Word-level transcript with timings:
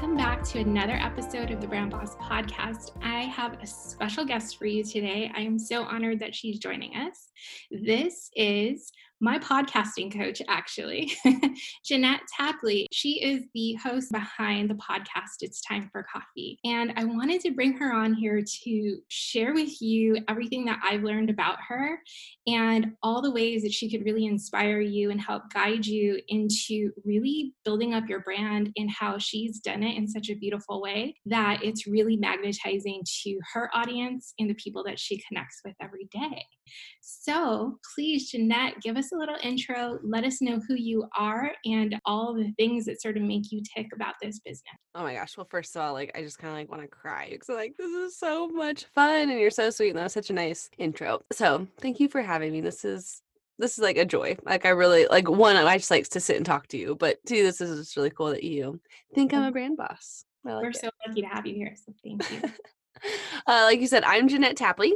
Welcome 0.00 0.16
back 0.16 0.42
to 0.42 0.58
another 0.60 0.94
episode 0.94 1.50
of 1.50 1.60
the 1.60 1.66
Brand 1.66 1.90
Boss 1.90 2.16
podcast. 2.16 2.92
I 3.02 3.24
have 3.24 3.58
a 3.60 3.66
special 3.66 4.24
guest 4.24 4.56
for 4.56 4.64
you 4.64 4.82
today. 4.82 5.30
I 5.36 5.42
am 5.42 5.58
so 5.58 5.82
honored 5.82 6.20
that 6.20 6.34
she's 6.34 6.58
joining 6.58 6.96
us. 6.96 7.28
This 7.70 8.30
is 8.34 8.92
my 9.22 9.38
podcasting 9.38 10.10
coach, 10.16 10.40
actually, 10.48 11.12
Jeanette 11.84 12.22
Tapley. 12.34 12.86
She 12.90 13.22
is 13.22 13.44
the 13.52 13.74
host 13.74 14.10
behind 14.10 14.70
the 14.70 14.74
podcast, 14.74 15.42
It's 15.42 15.60
Time 15.60 15.90
for 15.92 16.06
Coffee. 16.10 16.58
And 16.64 16.94
I 16.96 17.04
wanted 17.04 17.42
to 17.42 17.50
bring 17.50 17.74
her 17.74 17.92
on 17.92 18.14
here 18.14 18.42
to 18.64 18.98
share 19.08 19.52
with 19.52 19.82
you 19.82 20.16
everything 20.28 20.64
that 20.64 20.80
I've 20.82 21.02
learned 21.02 21.28
about 21.28 21.58
her 21.68 22.00
and 22.46 22.92
all 23.02 23.20
the 23.20 23.30
ways 23.30 23.62
that 23.62 23.74
she 23.74 23.90
could 23.90 24.06
really 24.06 24.24
inspire 24.24 24.80
you 24.80 25.10
and 25.10 25.20
help 25.20 25.42
guide 25.52 25.84
you 25.84 26.18
into 26.28 26.90
really 27.04 27.52
building 27.62 27.92
up 27.92 28.08
your 28.08 28.20
brand 28.20 28.72
and 28.76 28.90
how 28.90 29.18
she's 29.18 29.60
done 29.60 29.82
it 29.82 29.98
in 29.98 30.08
such 30.08 30.30
a 30.30 30.34
beautiful 30.34 30.80
way 30.80 31.14
that 31.26 31.62
it's 31.62 31.86
really 31.86 32.16
magnetizing 32.16 33.02
to 33.22 33.38
her 33.52 33.70
audience 33.74 34.32
and 34.38 34.48
the 34.48 34.54
people 34.54 34.82
that 34.84 34.98
she 34.98 35.22
connects 35.28 35.60
with 35.62 35.74
every 35.82 36.08
day. 36.10 36.42
So 37.02 37.78
please, 37.94 38.30
Jeanette, 38.30 38.80
give 38.80 38.96
us 38.96 39.09
a 39.12 39.16
little 39.16 39.36
intro. 39.42 39.98
Let 40.02 40.24
us 40.24 40.40
know 40.40 40.60
who 40.66 40.74
you 40.74 41.06
are 41.16 41.52
and 41.64 41.98
all 42.04 42.34
the 42.34 42.52
things 42.58 42.84
that 42.86 43.00
sort 43.00 43.16
of 43.16 43.22
make 43.22 43.50
you 43.52 43.62
tick 43.62 43.88
about 43.94 44.14
this 44.20 44.38
business. 44.40 44.76
Oh 44.94 45.02
my 45.02 45.14
gosh. 45.14 45.36
Well, 45.36 45.48
first 45.50 45.76
of 45.76 45.82
all, 45.82 45.92
like 45.92 46.12
I 46.14 46.22
just 46.22 46.38
kind 46.38 46.52
of 46.52 46.58
like 46.58 46.70
want 46.70 46.82
to 46.82 46.88
cry 46.88 47.28
because 47.30 47.48
like 47.48 47.74
this 47.78 47.90
is 47.90 48.18
so 48.18 48.48
much 48.48 48.84
fun 48.94 49.30
and 49.30 49.40
you're 49.40 49.50
so 49.50 49.70
sweet 49.70 49.90
and 49.90 49.98
that 49.98 50.04
was 50.04 50.12
such 50.12 50.30
a 50.30 50.34
nice 50.34 50.68
intro. 50.78 51.20
So 51.32 51.66
thank 51.80 52.00
you 52.00 52.08
for 52.08 52.22
having 52.22 52.52
me. 52.52 52.60
This 52.60 52.84
is 52.84 53.22
this 53.58 53.72
is 53.72 53.80
like 53.80 53.98
a 53.98 54.04
joy. 54.04 54.36
Like 54.44 54.66
I 54.66 54.70
really 54.70 55.06
like 55.06 55.28
one, 55.28 55.56
I 55.56 55.76
just 55.76 55.90
likes 55.90 56.08
to 56.10 56.20
sit 56.20 56.36
and 56.36 56.46
talk 56.46 56.66
to 56.68 56.78
you, 56.78 56.96
but 56.98 57.18
two, 57.26 57.42
this 57.42 57.60
is 57.60 57.78
just 57.78 57.96
really 57.96 58.10
cool 58.10 58.28
that 58.28 58.44
you 58.44 58.80
think 59.14 59.34
I'm 59.34 59.42
a 59.42 59.52
brand 59.52 59.76
boss. 59.76 60.24
Like 60.44 60.62
We're 60.62 60.70
it. 60.70 60.76
so 60.76 60.90
lucky 61.06 61.22
to 61.22 61.28
have 61.28 61.46
you 61.46 61.54
here. 61.54 61.74
So 61.76 61.92
thank 62.02 62.30
you. 62.30 62.42
uh, 63.46 63.64
like 63.64 63.80
you 63.80 63.86
said, 63.86 64.04
I'm 64.04 64.28
Jeanette 64.28 64.56
Tapley. 64.56 64.94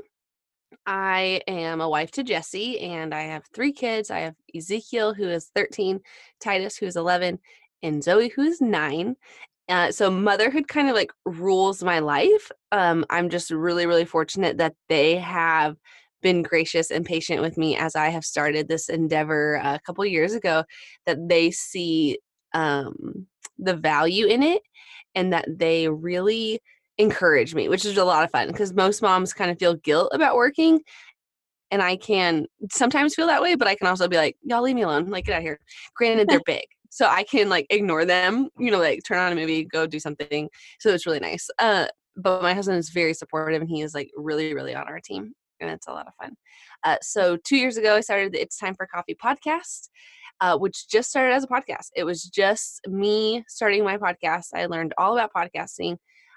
I 0.87 1.41
am 1.47 1.81
a 1.81 1.89
wife 1.89 2.11
to 2.13 2.23
Jesse 2.23 2.81
and 2.81 3.15
I 3.15 3.23
have 3.23 3.45
three 3.55 3.73
kids. 3.73 4.11
I 4.11 4.21
have 4.21 4.35
Ezekiel, 4.55 5.15
who 5.15 5.29
is 5.29 5.51
13, 5.55 6.01
Titus, 6.41 6.77
who 6.77 6.87
is 6.87 6.97
11, 6.97 7.39
and 7.83 8.03
Zoe, 8.03 8.29
who 8.29 8.43
is 8.43 8.61
nine. 8.61 9.17
Uh, 9.69 9.91
so 9.91 10.11
motherhood 10.11 10.69
kind 10.69 10.89
of 10.89 10.95
like 10.95 11.13
rules 11.25 11.83
my 11.83 11.99
life. 11.99 12.51
Um, 12.73 13.05
I'm 13.11 13.31
just 13.31 13.51
really, 13.51 13.87
really 13.87 14.05
fortunate 14.05 14.59
that 14.59 14.75
they 14.89 15.17
have 15.17 15.77
been 16.23 16.43
gracious 16.43 16.91
and 16.91 17.05
patient 17.05 17.41
with 17.41 17.57
me 17.57 17.77
as 17.77 17.97
I 17.97 18.09
have 18.09 18.25
started 18.25 18.69
this 18.69 18.89
endeavor 18.89 19.57
a 19.57 19.81
couple 19.85 20.05
years 20.07 20.35
ago, 20.35 20.65
that 21.07 21.29
they 21.29 21.51
see 21.51 22.19
um, 22.55 23.27
the 23.59 23.75
value 23.77 24.27
in 24.27 24.43
it 24.43 24.63
and 25.15 25.33
that 25.33 25.47
they 25.49 25.89
really 25.89 26.61
encourage 26.99 27.55
me, 27.55 27.69
which 27.69 27.85
is 27.85 27.97
a 27.97 28.05
lot 28.05 28.25
of 28.25 28.31
fun 28.31 28.49
because 28.49 28.73
most 28.73 29.03
moms 29.03 29.33
kind 29.33 29.51
of 29.51 29.59
feel 29.59 29.75
guilt 29.75 30.11
about 30.13 30.37
working. 30.37 30.81
And 31.71 31.83
I 31.83 31.97
can 31.97 32.47
sometimes 32.71 33.15
feel 33.15 33.27
that 33.27 33.43
way, 33.43 33.57
but 33.57 33.67
I 33.67 33.75
can 33.75 33.87
also 33.87 34.07
be 34.07 34.17
like, 34.17 34.37
y'all 34.43 34.63
leave 34.63 34.77
me 34.77 34.83
alone. 34.83 35.07
Like, 35.07 35.25
get 35.25 35.37
out 35.37 35.43
here. 35.43 35.59
Granted, 35.97 36.29
they're 36.29 36.41
big. 36.47 36.65
So 36.91 37.07
I 37.07 37.25
can 37.25 37.49
like 37.49 37.67
ignore 37.71 38.05
them, 38.05 38.49
you 38.57 38.71
know, 38.71 38.79
like 38.79 39.01
turn 39.05 39.19
on 39.19 39.33
a 39.33 39.35
movie, 39.35 39.65
go 39.65 39.85
do 39.87 39.99
something. 39.99 40.49
So 40.79 40.91
it's 40.91 41.07
really 41.07 41.19
nice. 41.19 41.49
Uh, 41.59 41.87
but 42.17 42.43
my 42.43 42.55
husband 42.55 42.79
is 42.79 42.91
very 42.91 43.15
supportive 43.15 43.61
and 43.61 43.69
he 43.69 43.83
is 43.83 43.95
like 43.95 44.13
really, 44.17 44.55
really 44.55 44.77
on 44.77 44.87
our 44.87 45.01
team. 45.01 45.33
And 45.59 45.71
it's 45.71 45.89
a 45.89 45.93
lot 45.93 46.07
of 46.07 46.15
fun. 46.23 46.37
Uh, 46.85 46.99
so 47.03 47.37
two 47.37 47.57
years 47.57 47.77
ago, 47.77 47.97
I 47.97 48.01
started 48.01 48.33
the 48.33 48.41
It's 48.41 48.59
Time 48.59 48.77
for 48.77 48.87
Coffee 48.87 49.17
podcast. 49.17 49.89
Uh, 50.41 50.59
which 50.59 50.89
just 50.89 51.11
started 51.11 51.33
as 51.33 51.45
a 51.45 51.47
podcast. 51.47 51.91
It 51.95 52.03
was 52.03 52.25
just 52.25 52.81
me 52.89 53.45
starting 53.47 53.85
my 53.85 53.97
podcast. 53.97 54.49
I 54.53 54.67
learned 54.67 54.93
all 54.99 55.17
about 55.17 55.33
podcasting 55.33 55.97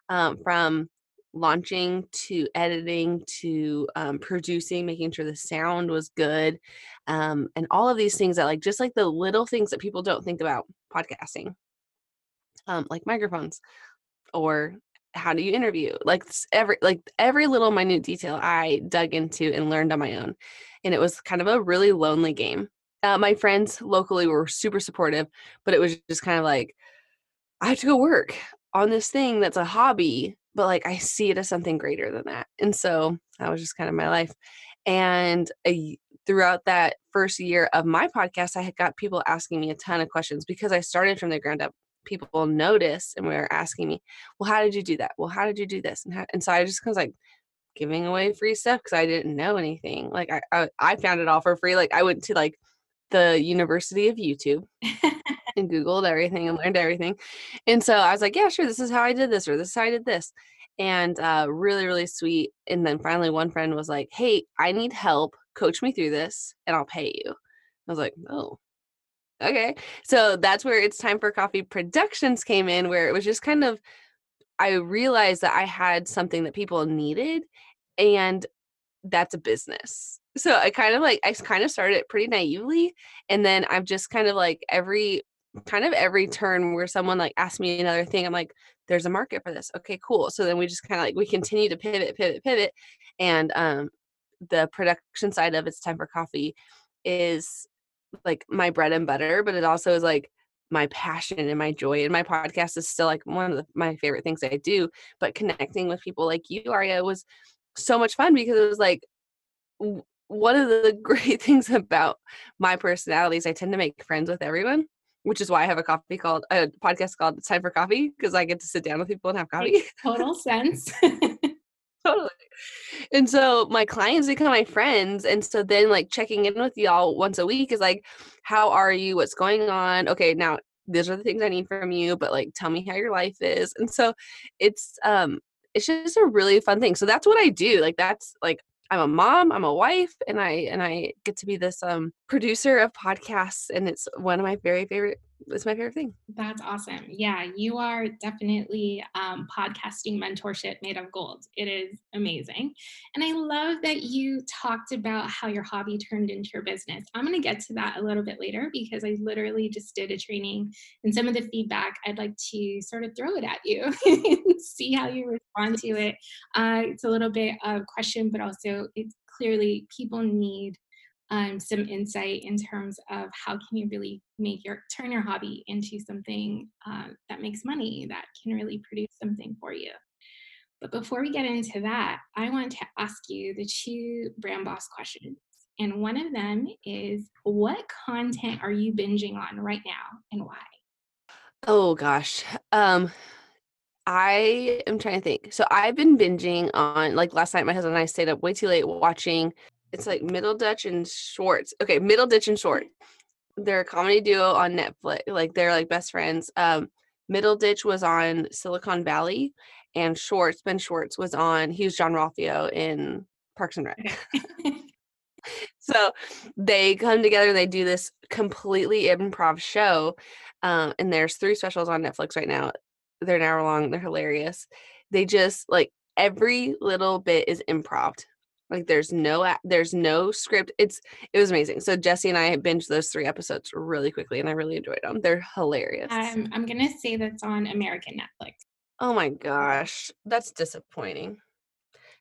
um, 0.09 0.37
from 0.43 0.89
launching 1.33 2.05
to 2.11 2.47
editing 2.55 3.23
to 3.27 3.87
um, 3.95 4.19
producing 4.19 4.85
making 4.85 5.11
sure 5.11 5.25
the 5.25 5.35
sound 5.35 5.89
was 5.89 6.09
good 6.09 6.59
um, 7.07 7.47
and 7.55 7.67
all 7.69 7.89
of 7.89 7.97
these 7.97 8.17
things 8.17 8.37
that 8.37 8.45
like 8.45 8.59
just 8.59 8.79
like 8.79 8.93
the 8.95 9.05
little 9.05 9.45
things 9.45 9.69
that 9.69 9.79
people 9.79 10.01
don't 10.01 10.23
think 10.23 10.41
about 10.41 10.65
podcasting 10.93 11.53
um, 12.67 12.87
like 12.89 13.05
microphones 13.05 13.61
or 14.33 14.75
how 15.13 15.33
do 15.33 15.41
you 15.41 15.51
interview 15.51 15.95
like 16.05 16.23
every 16.51 16.77
like 16.81 16.99
every 17.17 17.47
little 17.47 17.71
minute 17.71 18.03
detail 18.03 18.39
i 18.41 18.81
dug 18.87 19.13
into 19.13 19.51
and 19.53 19.69
learned 19.69 19.91
on 19.91 19.99
my 19.99 20.15
own 20.15 20.35
and 20.83 20.93
it 20.93 20.99
was 20.99 21.21
kind 21.21 21.41
of 21.41 21.47
a 21.47 21.61
really 21.61 21.91
lonely 21.91 22.33
game. 22.33 22.69
Uh, 23.03 23.17
my 23.17 23.33
friends 23.33 23.81
locally 23.81 24.27
were 24.27 24.47
super 24.47 24.79
supportive 24.79 25.27
but 25.65 25.73
it 25.73 25.79
was 25.79 25.97
just 26.09 26.21
kind 26.21 26.37
of 26.37 26.43
like 26.43 26.75
i 27.61 27.69
have 27.69 27.79
to 27.79 27.85
go 27.85 27.95
work 27.95 28.35
on 28.77 28.91
this 28.91 29.09
thing 29.09 29.39
that's 29.39 29.57
a 29.57 29.65
hobby, 29.65 30.37
but 30.53 30.67
like 30.67 30.85
I 30.85 30.97
see 30.97 31.31
it 31.31 31.37
as 31.39 31.49
something 31.49 31.79
greater 31.79 32.11
than 32.11 32.23
that. 32.25 32.45
And 32.59 32.75
so 32.75 33.17
that 33.39 33.49
was 33.49 33.59
just 33.59 33.75
kind 33.75 33.89
of 33.89 33.95
my 33.95 34.07
life. 34.07 34.31
And 34.85 35.51
throughout 36.27 36.63
that 36.65 36.97
first 37.11 37.39
year 37.39 37.69
of 37.73 37.85
my 37.85 38.07
podcast, 38.07 38.55
I 38.55 38.61
had 38.61 38.75
got 38.75 38.95
people 38.95 39.23
asking 39.25 39.61
me 39.61 39.71
a 39.71 39.75
ton 39.75 39.99
of 39.99 40.09
questions 40.09 40.45
because 40.45 40.71
I 40.71 40.81
started 40.81 41.19
from 41.19 41.29
the 41.29 41.39
ground 41.39 41.61
up. 41.61 41.71
People 42.05 42.45
noticed 42.45 43.17
and 43.17 43.25
were 43.25 43.51
asking 43.51 43.89
me, 43.89 44.01
"Well, 44.39 44.49
how 44.49 44.61
did 44.63 44.75
you 44.75 44.83
do 44.83 44.95
that? 44.97 45.11
Well, 45.17 45.27
how 45.27 45.45
did 45.45 45.57
you 45.57 45.65
do 45.65 45.81
this?" 45.81 46.05
And 46.05 46.13
how, 46.13 46.25
and 46.31 46.41
so 46.41 46.53
I 46.53 46.63
just 46.63 46.85
was 46.85 46.95
like 46.95 47.11
giving 47.75 48.05
away 48.05 48.31
free 48.33 48.55
stuff 48.55 48.79
because 48.81 48.97
I 48.97 49.05
didn't 49.05 49.35
know 49.35 49.57
anything. 49.57 50.09
Like 50.09 50.31
I, 50.31 50.41
I 50.53 50.69
I 50.79 50.95
found 50.97 51.19
it 51.19 51.27
all 51.27 51.41
for 51.41 51.57
free. 51.57 51.75
Like 51.75 51.93
I 51.93 52.03
went 52.03 52.23
to 52.25 52.33
like 52.33 52.55
the 53.11 53.41
University 53.41 54.07
of 54.07 54.15
YouTube 54.17 54.65
and 55.57 55.69
Googled 55.69 56.07
everything 56.07 56.47
and 56.47 56.57
learned 56.57 56.77
everything. 56.77 57.17
And 57.65 57.83
so 57.83 57.95
I 57.95 58.11
was 58.11 58.21
like, 58.21 58.35
yeah, 58.35 58.49
sure, 58.49 58.65
this 58.65 58.79
is 58.79 58.91
how 58.91 59.01
I 59.01 59.13
did 59.13 59.31
this, 59.31 59.47
or 59.47 59.57
this 59.57 59.69
is 59.69 59.75
how 59.75 59.83
I 59.83 59.89
did 59.89 60.05
this. 60.05 60.33
And 60.79 61.19
uh, 61.19 61.47
really, 61.49 61.85
really 61.85 62.07
sweet. 62.07 62.51
And 62.67 62.85
then 62.85 62.99
finally, 62.99 63.29
one 63.29 63.49
friend 63.49 63.75
was 63.75 63.89
like, 63.89 64.09
hey, 64.11 64.43
I 64.59 64.71
need 64.71 64.93
help. 64.93 65.35
Coach 65.55 65.81
me 65.81 65.91
through 65.91 66.11
this 66.11 66.53
and 66.67 66.75
I'll 66.75 66.85
pay 66.85 67.11
you. 67.13 67.31
I 67.31 67.91
was 67.91 67.97
like, 67.97 68.13
oh, 68.29 68.59
okay. 69.41 69.75
So 70.03 70.35
that's 70.35 70.63
where 70.63 70.79
it's 70.79 70.97
time 70.97 71.19
for 71.19 71.31
coffee 71.31 71.63
productions 71.63 72.43
came 72.43 72.69
in, 72.69 72.89
where 72.89 73.09
it 73.09 73.13
was 73.13 73.25
just 73.25 73.41
kind 73.41 73.63
of, 73.63 73.79
I 74.59 74.73
realized 74.73 75.41
that 75.41 75.55
I 75.55 75.63
had 75.63 76.07
something 76.07 76.43
that 76.43 76.53
people 76.53 76.85
needed 76.85 77.43
and 77.97 78.45
that's 79.03 79.33
a 79.33 79.39
business. 79.39 80.19
So 80.35 80.55
I 80.55 80.69
kind 80.69 80.95
of 80.95 81.01
like 81.01 81.19
I 81.23 81.31
kind 81.33 81.63
of 81.63 81.71
started 81.71 81.97
it 81.97 82.09
pretty 82.09 82.27
naively 82.27 82.93
and 83.29 83.43
then 83.43 83.65
I've 83.69 83.85
just 83.85 84.09
kind 84.09 84.27
of 84.27 84.35
like 84.35 84.63
every 84.69 85.23
kind 85.65 85.85
of 85.85 85.93
every 85.93 86.27
turn 86.27 86.73
where 86.73 86.87
someone 86.87 87.17
like 87.17 87.33
asks 87.37 87.59
me 87.59 87.79
another 87.79 88.05
thing 88.05 88.25
I'm 88.25 88.33
like 88.33 88.51
there's 88.87 89.05
a 89.05 89.09
market 89.09 89.43
for 89.43 89.53
this. 89.53 89.69
Okay, 89.75 89.99
cool. 90.05 90.29
So 90.29 90.45
then 90.45 90.57
we 90.57 90.65
just 90.65 90.83
kind 90.83 91.01
of 91.01 91.05
like 91.05 91.15
we 91.15 91.25
continue 91.25 91.67
to 91.69 91.77
pivot 91.77 92.15
pivot 92.15 92.43
pivot 92.43 92.73
and 93.19 93.51
um 93.55 93.89
the 94.49 94.69
production 94.71 95.31
side 95.31 95.55
of 95.55 95.67
it's 95.67 95.79
time 95.79 95.97
for 95.97 96.07
coffee 96.07 96.55
is 97.03 97.67
like 98.23 98.45
my 98.49 98.69
bread 98.69 98.91
and 98.93 99.07
butter, 99.07 99.43
but 99.43 99.55
it 99.55 99.63
also 99.63 99.93
is 99.93 100.03
like 100.03 100.29
my 100.69 100.87
passion 100.87 101.39
and 101.39 101.57
my 101.57 101.71
joy 101.71 102.03
and 102.03 102.11
my 102.11 102.23
podcast 102.23 102.77
is 102.77 102.87
still 102.87 103.05
like 103.05 103.25
one 103.25 103.51
of 103.51 103.57
the, 103.57 103.65
my 103.73 103.95
favorite 103.97 104.23
things 104.23 104.43
I 104.43 104.57
do. 104.57 104.89
But 105.19 105.35
connecting 105.35 105.87
with 105.87 106.01
people 106.01 106.25
like 106.25 106.49
you, 106.49 106.71
Aria, 106.71 107.03
was 107.03 107.25
so 107.77 107.97
much 107.97 108.15
fun 108.15 108.33
because 108.33 108.57
it 108.57 108.67
was 108.67 108.79
like 108.79 109.03
one 110.27 110.55
of 110.55 110.67
the 110.69 110.97
great 111.01 111.41
things 111.41 111.69
about 111.69 112.17
my 112.59 112.75
personality 112.75 113.37
is 113.37 113.45
I 113.45 113.53
tend 113.53 113.71
to 113.71 113.77
make 113.77 114.03
friends 114.03 114.29
with 114.29 114.41
everyone, 114.41 114.85
which 115.27 115.41
is 115.41 115.51
why 115.51 115.63
I 115.63 115.65
have 115.65 115.77
a 115.77 115.83
coffee 115.83 116.17
called 116.17 116.45
a 116.51 116.67
podcast 116.83 117.17
called 117.17 117.37
It's 117.37 117.47
Time 117.47 117.61
for 117.61 117.69
Coffee 117.69 118.13
because 118.17 118.33
I 118.33 118.45
get 118.45 118.61
to 118.61 118.65
sit 118.65 118.83
down 118.83 118.99
with 118.99 119.09
people 119.09 119.29
and 119.29 119.37
have 119.37 119.49
coffee. 119.49 119.73
Makes 119.73 119.93
total 120.01 120.33
sense. 120.33 120.89
totally. 122.05 122.29
and 123.11 123.29
so 123.29 123.67
my 123.69 123.83
clients 123.83 124.27
become 124.27 124.47
my 124.47 124.63
friends. 124.63 125.25
And 125.25 125.43
so 125.43 125.63
then 125.63 125.89
like 125.89 126.09
checking 126.09 126.45
in 126.45 126.55
with 126.55 126.77
y'all 126.77 127.17
once 127.17 127.39
a 127.39 127.45
week 127.45 127.73
is 127.73 127.81
like, 127.81 128.05
how 128.43 128.71
are 128.71 128.93
you? 128.93 129.17
What's 129.17 129.33
going 129.33 129.69
on? 129.69 130.07
Okay, 130.07 130.33
now 130.33 130.59
these 130.87 131.09
are 131.09 131.17
the 131.17 131.23
things 131.23 131.41
I 131.41 131.49
need 131.49 131.67
from 131.67 131.91
you, 131.91 132.15
but 132.15 132.31
like 132.31 132.51
tell 132.55 132.69
me 132.69 132.85
how 132.87 132.95
your 132.95 133.11
life 133.11 133.35
is. 133.41 133.73
And 133.77 133.89
so 133.89 134.13
it's 134.59 134.97
um 135.03 135.39
it's 135.73 135.87
just 135.87 136.15
a 136.15 136.25
really 136.25 136.61
fun 136.61 136.79
thing. 136.79 136.95
So 136.95 137.05
that's 137.05 137.27
what 137.27 137.37
I 137.37 137.49
do. 137.49 137.81
Like 137.81 137.97
that's 137.97 138.33
like 138.41 138.61
I'm 138.89 138.99
a 138.99 139.07
mom, 139.07 139.51
I'm 139.51 139.63
a 139.63 139.73
wife, 139.73 140.15
and 140.27 140.39
I 140.39 140.51
and 140.71 140.81
I 140.81 141.13
get 141.25 141.37
to 141.37 141.45
be 141.45 141.57
this 141.57 141.83
um 141.83 142.13
producer 142.27 142.77
of 142.79 142.93
podcasts 142.93 143.69
and 143.73 143.87
it's 143.87 144.07
one 144.17 144.39
of 144.39 144.45
my 144.45 144.57
very 144.57 144.85
favorite 144.85 145.19
it's 145.47 145.65
my 145.65 145.73
favorite 145.73 145.93
thing. 145.93 146.13
That's 146.35 146.61
awesome. 146.61 147.05
Yeah, 147.09 147.45
you 147.55 147.77
are 147.77 148.07
definitely 148.07 149.03
um, 149.15 149.47
podcasting 149.55 150.19
mentorship 150.19 150.75
made 150.81 150.97
of 150.97 151.11
gold. 151.11 151.45
It 151.55 151.67
is 151.67 151.99
amazing. 152.13 152.73
And 153.15 153.23
I 153.23 153.33
love 153.33 153.77
that 153.83 154.03
you 154.03 154.41
talked 154.61 154.91
about 154.91 155.29
how 155.29 155.47
your 155.47 155.63
hobby 155.63 155.97
turned 155.97 156.29
into 156.29 156.49
your 156.53 156.63
business. 156.63 157.05
I'm 157.13 157.25
going 157.25 157.39
to 157.39 157.47
get 157.47 157.59
to 157.61 157.73
that 157.75 157.97
a 157.97 158.03
little 158.03 158.23
bit 158.23 158.39
later 158.39 158.69
because 158.73 159.03
I 159.03 159.15
literally 159.21 159.69
just 159.69 159.95
did 159.95 160.11
a 160.11 160.17
training 160.17 160.73
and 161.03 161.13
some 161.13 161.27
of 161.27 161.33
the 161.33 161.47
feedback 161.51 161.97
I'd 162.05 162.17
like 162.17 162.35
to 162.51 162.81
sort 162.81 163.03
of 163.03 163.11
throw 163.15 163.35
it 163.35 163.43
at 163.43 163.59
you 163.63 163.83
and 164.05 164.61
see 164.61 164.93
how 164.93 165.07
you 165.07 165.27
respond 165.29 165.77
to 165.79 165.89
it. 165.89 166.15
Uh, 166.55 166.81
it's 166.85 167.03
a 167.03 167.09
little 167.09 167.31
bit 167.31 167.55
of 167.63 167.83
question, 167.85 168.29
but 168.31 168.41
also 168.41 168.87
it's 168.95 169.15
clearly 169.37 169.87
people 169.95 170.21
need 170.21 170.77
um, 171.29 171.59
some 171.59 171.87
insight 171.87 172.43
in 172.43 172.57
terms 172.57 172.97
of 173.09 173.29
how 173.45 173.53
can 173.53 173.77
you 173.77 173.87
really 173.91 174.21
make 174.39 174.63
your 174.63 174.83
turn 174.95 175.11
your 175.11 175.21
hobby 175.21 175.63
into 175.67 175.99
something 175.99 176.67
uh, 176.85 177.07
that 177.29 177.41
makes 177.41 177.65
money 177.65 178.05
that 178.09 178.25
can 178.41 178.53
really 178.53 178.81
produce 178.87 179.11
something 179.21 179.55
for 179.59 179.73
you 179.73 179.91
but 180.81 180.91
before 180.91 181.21
we 181.21 181.31
get 181.31 181.45
into 181.45 181.81
that 181.81 182.19
i 182.35 182.49
want 182.49 182.71
to 182.71 182.85
ask 182.97 183.23
you 183.29 183.53
the 183.55 183.65
two 183.65 184.29
brand 184.37 184.65
boss 184.65 184.87
questions 184.87 185.37
and 185.79 186.01
one 186.01 186.17
of 186.17 186.33
them 186.33 186.67
is 186.85 187.29
what 187.43 187.85
content 188.05 188.59
are 188.63 188.71
you 188.71 188.93
binging 188.93 189.35
on 189.35 189.59
right 189.59 189.81
now 189.85 190.19
and 190.31 190.43
why 190.43 190.57
oh 191.67 191.93
gosh 191.95 192.43
um 192.71 193.11
I 194.09 194.83
am 194.87 194.99
trying 194.99 195.15
to 195.15 195.21
think. 195.21 195.51
So 195.51 195.65
I've 195.69 195.95
been 195.97 196.17
binging 196.17 196.71
on 196.73 197.13
like 197.15 197.33
last 197.33 197.53
night 197.53 197.65
my 197.65 197.73
husband 197.73 197.93
and 197.93 198.01
I 198.01 198.05
stayed 198.05 198.29
up 198.29 198.41
way 198.41 198.53
too 198.53 198.69
late 198.69 198.87
watching 198.87 199.53
it's 199.91 200.07
like 200.07 200.21
Middleditch 200.21 200.85
and 200.85 201.07
Schwartz. 201.07 201.73
Okay, 201.81 201.99
Middleditch 201.99 202.47
and 202.47 202.59
Short. 202.59 202.85
They're 203.55 203.81
a 203.81 203.85
comedy 203.85 204.21
duo 204.21 204.53
on 204.53 204.77
Netflix. 204.77 205.19
Like 205.27 205.53
they're 205.53 205.71
like 205.71 205.89
best 205.89 206.11
friends. 206.11 206.51
Um, 206.55 206.89
Middleditch 207.31 207.83
was 207.83 208.03
on 208.03 208.47
Silicon 208.51 209.03
Valley, 209.03 209.53
and 209.95 210.17
Schwartz 210.17 210.61
Ben 210.61 210.77
Schwartz 210.77 211.17
was 211.17 211.33
on. 211.33 211.71
He 211.71 211.85
was 211.85 211.97
Jean-Ralphio 211.97 212.71
in 212.71 213.25
Parks 213.57 213.77
and 213.77 213.87
Rec. 213.87 214.17
so 215.79 216.11
they 216.55 216.95
come 216.95 217.23
together. 217.23 217.53
They 217.53 217.67
do 217.67 217.85
this 217.85 218.11
completely 218.29 219.03
improv 219.05 219.59
show, 219.59 220.15
um, 220.63 220.93
and 220.99 221.11
there's 221.11 221.35
three 221.35 221.55
specials 221.55 221.89
on 221.89 222.03
Netflix 222.03 222.35
right 222.35 222.47
now. 222.47 222.71
They're 223.21 223.37
an 223.37 223.41
hour 223.41 223.63
long. 223.63 223.89
They're 223.89 223.99
hilarious. 223.99 224.67
They 225.11 225.25
just 225.25 225.65
like 225.69 225.91
every 226.15 226.75
little 226.81 227.19
bit 227.19 227.47
is 227.47 227.63
improv 227.67 228.13
like 228.69 228.87
there's 228.87 229.13
no 229.13 229.55
there's 229.63 229.93
no 229.93 230.31
script. 230.31 230.71
It's 230.77 230.99
it 231.33 231.39
was 231.39 231.51
amazing. 231.51 231.79
So 231.79 231.95
Jesse 231.95 232.29
and 232.29 232.37
I 232.37 232.55
binged 232.57 232.87
those 232.87 233.09
three 233.09 233.25
episodes 233.25 233.71
really 233.73 234.11
quickly, 234.11 234.39
and 234.39 234.49
I 234.49 234.53
really 234.53 234.75
enjoyed 234.75 234.99
them. 235.03 235.21
They're 235.21 235.45
hilarious. 235.55 236.11
Um, 236.11 236.49
I'm 236.51 236.65
gonna 236.65 236.89
say 236.99 237.15
that's 237.15 237.43
on 237.43 237.67
American 237.67 238.15
Netflix. 238.15 238.53
Oh 238.99 239.13
my 239.13 239.29
gosh, 239.29 240.11
that's 240.25 240.51
disappointing. 240.51 241.37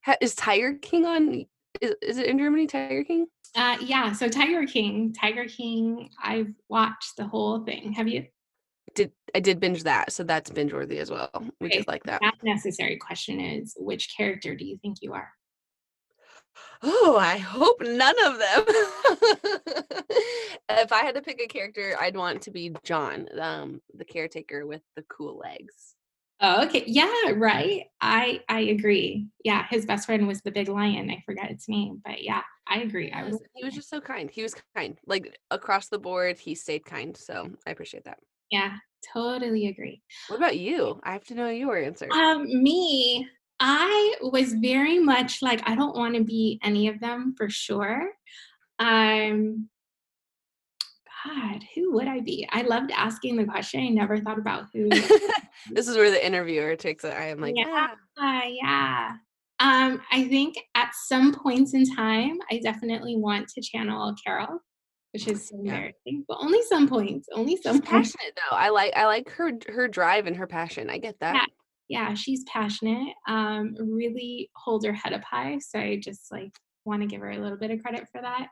Ha- 0.05 0.17
is 0.21 0.35
Tiger 0.35 0.75
King 0.75 1.07
on? 1.07 1.47
Is, 1.81 1.95
is 2.01 2.19
it 2.19 2.27
in 2.27 2.39
Germany? 2.39 2.67
Tiger 2.67 3.03
King? 3.03 3.27
Uh, 3.57 3.79
yeah. 3.81 4.13
So 4.13 4.29
Tiger 4.29 4.67
King, 4.67 5.13
Tiger 5.13 5.47
King. 5.47 6.11
I've 6.23 6.53
watched 6.69 7.17
the 7.17 7.27
whole 7.27 7.65
thing. 7.65 7.93
Have 7.95 8.07
you? 8.07 8.27
Did 8.95 9.11
I 9.35 9.41
did 9.41 9.59
binge 9.59 9.83
that? 9.83 10.13
So 10.13 10.23
that's 10.23 10.51
binge 10.51 10.73
worthy 10.73 10.99
as 10.99 11.11
well. 11.11 11.31
We 11.61 11.67
okay, 11.67 11.79
did 11.79 11.89
like 11.89 12.05
that. 12.05 12.21
That 12.21 12.37
necessary 12.45 12.99
question 12.99 13.41
is, 13.41 13.75
which 13.79 14.15
character 14.17 14.55
do 14.55 14.65
you 14.65 14.79
think 14.79 14.99
you 15.01 15.13
are? 15.13 15.29
Oh, 16.82 17.17
I 17.19 17.38
hope 17.38 17.81
none 17.81 18.14
of 18.26 18.38
them. 18.38 18.64
if 20.69 20.93
I 20.93 21.03
had 21.03 21.14
to 21.14 21.23
pick 21.23 21.41
a 21.41 21.47
character, 21.47 21.97
I'd 21.99 22.17
want 22.17 22.43
to 22.43 22.50
be 22.50 22.75
John, 22.85 23.29
um, 23.38 23.81
the 23.94 24.05
caretaker 24.05 24.67
with 24.67 24.82
the 24.94 25.03
cool 25.03 25.38
legs. 25.38 25.97
Oh, 26.41 26.64
okay. 26.67 26.85
Yeah, 26.87 27.11
right. 27.35 27.85
I 28.00 28.41
I 28.49 28.61
agree. 28.61 29.29
Yeah, 29.43 29.67
his 29.70 29.87
best 29.87 30.06
friend 30.06 30.26
was 30.26 30.43
the 30.43 30.50
big 30.50 30.69
lion. 30.69 31.11
I 31.11 31.23
forgot 31.25 31.50
its 31.50 31.69
name, 31.69 32.03
but 32.05 32.23
yeah, 32.23 32.43
I 32.67 32.81
agree. 32.81 33.11
I 33.11 33.25
was 33.25 33.41
he 33.55 33.64
was 33.64 33.75
just 33.75 33.88
so 33.88 34.00
kind. 34.00 34.31
He 34.31 34.43
was 34.43 34.55
kind. 34.75 34.99
Like 35.06 35.38
across 35.50 35.88
the 35.88 35.99
board, 35.99 36.38
he 36.38 36.55
stayed 36.55 36.85
kind. 36.85 37.17
So 37.17 37.50
I 37.67 37.70
appreciate 37.70 38.05
that. 38.05 38.19
Yeah, 38.50 38.76
totally 39.14 39.69
agree. 39.69 40.02
What 40.29 40.37
about 40.37 40.59
you? 40.59 41.00
I 41.02 41.12
have 41.12 41.25
to 41.25 41.35
know 41.35 41.49
your 41.49 41.79
answer. 41.79 42.12
Um, 42.12 42.44
me, 42.62 43.26
I 43.58 44.17
was 44.20 44.53
very 44.53 44.99
much 44.99 45.41
like, 45.41 45.62
I 45.69 45.75
don't 45.75 45.97
want 45.97 46.14
to 46.14 46.25
be 46.25 46.61
any 46.62 46.88
of 46.88 47.00
them 47.00 47.35
for 47.37 47.49
sure. 47.49 48.11
Um, 48.79 49.69
God, 51.25 51.64
who 51.75 51.93
would 51.94 52.06
I 52.06 52.20
be? 52.20 52.47
I 52.53 52.62
loved 52.62 52.91
asking 52.93 53.37
the 53.37 53.44
question. 53.44 53.81
I 53.81 53.88
never 53.88 54.19
thought 54.19 54.38
about 54.38 54.67
who. 54.73 54.88
this 55.70 55.88
is 55.88 55.97
where 55.97 56.11
the 56.11 56.25
interviewer 56.25 56.76
takes 56.76 57.05
it. 57.05 57.14
I 57.14 57.29
am 57.29 57.41
like, 57.41 57.55
yeah, 57.56 57.88
yeah. 58.19 58.43
yeah. 58.47 59.12
Um, 59.59 60.02
I 60.12 60.29
think 60.29 60.56
at 60.75 60.91
some 60.94 61.35
points 61.35 61.73
in 61.73 61.87
time, 61.97 62.38
I 62.50 62.59
definitely 62.59 63.17
want 63.17 63.49
to 63.49 63.62
channel 63.62 64.14
Carol, 64.23 64.61
which 65.14 65.26
is 65.26 65.49
so 65.49 65.56
yeah. 65.56 65.73
embarrassing, 65.73 66.25
but 66.29 66.37
only 66.41 66.62
some 66.62 66.87
points. 66.87 67.26
Only 67.32 67.56
some 67.56 67.76
She's 67.76 67.88
points. 67.88 68.12
passionate 68.12 68.38
though. 68.50 68.56
I 68.56 68.69
like 68.69 68.94
I 68.94 69.06
like 69.06 69.31
her 69.31 69.52
her 69.69 69.88
drive 69.88 70.26
and 70.26 70.37
her 70.37 70.47
passion. 70.47 70.91
I 70.91 70.99
get 70.99 71.19
that. 71.20 71.35
Yeah 71.35 71.44
yeah, 71.88 72.15
she's 72.15 72.44
passionate, 72.44 73.15
um, 73.29 73.75
really 73.79 74.50
holds 74.55 74.85
her 74.85 74.93
head 74.93 75.12
up 75.12 75.23
high. 75.23 75.59
So 75.59 75.79
I 75.79 75.97
just 75.97 76.31
like 76.33 76.53
want 76.85 77.03
to 77.03 77.09
give 77.09 77.21
her 77.21 77.31
a 77.31 77.38
little 77.38 77.59
bit 77.59 77.71
of 77.71 77.83
credit 77.83 78.06
for 78.11 78.21
that. 78.21 78.49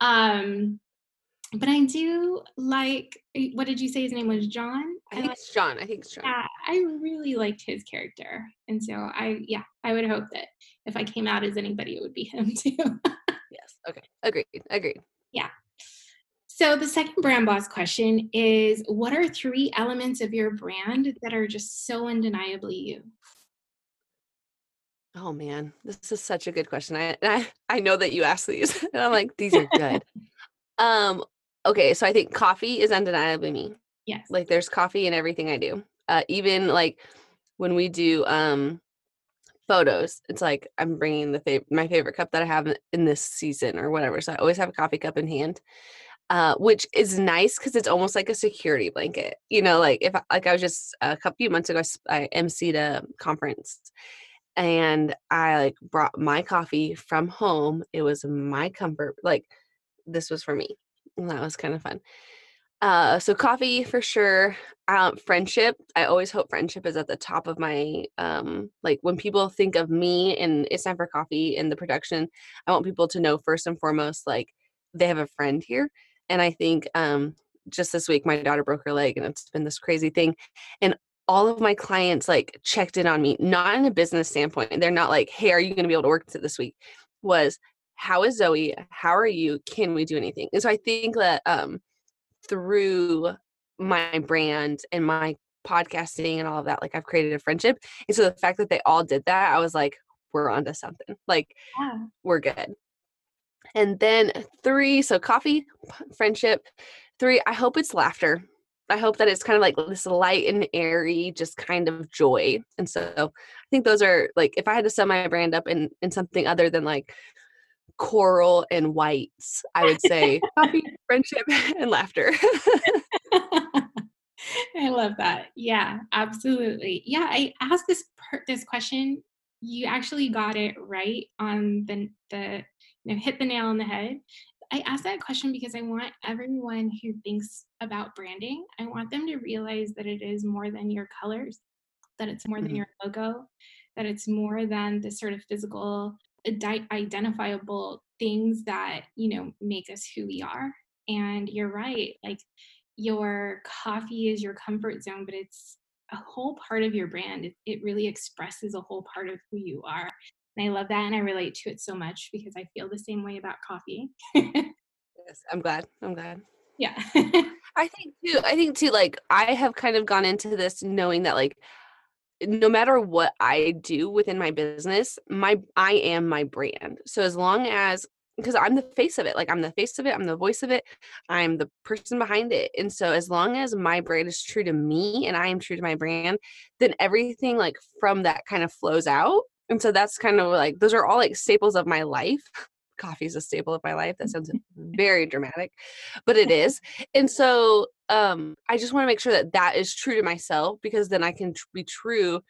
Um, 0.00 0.80
but 1.52 1.68
I 1.68 1.84
do 1.84 2.42
like 2.56 3.16
eh, 3.36 3.50
what 3.54 3.66
did 3.66 3.80
you 3.80 3.88
say 3.88 4.02
his 4.02 4.12
name 4.12 4.28
was 4.28 4.48
John? 4.48 4.96
I 5.12 5.16
think 5.16 5.32
it's 5.32 5.54
John. 5.54 5.78
I 5.78 5.86
think 5.86 6.00
it's 6.00 6.14
John. 6.14 6.24
Yeah, 6.24 6.46
I 6.66 6.78
really 7.00 7.36
liked 7.36 7.62
his 7.64 7.84
character. 7.84 8.44
And 8.68 8.82
so 8.82 8.94
I 8.94 9.40
yeah, 9.46 9.62
I 9.84 9.92
would 9.92 10.08
hope 10.08 10.24
that 10.32 10.48
if 10.86 10.96
I 10.96 11.04
came 11.04 11.26
out 11.26 11.44
as 11.44 11.56
anybody, 11.56 11.96
it 11.96 12.02
would 12.02 12.14
be 12.14 12.24
him 12.24 12.52
too. 12.58 12.76
yes. 13.50 13.76
Okay. 13.88 14.02
Agreed. 14.22 14.46
Agreed. 14.70 15.00
Yeah. 15.32 15.48
So, 16.58 16.74
the 16.74 16.88
second 16.88 17.20
brand 17.20 17.44
boss 17.44 17.68
question 17.68 18.30
is 18.32 18.82
What 18.86 19.12
are 19.12 19.28
three 19.28 19.70
elements 19.76 20.22
of 20.22 20.32
your 20.32 20.52
brand 20.52 21.14
that 21.20 21.34
are 21.34 21.46
just 21.46 21.86
so 21.86 22.08
undeniably 22.08 22.76
you? 22.76 23.02
Oh 25.14 25.34
man, 25.34 25.74
this 25.84 26.10
is 26.12 26.22
such 26.22 26.46
a 26.46 26.52
good 26.52 26.66
question. 26.66 26.96
I 26.96 27.18
I, 27.22 27.46
I 27.68 27.80
know 27.80 27.98
that 27.98 28.14
you 28.14 28.22
asked 28.22 28.46
these, 28.46 28.82
and 28.94 29.02
I'm 29.02 29.12
like, 29.12 29.36
these 29.36 29.52
are 29.52 29.66
good. 29.66 30.02
um, 30.78 31.22
okay, 31.66 31.92
so 31.92 32.06
I 32.06 32.14
think 32.14 32.32
coffee 32.32 32.80
is 32.80 32.90
undeniably 32.90 33.50
me. 33.50 33.74
Yes. 34.06 34.26
Like 34.30 34.48
there's 34.48 34.70
coffee 34.70 35.06
in 35.06 35.12
everything 35.12 35.50
I 35.50 35.58
do. 35.58 35.84
Uh, 36.08 36.22
even 36.28 36.68
like 36.68 36.98
when 37.58 37.74
we 37.74 37.90
do 37.90 38.24
um 38.24 38.80
photos, 39.68 40.22
it's 40.30 40.40
like 40.40 40.68
I'm 40.78 40.96
bringing 40.96 41.32
the 41.32 41.40
fav- 41.40 41.70
my 41.70 41.86
favorite 41.86 42.16
cup 42.16 42.30
that 42.32 42.42
I 42.42 42.46
have 42.46 42.74
in 42.94 43.04
this 43.04 43.20
season 43.20 43.78
or 43.78 43.90
whatever. 43.90 44.22
So 44.22 44.32
I 44.32 44.36
always 44.36 44.56
have 44.56 44.70
a 44.70 44.72
coffee 44.72 44.96
cup 44.96 45.18
in 45.18 45.28
hand 45.28 45.60
uh, 46.30 46.54
which 46.56 46.86
is 46.92 47.18
nice 47.18 47.58
because 47.58 47.76
it's 47.76 47.88
almost 47.88 48.14
like 48.14 48.28
a 48.28 48.34
security 48.34 48.90
blanket. 48.90 49.36
You 49.48 49.62
know, 49.62 49.78
like 49.78 49.98
if 50.02 50.14
like 50.32 50.46
I 50.46 50.52
was 50.52 50.60
just 50.60 50.96
a 51.00 51.16
couple 51.16 51.36
few 51.36 51.50
months 51.50 51.70
ago, 51.70 51.82
I 52.08 52.28
emceed 52.34 52.74
a 52.74 53.04
conference, 53.18 53.80
and 54.56 55.14
I 55.30 55.58
like 55.58 55.76
brought 55.80 56.18
my 56.18 56.42
coffee 56.42 56.94
from 56.94 57.28
home. 57.28 57.84
It 57.92 58.02
was 58.02 58.24
my 58.24 58.70
comfort. 58.70 59.16
Like 59.22 59.44
this 60.06 60.30
was 60.30 60.42
for 60.42 60.54
me. 60.54 60.76
That 61.16 61.40
was 61.40 61.56
kind 61.56 61.74
of 61.74 61.82
fun. 61.82 62.00
Uh, 62.82 63.18
so 63.18 63.34
coffee 63.34 63.84
for 63.84 64.02
sure. 64.02 64.56
Um, 64.88 65.16
friendship. 65.16 65.76
I 65.96 66.04
always 66.04 66.30
hope 66.30 66.50
friendship 66.50 66.86
is 66.86 66.96
at 66.96 67.08
the 67.08 67.16
top 67.16 67.46
of 67.46 67.58
my 67.58 68.04
um 68.18 68.70
like 68.82 68.98
when 69.02 69.16
people 69.16 69.48
think 69.48 69.76
of 69.76 69.90
me 69.90 70.36
and 70.36 70.68
it's 70.70 70.84
time 70.84 70.96
for 70.96 71.06
coffee 71.06 71.56
and 71.56 71.70
the 71.70 71.76
production, 71.76 72.28
I 72.66 72.72
want 72.72 72.84
people 72.84 73.08
to 73.08 73.20
know 73.20 73.38
first 73.38 73.66
and 73.66 73.78
foremost 73.78 74.26
like 74.26 74.48
they 74.94 75.08
have 75.08 75.18
a 75.18 75.26
friend 75.28 75.62
here 75.66 75.90
and 76.28 76.42
I 76.42 76.50
think 76.50 76.88
um, 76.94 77.34
just 77.68 77.92
this 77.92 78.08
week, 78.08 78.26
my 78.26 78.42
daughter 78.42 78.64
broke 78.64 78.82
her 78.84 78.92
leg, 78.92 79.16
and 79.16 79.26
it's 79.26 79.50
been 79.50 79.64
this 79.64 79.78
crazy 79.78 80.10
thing. 80.10 80.36
And 80.80 80.96
all 81.28 81.48
of 81.48 81.60
my 81.60 81.74
clients 81.74 82.28
like 82.28 82.60
checked 82.62 82.96
in 82.96 83.06
on 83.06 83.20
me, 83.20 83.36
not 83.40 83.74
in 83.74 83.84
a 83.84 83.90
business 83.90 84.28
standpoint. 84.28 84.80
They're 84.80 84.90
not 84.90 85.10
like, 85.10 85.30
"Hey, 85.30 85.52
are 85.52 85.60
you 85.60 85.74
going 85.74 85.84
to 85.84 85.88
be 85.88 85.94
able 85.94 86.02
to 86.02 86.08
work 86.08 86.26
this 86.26 86.58
week?" 86.58 86.74
Was 87.22 87.58
how 87.96 88.24
is 88.24 88.36
Zoe? 88.36 88.74
How 88.90 89.16
are 89.16 89.26
you? 89.26 89.58
Can 89.66 89.94
we 89.94 90.04
do 90.04 90.16
anything? 90.16 90.48
And 90.52 90.62
so 90.62 90.68
I 90.68 90.76
think 90.76 91.16
that 91.16 91.42
um, 91.46 91.80
through 92.48 93.34
my 93.78 94.18
brand 94.20 94.80
and 94.92 95.04
my 95.04 95.36
podcasting 95.66 96.38
and 96.38 96.46
all 96.46 96.60
of 96.60 96.66
that, 96.66 96.80
like 96.82 96.94
I've 96.94 97.04
created 97.04 97.32
a 97.32 97.38
friendship. 97.38 97.78
And 98.08 98.14
so 98.16 98.24
the 98.24 98.32
fact 98.32 98.58
that 98.58 98.70
they 98.70 98.80
all 98.86 99.02
did 99.02 99.24
that, 99.26 99.54
I 99.54 99.58
was 99.58 99.74
like, 99.74 99.96
we're 100.32 100.50
onto 100.50 100.74
something. 100.74 101.16
Like 101.26 101.54
Yeah. 101.78 102.06
we're 102.22 102.40
good. 102.40 102.74
And 103.74 103.98
then 103.98 104.32
three, 104.62 105.02
so 105.02 105.18
coffee, 105.18 105.66
friendship. 106.16 106.66
Three, 107.18 107.40
I 107.46 107.52
hope 107.52 107.76
it's 107.76 107.94
laughter. 107.94 108.42
I 108.88 108.98
hope 108.98 109.16
that 109.16 109.28
it's 109.28 109.42
kind 109.42 109.56
of 109.56 109.60
like 109.60 109.74
this 109.88 110.06
light 110.06 110.46
and 110.46 110.68
airy, 110.72 111.32
just 111.36 111.56
kind 111.56 111.88
of 111.88 112.10
joy. 112.10 112.62
And 112.78 112.88
so 112.88 113.12
I 113.16 113.68
think 113.70 113.84
those 113.84 114.02
are 114.02 114.30
like 114.36 114.54
if 114.56 114.68
I 114.68 114.74
had 114.74 114.84
to 114.84 114.90
sum 114.90 115.08
my 115.08 115.26
brand 115.26 115.54
up 115.54 115.66
in 115.66 115.90
in 116.02 116.10
something 116.10 116.46
other 116.46 116.70
than 116.70 116.84
like 116.84 117.12
coral 117.96 118.64
and 118.70 118.94
whites, 118.94 119.64
I 119.74 119.84
would 119.84 120.00
say 120.00 120.40
coffee, 120.58 120.82
friendship 121.06 121.42
and 121.78 121.90
laughter. 121.90 122.32
I 123.32 124.90
love 124.90 125.12
that. 125.18 125.46
Yeah, 125.56 126.00
absolutely. 126.12 127.02
Yeah, 127.06 127.26
I 127.28 127.52
asked 127.60 127.86
this 127.88 128.04
per- 128.16 128.44
this 128.46 128.64
question. 128.64 129.22
You 129.62 129.86
actually 129.86 130.28
got 130.28 130.56
it 130.56 130.76
right 130.78 131.26
on 131.38 131.86
the 131.86 132.10
the 132.30 132.64
you 133.06 133.14
know 133.14 133.20
hit 133.20 133.38
the 133.38 133.44
nail 133.44 133.66
on 133.66 133.78
the 133.78 133.84
head. 133.84 134.18
I 134.72 134.80
ask 134.80 135.04
that 135.04 135.20
question 135.20 135.52
because 135.52 135.76
I 135.76 135.80
want 135.82 136.12
everyone 136.24 136.90
who 137.00 137.14
thinks 137.22 137.66
about 137.80 138.16
branding, 138.16 138.66
I 138.80 138.86
want 138.86 139.10
them 139.10 139.26
to 139.28 139.36
realize 139.36 139.92
that 139.96 140.06
it 140.06 140.22
is 140.22 140.44
more 140.44 140.72
than 140.72 140.90
your 140.90 141.08
colors, 141.20 141.60
that 142.18 142.28
it's 142.28 142.48
more 142.48 142.60
than 142.60 142.72
Mhm. 142.72 142.76
your 142.78 142.88
logo, 143.04 143.48
that 143.94 144.06
it's 144.06 144.26
more 144.26 144.66
than 144.66 145.00
the 145.00 145.10
sort 145.12 145.32
of 145.32 145.44
physical 145.44 146.16
identifiable 146.92 148.04
things 148.18 148.64
that, 148.64 149.06
you 149.14 149.28
know, 149.28 149.52
make 149.60 149.88
us 149.90 150.04
who 150.16 150.26
we 150.26 150.42
are. 150.42 150.74
And 151.08 151.48
you're 151.48 151.72
right, 151.72 152.16
like 152.24 152.40
your 152.96 153.62
coffee 153.64 154.30
is 154.30 154.42
your 154.42 154.54
comfort 154.54 155.02
zone, 155.04 155.24
but 155.24 155.34
it's 155.34 155.78
a 156.12 156.16
whole 156.16 156.56
part 156.56 156.82
of 156.82 156.94
your 156.94 157.06
brand. 157.08 157.44
It, 157.44 157.54
it 157.66 157.82
really 157.82 158.06
expresses 158.06 158.74
a 158.74 158.80
whole 158.80 159.04
part 159.12 159.28
of 159.28 159.38
who 159.50 159.58
you 159.58 159.82
are. 159.82 160.10
And 160.56 160.68
I 160.68 160.72
love 160.72 160.88
that 160.88 161.04
and 161.04 161.14
I 161.14 161.18
relate 161.18 161.54
to 161.56 161.70
it 161.70 161.80
so 161.80 161.94
much 161.94 162.30
because 162.32 162.54
I 162.56 162.66
feel 162.74 162.88
the 162.88 162.98
same 162.98 163.22
way 163.22 163.36
about 163.38 163.56
coffee. 163.66 164.10
Yes, 165.26 165.40
I'm 165.50 165.60
glad. 165.60 165.86
I'm 166.02 166.14
glad. 166.14 166.40
yeah. 166.78 166.94
I 167.76 167.88
think 167.88 168.14
too. 168.24 168.38
I 168.44 168.54
think 168.54 168.78
too. 168.78 168.90
Like 168.90 169.18
I 169.28 169.54
have 169.54 169.74
kind 169.74 169.96
of 169.96 170.06
gone 170.06 170.24
into 170.24 170.56
this 170.56 170.82
knowing 170.82 171.24
that 171.24 171.34
like 171.34 171.56
no 172.42 172.68
matter 172.68 173.00
what 173.00 173.32
I 173.40 173.72
do 173.80 174.08
within 174.08 174.38
my 174.38 174.50
business, 174.50 175.18
my 175.28 175.60
I 175.76 175.94
am 175.94 176.28
my 176.28 176.44
brand. 176.44 176.98
So 177.06 177.22
as 177.22 177.36
long 177.36 177.66
as 177.66 178.06
because 178.36 178.54
I'm 178.54 178.74
the 178.74 178.82
face 178.82 179.18
of 179.18 179.26
it, 179.26 179.34
like 179.34 179.50
I'm 179.50 179.62
the 179.62 179.72
face 179.72 179.98
of 179.98 180.06
it, 180.06 180.14
I'm 180.14 180.24
the 180.24 180.36
voice 180.36 180.62
of 180.62 180.70
it, 180.70 180.84
I'm 181.28 181.56
the 181.56 181.70
person 181.84 182.18
behind 182.18 182.52
it. 182.52 182.70
And 182.76 182.92
so 182.92 183.12
as 183.12 183.30
long 183.30 183.56
as 183.56 183.74
my 183.74 184.00
brand 184.00 184.28
is 184.28 184.42
true 184.42 184.62
to 184.62 184.72
me 184.72 185.26
and 185.26 185.36
I 185.36 185.46
am 185.46 185.58
true 185.58 185.76
to 185.76 185.82
my 185.82 185.94
brand, 185.94 186.38
then 186.78 186.94
everything 187.00 187.56
like 187.56 187.76
from 187.98 188.24
that 188.24 188.42
kind 188.46 188.62
of 188.62 188.72
flows 188.72 189.06
out. 189.06 189.42
And 189.68 189.80
so 189.82 189.92
that's 189.92 190.18
kind 190.18 190.40
of 190.40 190.48
like 190.52 190.78
those 190.78 190.94
are 190.94 191.04
all 191.06 191.18
like 191.18 191.36
staples 191.36 191.76
of 191.76 191.86
my 191.86 192.02
life. 192.02 192.42
Coffee 192.98 193.26
is 193.26 193.36
a 193.36 193.42
staple 193.42 193.74
of 193.74 193.84
my 193.84 193.92
life. 193.92 194.16
That 194.18 194.30
sounds 194.30 194.50
very 194.76 195.26
dramatic, 195.26 195.72
but 196.24 196.36
it 196.36 196.50
is. 196.50 196.80
And 197.14 197.30
so 197.30 197.88
um 198.08 198.54
I 198.68 198.78
just 198.78 198.92
want 198.92 199.02
to 199.02 199.06
make 199.06 199.20
sure 199.20 199.32
that 199.32 199.52
that 199.52 199.76
is 199.76 199.94
true 199.94 200.16
to 200.16 200.22
myself 200.22 200.78
because 200.82 201.08
then 201.08 201.22
I 201.22 201.32
can 201.32 201.52
tr- 201.52 201.66
be 201.74 201.84
true 201.84 202.40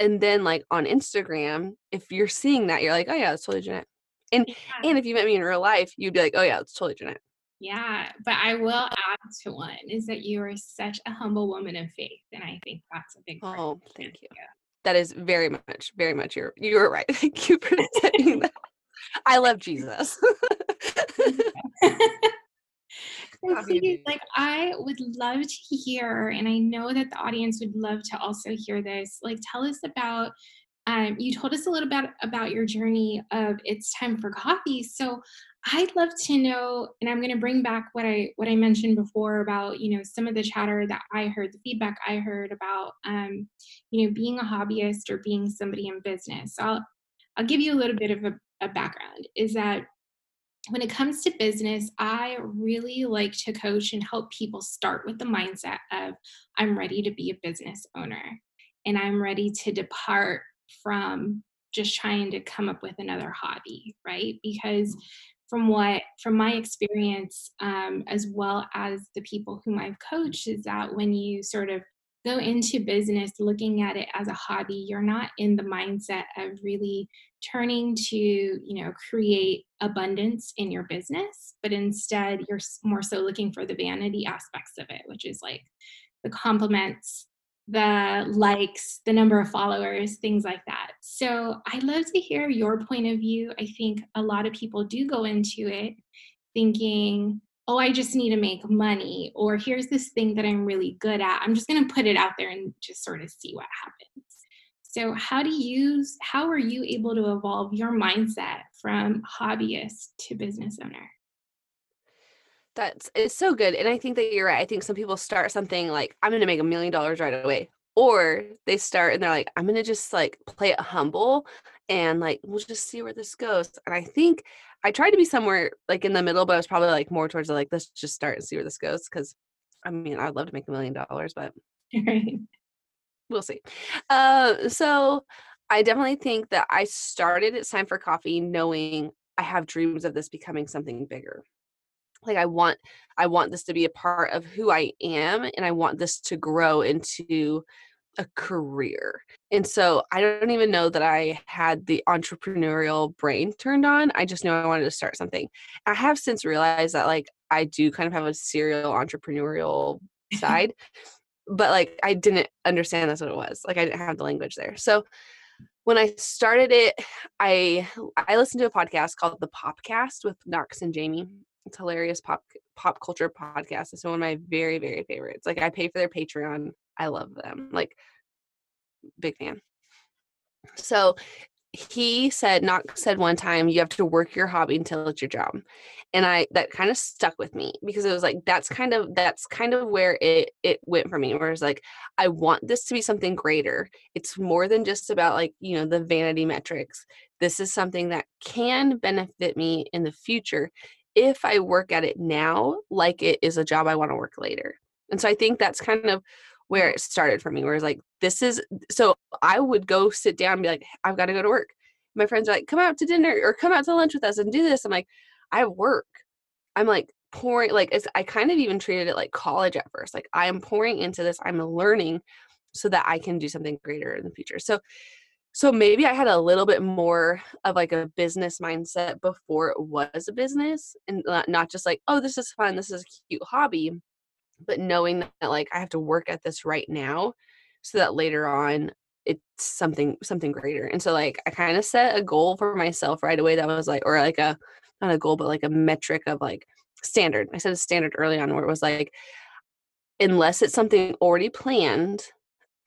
and 0.00 0.20
then 0.20 0.42
like 0.42 0.64
on 0.70 0.86
Instagram, 0.86 1.74
if 1.92 2.10
you're 2.10 2.26
seeing 2.26 2.66
that, 2.66 2.82
you're 2.82 2.92
like, 2.92 3.08
oh 3.08 3.14
yeah, 3.14 3.32
it's 3.32 3.44
totally 3.44 3.62
Jeanette. 3.62 3.86
And 4.32 4.44
Yeah. 4.48 4.54
and 4.88 4.98
if 4.98 5.06
you 5.06 5.14
met 5.14 5.26
me 5.26 5.36
in 5.36 5.42
real 5.42 5.60
life, 5.60 5.92
you'd 5.96 6.14
be 6.14 6.20
like, 6.20 6.34
oh 6.34 6.42
yeah, 6.42 6.60
it's 6.60 6.72
totally 6.72 6.94
Jeanette. 6.94 7.20
Yeah, 7.60 8.10
but 8.24 8.34
I 8.34 8.56
will 8.56 8.72
add 8.72 9.18
to 9.42 9.52
one 9.52 9.76
is 9.88 10.06
that 10.06 10.22
you 10.22 10.42
are 10.42 10.56
such 10.56 11.00
a 11.06 11.12
humble 11.12 11.48
woman 11.48 11.76
of 11.76 11.86
faith, 11.96 12.20
and 12.32 12.42
I 12.42 12.58
think 12.64 12.82
that's 12.92 13.14
a 13.16 13.20
big 13.26 13.40
part. 13.40 13.58
Oh, 13.58 13.80
thank 13.96 14.20
you. 14.20 14.28
That 14.84 14.96
is 14.96 15.12
very 15.12 15.48
much, 15.48 15.92
very 15.96 16.14
much 16.14 16.36
your 16.36 16.52
you 16.56 16.76
were 16.76 16.90
right. 16.90 17.06
Thank 17.10 17.48
you 17.48 17.58
for 17.60 17.76
saying 18.00 18.40
that. 18.40 18.52
I 19.26 19.38
love 19.38 19.58
Jesus. 19.58 20.18
Coffee 23.46 24.02
like 24.06 24.20
I 24.36 24.72
would 24.76 24.98
love 25.16 25.42
to 25.42 25.76
hear, 25.76 26.28
and 26.28 26.48
I 26.48 26.58
know 26.58 26.92
that 26.92 27.10
the 27.10 27.16
audience 27.16 27.58
would 27.60 27.74
love 27.74 28.00
to 28.10 28.18
also 28.18 28.50
hear 28.54 28.82
this. 28.82 29.18
Like, 29.22 29.38
tell 29.50 29.64
us 29.64 29.78
about. 29.84 30.32
Um, 30.86 31.16
you 31.18 31.34
told 31.34 31.54
us 31.54 31.66
a 31.66 31.70
little 31.70 31.88
bit 31.88 32.10
about 32.22 32.50
your 32.50 32.66
journey 32.66 33.22
of 33.30 33.56
it's 33.64 33.90
time 33.98 34.18
for 34.18 34.30
coffee. 34.30 34.82
So 34.82 35.22
I'd 35.72 35.96
love 35.96 36.10
to 36.24 36.36
know, 36.36 36.88
and 37.00 37.08
I'm 37.08 37.20
going 37.20 37.32
to 37.32 37.38
bring 37.38 37.62
back 37.62 37.88
what 37.94 38.04
I 38.04 38.30
what 38.36 38.48
I 38.48 38.54
mentioned 38.54 38.96
before 38.96 39.40
about 39.40 39.80
you 39.80 39.96
know 39.96 40.02
some 40.02 40.26
of 40.26 40.34
the 40.34 40.42
chatter 40.42 40.86
that 40.86 41.02
I 41.12 41.28
heard, 41.28 41.52
the 41.52 41.60
feedback 41.64 41.98
I 42.06 42.16
heard 42.16 42.52
about 42.52 42.92
um, 43.06 43.48
you 43.90 44.06
know 44.06 44.12
being 44.12 44.38
a 44.38 44.44
hobbyist 44.44 45.08
or 45.10 45.18
being 45.24 45.48
somebody 45.48 45.88
in 45.88 46.00
business. 46.00 46.56
So 46.56 46.64
I'll 46.64 46.86
I'll 47.36 47.46
give 47.46 47.60
you 47.60 47.72
a 47.72 47.80
little 47.80 47.96
bit 47.96 48.10
of 48.10 48.24
a, 48.24 48.34
a 48.60 48.68
background. 48.68 49.26
Is 49.36 49.54
that 49.54 49.86
when 50.70 50.82
it 50.82 50.90
comes 50.90 51.22
to 51.22 51.32
business, 51.38 51.90
I 51.98 52.38
really 52.40 53.04
like 53.04 53.32
to 53.44 53.52
coach 53.52 53.92
and 53.92 54.02
help 54.02 54.30
people 54.30 54.62
start 54.62 55.02
with 55.06 55.18
the 55.18 55.24
mindset 55.24 55.78
of 55.92 56.14
I'm 56.58 56.78
ready 56.78 57.02
to 57.02 57.10
be 57.10 57.30
a 57.30 57.46
business 57.46 57.86
owner 57.94 58.40
and 58.86 58.96
I'm 58.96 59.22
ready 59.22 59.50
to 59.50 59.72
depart 59.72 60.42
from 60.82 61.42
just 61.74 61.96
trying 61.96 62.30
to 62.30 62.40
come 62.40 62.68
up 62.68 62.82
with 62.82 62.94
another 62.98 63.30
hobby, 63.30 63.94
right? 64.06 64.36
Because 64.42 64.96
from 65.54 65.68
what 65.68 66.02
from 66.20 66.36
my 66.36 66.54
experience 66.54 67.52
um, 67.60 68.02
as 68.08 68.26
well 68.34 68.66
as 68.74 69.02
the 69.14 69.20
people 69.20 69.62
whom 69.64 69.78
i've 69.78 69.96
coached 70.00 70.48
is 70.48 70.64
that 70.64 70.92
when 70.92 71.12
you 71.12 71.44
sort 71.44 71.70
of 71.70 71.80
go 72.26 72.38
into 72.38 72.84
business 72.84 73.30
looking 73.38 73.80
at 73.80 73.96
it 73.96 74.08
as 74.14 74.26
a 74.26 74.32
hobby 74.34 74.84
you're 74.88 75.00
not 75.00 75.30
in 75.38 75.54
the 75.54 75.62
mindset 75.62 76.24
of 76.38 76.58
really 76.64 77.08
turning 77.52 77.94
to 77.94 78.16
you 78.16 78.82
know 78.82 78.90
create 79.08 79.64
abundance 79.80 80.52
in 80.56 80.72
your 80.72 80.82
business 80.88 81.54
but 81.62 81.72
instead 81.72 82.40
you're 82.48 82.58
more 82.82 83.02
so 83.02 83.18
looking 83.18 83.52
for 83.52 83.64
the 83.64 83.76
vanity 83.76 84.26
aspects 84.26 84.72
of 84.80 84.86
it 84.88 85.02
which 85.06 85.24
is 85.24 85.38
like 85.40 85.62
the 86.24 86.30
compliments 86.30 87.28
the 87.68 88.26
likes 88.28 89.00
the 89.06 89.12
number 89.12 89.40
of 89.40 89.50
followers 89.50 90.16
things 90.16 90.44
like 90.44 90.62
that. 90.66 90.92
So 91.00 91.60
i'd 91.72 91.82
love 91.82 92.04
to 92.12 92.20
hear 92.20 92.48
your 92.48 92.84
point 92.84 93.06
of 93.06 93.18
view. 93.18 93.52
I 93.58 93.66
think 93.78 94.02
a 94.14 94.22
lot 94.22 94.46
of 94.46 94.52
people 94.52 94.84
do 94.84 95.06
go 95.06 95.24
into 95.24 95.68
it 95.68 95.94
thinking 96.52 97.40
oh 97.66 97.78
i 97.78 97.90
just 97.90 98.14
need 98.14 98.30
to 98.30 98.36
make 98.36 98.68
money 98.68 99.32
or 99.34 99.56
here's 99.56 99.86
this 99.86 100.10
thing 100.10 100.34
that 100.34 100.44
i'm 100.44 100.64
really 100.64 100.96
good 101.00 101.20
at. 101.20 101.40
I'm 101.42 101.54
just 101.54 101.66
going 101.66 101.86
to 101.86 101.94
put 101.94 102.06
it 102.06 102.16
out 102.16 102.32
there 102.38 102.50
and 102.50 102.74
just 102.82 103.02
sort 103.02 103.22
of 103.22 103.30
see 103.30 103.54
what 103.54 103.66
happens. 103.82 104.24
So 104.82 105.12
how 105.14 105.42
do 105.42 105.52
you 105.52 106.04
how 106.20 106.48
are 106.48 106.58
you 106.58 106.84
able 106.84 107.14
to 107.14 107.32
evolve 107.32 107.72
your 107.74 107.90
mindset 107.90 108.60
from 108.80 109.22
hobbyist 109.40 110.10
to 110.20 110.34
business 110.34 110.78
owner 110.84 111.10
That's 112.76 113.10
it's 113.14 113.36
so 113.36 113.54
good. 113.54 113.74
And 113.74 113.88
I 113.88 113.98
think 113.98 114.16
that 114.16 114.32
you're 114.32 114.46
right. 114.46 114.60
I 114.60 114.64
think 114.64 114.82
some 114.82 114.96
people 114.96 115.16
start 115.16 115.52
something 115.52 115.88
like, 115.88 116.16
I'm 116.22 116.32
gonna 116.32 116.46
make 116.46 116.60
a 116.60 116.64
million 116.64 116.92
dollars 116.92 117.20
right 117.20 117.44
away. 117.44 117.68
Or 117.96 118.44
they 118.66 118.76
start 118.76 119.14
and 119.14 119.22
they're 119.22 119.30
like, 119.30 119.50
I'm 119.56 119.66
gonna 119.66 119.82
just 119.84 120.12
like 120.12 120.38
play 120.46 120.70
it 120.70 120.80
humble 120.80 121.46
and 121.88 122.18
like 122.20 122.40
we'll 122.42 122.58
just 122.58 122.88
see 122.88 123.02
where 123.02 123.12
this 123.12 123.34
goes. 123.36 123.70
And 123.86 123.94
I 123.94 124.02
think 124.02 124.44
I 124.82 124.90
tried 124.90 125.10
to 125.10 125.16
be 125.16 125.24
somewhere 125.24 125.72
like 125.88 126.04
in 126.04 126.12
the 126.12 126.22
middle, 126.22 126.46
but 126.46 126.54
I 126.54 126.56
was 126.56 126.66
probably 126.66 126.88
like 126.90 127.10
more 127.10 127.28
towards 127.28 127.48
the, 127.48 127.54
like, 127.54 127.68
let's 127.72 127.86
just 127.90 128.14
start 128.14 128.36
and 128.36 128.44
see 128.44 128.56
where 128.56 128.64
this 128.64 128.78
goes. 128.78 129.08
Cause 129.08 129.34
I 129.84 129.90
mean, 129.90 130.18
I'd 130.18 130.34
love 130.34 130.46
to 130.48 130.54
make 130.54 130.66
a 130.68 130.70
million 130.72 130.94
dollars, 130.94 131.34
but 131.34 131.52
right 131.94 132.38
we'll 133.30 133.42
see. 133.42 133.60
Uh, 134.10 134.68
so 134.68 135.24
I 135.70 135.82
definitely 135.82 136.16
think 136.16 136.50
that 136.50 136.66
I 136.70 136.84
started 136.84 137.54
It's 137.54 137.70
Time 137.70 137.86
for 137.86 137.98
Coffee 137.98 138.40
knowing 138.40 139.10
I 139.38 139.42
have 139.42 139.66
dreams 139.66 140.04
of 140.04 140.14
this 140.14 140.28
becoming 140.28 140.68
something 140.68 141.06
bigger. 141.06 141.44
Like 142.26 142.36
I 142.36 142.46
want 142.46 142.78
I 143.16 143.26
want 143.26 143.50
this 143.50 143.64
to 143.64 143.74
be 143.74 143.84
a 143.84 143.90
part 143.90 144.32
of 144.32 144.44
who 144.44 144.70
I 144.70 144.92
am 145.02 145.44
and 145.44 145.64
I 145.64 145.70
want 145.70 145.98
this 145.98 146.20
to 146.22 146.36
grow 146.36 146.82
into 146.82 147.64
a 148.18 148.26
career. 148.36 149.22
And 149.50 149.66
so 149.66 150.02
I 150.12 150.20
don't 150.20 150.50
even 150.50 150.70
know 150.70 150.88
that 150.88 151.02
I 151.02 151.40
had 151.46 151.86
the 151.86 152.02
entrepreneurial 152.08 153.16
brain 153.16 153.52
turned 153.52 153.84
on. 153.84 154.12
I 154.14 154.24
just 154.24 154.44
knew 154.44 154.52
I 154.52 154.66
wanted 154.66 154.84
to 154.84 154.90
start 154.90 155.16
something. 155.16 155.48
I 155.84 155.94
have 155.94 156.18
since 156.18 156.44
realized 156.44 156.94
that 156.94 157.06
like 157.06 157.28
I 157.50 157.64
do 157.64 157.90
kind 157.90 158.06
of 158.06 158.12
have 158.12 158.26
a 158.26 158.34
serial 158.34 158.92
entrepreneurial 158.92 160.00
side 160.34 160.74
but 161.46 161.70
like 161.70 161.98
I 162.02 162.14
didn't 162.14 162.48
understand 162.64 163.10
that's 163.10 163.20
what 163.20 163.30
it 163.30 163.36
was. 163.36 163.62
Like 163.66 163.76
I 163.76 163.84
didn't 163.84 163.98
have 163.98 164.16
the 164.16 164.24
language 164.24 164.54
there. 164.54 164.76
So 164.76 165.04
when 165.84 165.98
I 165.98 166.14
started 166.16 166.72
it, 166.72 166.94
I 167.38 167.88
I 168.16 168.36
listened 168.36 168.60
to 168.60 168.66
a 168.66 168.70
podcast 168.70 169.16
called 169.16 169.38
The 169.40 169.48
Popcast 169.48 170.24
with 170.24 170.36
Knox 170.46 170.82
and 170.82 170.94
Jamie. 170.94 171.28
It's 171.66 171.76
hilarious 171.76 172.20
pop 172.20 172.42
pop 172.76 172.98
culture 173.00 173.30
podcast. 173.30 173.92
It's 173.92 174.04
one 174.04 174.14
of 174.14 174.20
my 174.20 174.38
very 174.48 174.78
very 174.78 175.04
favorites. 175.04 175.46
Like 175.46 175.60
I 175.60 175.70
pay 175.70 175.88
for 175.88 175.98
their 175.98 176.08
Patreon. 176.08 176.70
I 176.98 177.08
love 177.08 177.34
them. 177.34 177.70
Like 177.72 177.96
big 179.18 179.36
fan. 179.36 179.60
So 180.76 181.16
he 181.74 182.30
said 182.30 182.62
Knox 182.62 183.02
said 183.02 183.18
one 183.18 183.34
time 183.34 183.68
you 183.68 183.80
have 183.80 183.88
to 183.90 184.04
work 184.04 184.36
your 184.36 184.46
hobby 184.46 184.76
until 184.76 185.08
it's 185.08 185.20
your 185.20 185.28
job 185.28 185.60
and 186.12 186.24
i 186.24 186.46
that 186.52 186.70
kind 186.70 186.88
of 186.88 186.96
stuck 186.96 187.34
with 187.36 187.52
me 187.52 187.72
because 187.84 188.04
it 188.04 188.12
was 188.12 188.22
like 188.22 188.36
that's 188.46 188.68
kind 188.68 188.94
of 188.94 189.12
that's 189.14 189.44
kind 189.46 189.74
of 189.74 189.88
where 189.88 190.16
it 190.22 190.50
it 190.62 190.78
went 190.86 191.10
for 191.10 191.18
me 191.18 191.34
where 191.34 191.50
it's 191.50 191.60
like 191.60 191.82
i 192.16 192.28
want 192.28 192.66
this 192.66 192.84
to 192.84 192.94
be 192.94 193.02
something 193.02 193.34
greater 193.34 193.88
it's 194.14 194.38
more 194.38 194.68
than 194.68 194.84
just 194.84 195.10
about 195.10 195.34
like 195.34 195.52
you 195.58 195.76
know 195.76 195.84
the 195.84 196.02
vanity 196.02 196.44
metrics 196.44 197.04
this 197.40 197.58
is 197.58 197.74
something 197.74 198.10
that 198.10 198.24
can 198.44 198.96
benefit 198.96 199.56
me 199.56 199.84
in 199.92 200.04
the 200.04 200.12
future 200.12 200.70
if 201.14 201.44
i 201.44 201.58
work 201.58 201.92
at 201.92 202.04
it 202.04 202.18
now 202.18 202.76
like 202.90 203.22
it 203.22 203.38
is 203.42 203.56
a 203.56 203.64
job 203.64 203.86
i 203.86 203.94
want 203.94 204.10
to 204.10 204.16
work 204.16 204.34
later. 204.38 204.76
And 205.10 205.20
so 205.20 205.28
i 205.28 205.34
think 205.34 205.58
that's 205.58 205.80
kind 205.80 206.06
of 206.06 206.22
where 206.68 206.90
it 206.90 207.00
started 207.00 207.42
for 207.42 207.50
me 207.50 207.62
where 207.62 207.74
it's 207.74 207.84
like 207.84 208.00
this 208.20 208.42
is 208.42 208.62
so 208.90 209.14
i 209.42 209.60
would 209.60 209.86
go 209.86 210.10
sit 210.10 210.36
down 210.36 210.54
and 210.54 210.62
be 210.62 210.68
like 210.68 210.84
i've 211.04 211.16
got 211.16 211.26
to 211.26 211.32
go 211.32 211.42
to 211.42 211.48
work. 211.48 211.70
My 212.14 212.26
friends 212.26 212.48
are 212.48 212.52
like 212.52 212.66
come 212.66 212.78
out 212.78 212.98
to 212.98 213.06
dinner 213.06 213.36
or 213.42 213.54
come 213.54 213.72
out 213.72 213.84
to 213.86 213.94
lunch 213.94 214.14
with 214.14 214.24
us 214.24 214.38
and 214.38 214.52
do 214.52 214.62
this. 214.62 214.84
I'm 214.84 214.90
like 214.90 215.08
i 215.52 215.64
work. 215.66 216.06
I'm 216.76 216.86
like 216.86 217.10
pouring 217.32 217.72
like 217.72 217.88
it's 217.92 218.06
i 218.14 218.22
kind 218.22 218.50
of 218.50 218.58
even 218.58 218.78
treated 218.78 219.08
it 219.08 219.16
like 219.16 219.32
college 219.32 219.76
at 219.76 219.90
first 219.90 220.14
like 220.14 220.28
i 220.32 220.46
am 220.46 220.60
pouring 220.60 220.98
into 220.98 221.24
this 221.24 221.36
i'm 221.42 221.60
learning 221.60 222.20
so 222.74 222.88
that 222.88 223.04
i 223.08 223.18
can 223.18 223.38
do 223.38 223.48
something 223.48 223.78
greater 223.82 224.14
in 224.14 224.24
the 224.24 224.30
future. 224.30 224.58
So 224.58 224.78
so 225.54 225.72
maybe 225.72 226.04
i 226.04 226.12
had 226.12 226.26
a 226.28 226.38
little 226.38 226.66
bit 226.66 226.82
more 226.82 227.40
of 227.64 227.74
like 227.74 227.92
a 227.92 228.10
business 228.16 228.58
mindset 228.58 229.20
before 229.22 229.70
it 229.70 229.80
was 229.80 230.28
a 230.28 230.32
business 230.32 230.94
and 231.08 231.24
not 231.48 231.70
just 231.70 231.86
like 231.86 232.00
oh 232.08 232.20
this 232.20 232.36
is 232.36 232.52
fun 232.52 232.76
this 232.76 232.90
is 232.90 233.02
a 233.02 233.28
cute 233.28 233.42
hobby 233.44 233.92
but 234.66 234.78
knowing 234.78 235.20
that 235.20 235.50
like 235.50 235.68
I 235.72 235.78
have 235.78 235.90
to 235.90 235.98
work 235.98 236.28
at 236.28 236.42
this 236.42 236.64
right 236.64 236.86
now 236.88 237.34
so 237.82 237.98
that 237.98 238.14
later 238.14 238.46
on 238.46 238.90
it's 239.26 239.40
something 239.58 240.16
something 240.22 240.52
greater. 240.52 240.86
And 240.86 241.02
so 241.02 241.12
like 241.12 241.40
I 241.46 241.50
kind 241.50 241.76
of 241.76 241.84
set 241.84 242.16
a 242.16 242.22
goal 242.22 242.56
for 242.56 242.76
myself 242.76 243.22
right 243.22 243.38
away 243.38 243.56
that 243.56 243.66
was 243.66 243.88
like 243.88 244.02
or 244.04 244.18
like 244.18 244.38
a 244.38 244.58
not 245.00 245.12
a 245.12 245.18
goal 245.18 245.36
but 245.36 245.48
like 245.48 245.62
a 245.62 245.68
metric 245.68 246.22
of 246.26 246.40
like 246.40 246.66
standard. 247.02 247.48
I 247.54 247.58
said 247.58 247.72
a 247.72 247.76
standard 247.76 248.14
early 248.18 248.38
on 248.38 248.54
where 248.54 248.64
it 248.64 248.68
was 248.68 248.82
like 248.82 249.12
unless 250.20 250.62
it's 250.62 250.74
something 250.74 251.14
already 251.14 251.48
planned 251.48 252.28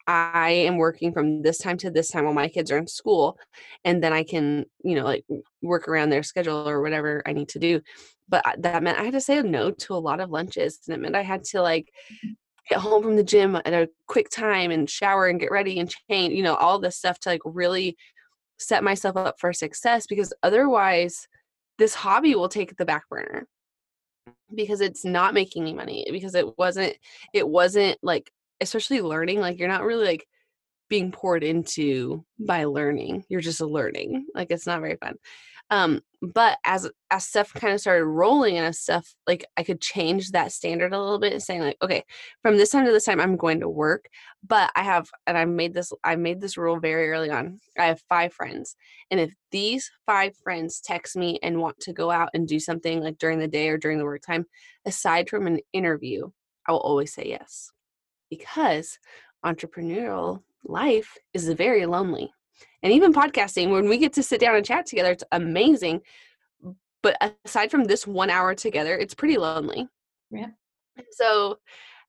I 0.08 0.50
am 0.50 0.78
working 0.78 1.12
from 1.12 1.42
this 1.42 1.58
time 1.58 1.76
to 1.78 1.90
this 1.90 2.08
time 2.08 2.24
while 2.24 2.32
my 2.32 2.48
kids 2.48 2.72
are 2.72 2.78
in 2.78 2.86
school 2.86 3.38
and 3.84 4.02
then 4.02 4.14
I 4.14 4.24
can, 4.24 4.64
you 4.82 4.94
know, 4.94 5.04
like 5.04 5.26
work 5.60 5.86
around 5.86 6.08
their 6.08 6.22
schedule 6.22 6.66
or 6.66 6.80
whatever 6.80 7.22
I 7.26 7.34
need 7.34 7.50
to 7.50 7.58
do. 7.58 7.82
But 8.26 8.42
that 8.58 8.82
meant 8.82 8.98
I 8.98 9.04
had 9.04 9.12
to 9.12 9.20
say 9.20 9.42
no 9.42 9.70
to 9.70 9.94
a 9.94 9.96
lot 9.96 10.20
of 10.20 10.30
lunches 10.30 10.80
and 10.86 10.94
it 10.94 11.00
meant 11.00 11.14
I 11.14 11.22
had 11.22 11.44
to 11.44 11.60
like 11.60 11.92
mm-hmm. 12.10 12.32
get 12.70 12.78
home 12.78 13.02
from 13.02 13.16
the 13.16 13.22
gym 13.22 13.54
at 13.56 13.74
a 13.74 13.90
quick 14.06 14.30
time 14.30 14.70
and 14.70 14.88
shower 14.88 15.26
and 15.26 15.38
get 15.38 15.50
ready 15.50 15.78
and 15.78 15.94
change, 16.10 16.32
you 16.32 16.42
know, 16.42 16.54
all 16.54 16.78
this 16.78 16.96
stuff 16.96 17.18
to 17.20 17.28
like 17.28 17.42
really 17.44 17.94
set 18.58 18.82
myself 18.82 19.14
up 19.18 19.36
for 19.38 19.52
success 19.52 20.06
because 20.06 20.32
otherwise 20.42 21.28
this 21.76 21.94
hobby 21.94 22.34
will 22.34 22.48
take 22.48 22.74
the 22.76 22.86
back 22.86 23.06
burner 23.10 23.46
because 24.54 24.80
it's 24.80 25.04
not 25.04 25.34
making 25.34 25.64
me 25.64 25.74
money 25.74 26.06
because 26.10 26.34
it 26.34 26.56
wasn't 26.56 26.94
it 27.34 27.46
wasn't 27.46 27.98
like 28.02 28.30
especially 28.60 29.00
learning 29.00 29.40
like 29.40 29.58
you're 29.58 29.68
not 29.68 29.84
really 29.84 30.06
like 30.06 30.26
being 30.88 31.12
poured 31.12 31.44
into 31.44 32.24
by 32.38 32.64
learning 32.64 33.24
you're 33.28 33.40
just 33.40 33.60
learning 33.60 34.26
like 34.34 34.50
it's 34.50 34.66
not 34.66 34.80
very 34.80 34.96
fun. 34.96 35.14
Um 35.70 36.00
but 36.20 36.58
as 36.64 36.90
as 37.10 37.24
stuff 37.24 37.52
kind 37.54 37.72
of 37.72 37.80
started 37.80 38.04
rolling 38.04 38.56
and 38.56 38.66
as 38.66 38.80
stuff 38.80 39.14
like 39.26 39.44
i 39.56 39.62
could 39.62 39.80
change 39.80 40.30
that 40.30 40.52
standard 40.52 40.92
a 40.92 41.00
little 41.00 41.18
bit 41.18 41.40
saying 41.42 41.60
like 41.60 41.76
okay 41.80 42.04
from 42.42 42.56
this 42.56 42.70
time 42.70 42.84
to 42.84 42.92
this 42.92 43.04
time 43.04 43.20
i'm 43.20 43.36
going 43.36 43.60
to 43.60 43.68
work 43.68 44.08
but 44.46 44.70
i 44.74 44.82
have 44.82 45.08
and 45.26 45.38
i 45.38 45.44
made 45.44 45.74
this 45.74 45.92
i 46.04 46.16
made 46.16 46.40
this 46.40 46.56
rule 46.56 46.80
very 46.80 47.10
early 47.10 47.30
on 47.30 47.60
i 47.78 47.84
have 47.84 48.02
five 48.08 48.32
friends 48.32 48.76
and 49.10 49.20
if 49.20 49.32
these 49.52 49.90
five 50.06 50.36
friends 50.42 50.80
text 50.80 51.16
me 51.16 51.38
and 51.42 51.60
want 51.60 51.78
to 51.78 51.92
go 51.92 52.10
out 52.10 52.30
and 52.34 52.48
do 52.48 52.58
something 52.58 53.00
like 53.00 53.18
during 53.18 53.38
the 53.38 53.48
day 53.48 53.68
or 53.68 53.78
during 53.78 53.98
the 53.98 54.04
work 54.04 54.22
time 54.22 54.44
aside 54.86 55.28
from 55.28 55.46
an 55.46 55.60
interview 55.72 56.28
i 56.66 56.72
will 56.72 56.80
always 56.80 57.12
say 57.12 57.26
yes 57.26 57.70
because 58.30 58.98
entrepreneurial 59.44 60.42
life 60.64 61.16
is 61.34 61.48
very 61.50 61.86
lonely. 61.86 62.32
And 62.82 62.92
even 62.92 63.12
podcasting, 63.12 63.70
when 63.70 63.88
we 63.88 63.98
get 63.98 64.12
to 64.14 64.22
sit 64.22 64.40
down 64.40 64.56
and 64.56 64.64
chat 64.64 64.86
together, 64.86 65.12
it's 65.12 65.24
amazing. 65.32 66.00
But 67.02 67.16
aside 67.44 67.70
from 67.70 67.84
this 67.84 68.06
one 68.06 68.30
hour 68.30 68.54
together, 68.54 68.96
it's 68.96 69.14
pretty 69.14 69.36
lonely. 69.36 69.88
Yeah. 70.30 70.48
So 71.12 71.58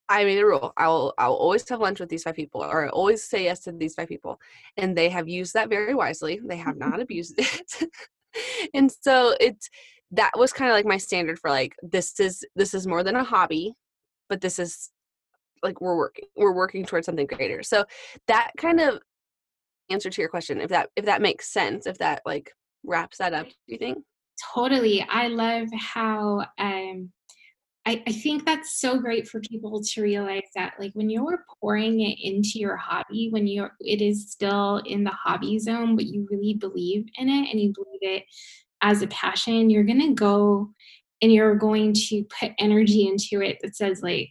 I 0.08 0.24
made 0.24 0.38
a 0.38 0.46
rule. 0.46 0.72
I'll 0.76 1.14
I'll 1.18 1.34
always 1.34 1.66
have 1.68 1.80
lunch 1.80 2.00
with 2.00 2.08
these 2.08 2.24
five 2.24 2.34
people, 2.34 2.62
or 2.62 2.86
I 2.86 2.88
always 2.88 3.22
say 3.22 3.44
yes 3.44 3.60
to 3.60 3.72
these 3.72 3.94
five 3.94 4.08
people, 4.08 4.40
and 4.76 4.98
they 4.98 5.08
have 5.08 5.28
used 5.28 5.54
that 5.54 5.68
very 5.68 5.94
wisely. 5.94 6.40
They 6.44 6.56
have 6.56 6.74
mm-hmm. 6.74 6.90
not 6.90 7.00
abused 7.00 7.36
it, 7.38 7.90
and 8.74 8.90
so 8.90 9.36
it's 9.40 9.70
that 10.10 10.32
was 10.36 10.52
kind 10.52 10.68
of 10.68 10.74
like 10.74 10.84
my 10.84 10.96
standard 10.96 11.38
for 11.38 11.48
like 11.48 11.76
this 11.80 12.18
is 12.18 12.44
this 12.56 12.74
is 12.74 12.88
more 12.88 13.04
than 13.04 13.14
a 13.14 13.22
hobby, 13.22 13.74
but 14.28 14.40
this 14.40 14.58
is 14.58 14.90
like 15.62 15.80
we're 15.80 15.96
working 15.96 16.24
we're 16.36 16.52
working 16.54 16.84
towards 16.84 17.06
something 17.06 17.26
greater. 17.26 17.62
So 17.62 17.84
that 18.26 18.52
kind 18.56 18.80
of 18.80 19.00
answer 19.90 20.10
to 20.10 20.22
your 20.22 20.30
question 20.30 20.60
if 20.60 20.70
that 20.70 20.90
if 20.96 21.04
that 21.04 21.20
makes 21.20 21.52
sense 21.52 21.86
if 21.86 21.98
that 21.98 22.22
like 22.24 22.52
wraps 22.84 23.18
that 23.18 23.34
up 23.34 23.46
do 23.46 23.54
you 23.66 23.78
think? 23.78 23.98
Totally 24.54 25.06
i 25.10 25.26
love 25.26 25.68
how 25.78 26.46
um 26.58 27.10
I, 27.86 28.02
I 28.06 28.12
think 28.12 28.44
that's 28.44 28.78
so 28.78 28.98
great 28.98 29.26
for 29.26 29.40
people 29.40 29.82
to 29.82 30.02
realize 30.02 30.48
that 30.54 30.74
like 30.78 30.92
when 30.92 31.10
you're 31.10 31.44
pouring 31.60 32.00
it 32.00 32.18
into 32.22 32.58
your 32.58 32.76
hobby 32.76 33.28
when 33.30 33.46
you're 33.46 33.72
it 33.80 34.00
is 34.00 34.30
still 34.30 34.78
in 34.86 35.04
the 35.04 35.10
hobby 35.10 35.58
zone 35.58 35.96
but 35.96 36.06
you 36.06 36.26
really 36.30 36.54
believe 36.54 37.04
in 37.18 37.28
it 37.28 37.50
and 37.50 37.60
you 37.60 37.72
believe 37.74 38.00
it 38.18 38.24
as 38.82 39.02
a 39.02 39.06
passion 39.08 39.70
you're 39.70 39.84
gonna 39.84 40.14
go 40.14 40.70
and 41.22 41.32
you're 41.32 41.54
going 41.54 41.92
to 41.92 42.24
put 42.38 42.52
energy 42.58 43.06
into 43.06 43.44
it 43.44 43.58
that 43.62 43.76
says 43.76 44.02
like 44.02 44.28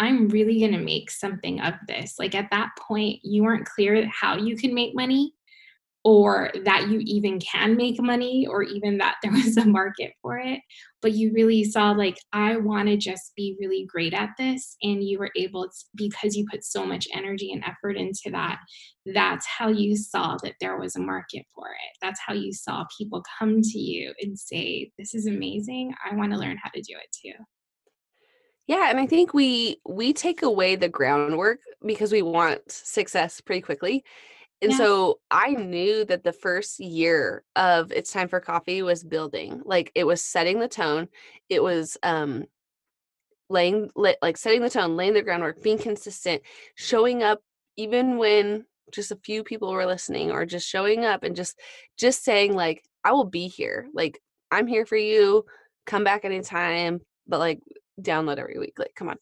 I'm 0.00 0.28
really 0.28 0.60
going 0.60 0.72
to 0.72 0.78
make 0.78 1.10
something 1.10 1.60
of 1.60 1.74
this. 1.86 2.16
Like 2.18 2.34
at 2.34 2.50
that 2.50 2.70
point, 2.78 3.20
you 3.22 3.44
weren't 3.44 3.66
clear 3.66 4.08
how 4.08 4.36
you 4.36 4.56
can 4.56 4.74
make 4.74 4.94
money 4.94 5.34
or 6.04 6.50
that 6.64 6.88
you 6.90 7.00
even 7.04 7.40
can 7.40 7.76
make 7.76 8.00
money 8.00 8.46
or 8.46 8.62
even 8.62 8.98
that 8.98 9.16
there 9.22 9.32
was 9.32 9.56
a 9.56 9.64
market 9.64 10.12
for 10.20 10.38
it. 10.38 10.60
But 11.00 11.12
you 11.12 11.32
really 11.32 11.64
saw, 11.64 11.92
like, 11.92 12.18
I 12.32 12.56
want 12.56 12.88
to 12.88 12.96
just 12.96 13.34
be 13.36 13.56
really 13.58 13.86
great 13.86 14.14
at 14.14 14.30
this. 14.38 14.76
And 14.82 15.02
you 15.02 15.18
were 15.18 15.30
able 15.36 15.64
to, 15.64 15.84
because 15.94 16.36
you 16.36 16.46
put 16.50 16.64
so 16.64 16.84
much 16.86 17.08
energy 17.14 17.52
and 17.52 17.64
effort 17.64 17.96
into 17.96 18.30
that, 18.32 18.58
that's 19.14 19.46
how 19.46 19.68
you 19.68 19.96
saw 19.96 20.36
that 20.42 20.54
there 20.60 20.78
was 20.78 20.96
a 20.96 21.00
market 21.00 21.46
for 21.54 21.68
it. 21.68 21.98
That's 22.02 22.20
how 22.24 22.34
you 22.34 22.52
saw 22.52 22.84
people 22.98 23.24
come 23.38 23.60
to 23.60 23.78
you 23.78 24.12
and 24.20 24.38
say, 24.38 24.90
This 24.98 25.14
is 25.14 25.26
amazing. 25.26 25.94
I 26.10 26.14
want 26.14 26.32
to 26.32 26.38
learn 26.38 26.58
how 26.62 26.70
to 26.70 26.80
do 26.80 26.94
it 26.96 27.16
too. 27.22 27.44
Yeah, 28.66 28.88
and 28.88 28.98
I 28.98 29.06
think 29.06 29.34
we 29.34 29.78
we 29.86 30.12
take 30.12 30.42
away 30.42 30.76
the 30.76 30.88
groundwork 30.88 31.58
because 31.84 32.12
we 32.12 32.22
want 32.22 32.70
success 32.70 33.40
pretty 33.40 33.60
quickly. 33.60 34.04
And 34.62 34.72
yeah. 34.72 34.78
so 34.78 35.20
I 35.30 35.50
knew 35.50 36.04
that 36.06 36.24
the 36.24 36.32
first 36.32 36.80
year 36.80 37.44
of 37.56 37.92
It's 37.92 38.12
Time 38.12 38.28
for 38.28 38.40
Coffee 38.40 38.80
was 38.80 39.04
building. 39.04 39.60
Like 39.64 39.92
it 39.94 40.04
was 40.04 40.24
setting 40.24 40.60
the 40.60 40.68
tone. 40.68 41.08
It 41.50 41.62
was 41.62 41.98
um 42.02 42.44
laying 43.50 43.90
like 43.94 44.36
setting 44.38 44.62
the 44.62 44.70
tone, 44.70 44.96
laying 44.96 45.12
the 45.12 45.22
groundwork, 45.22 45.62
being 45.62 45.78
consistent, 45.78 46.42
showing 46.74 47.22
up 47.22 47.40
even 47.76 48.16
when 48.16 48.64
just 48.92 49.10
a 49.10 49.16
few 49.16 49.42
people 49.42 49.72
were 49.72 49.86
listening 49.86 50.30
or 50.30 50.46
just 50.46 50.68
showing 50.68 51.04
up 51.04 51.22
and 51.22 51.36
just 51.36 51.58
just 51.98 52.24
saying 52.24 52.54
like 52.54 52.82
I 53.04 53.12
will 53.12 53.24
be 53.24 53.48
here. 53.48 53.86
Like 53.92 54.20
I'm 54.50 54.66
here 54.66 54.86
for 54.86 54.96
you. 54.96 55.44
Come 55.84 56.04
back 56.04 56.24
anytime. 56.24 57.00
But 57.26 57.40
like 57.40 57.60
download 58.00 58.38
every 58.38 58.58
week 58.58 58.78
like 58.78 58.94
come 58.94 59.08
on. 59.08 59.16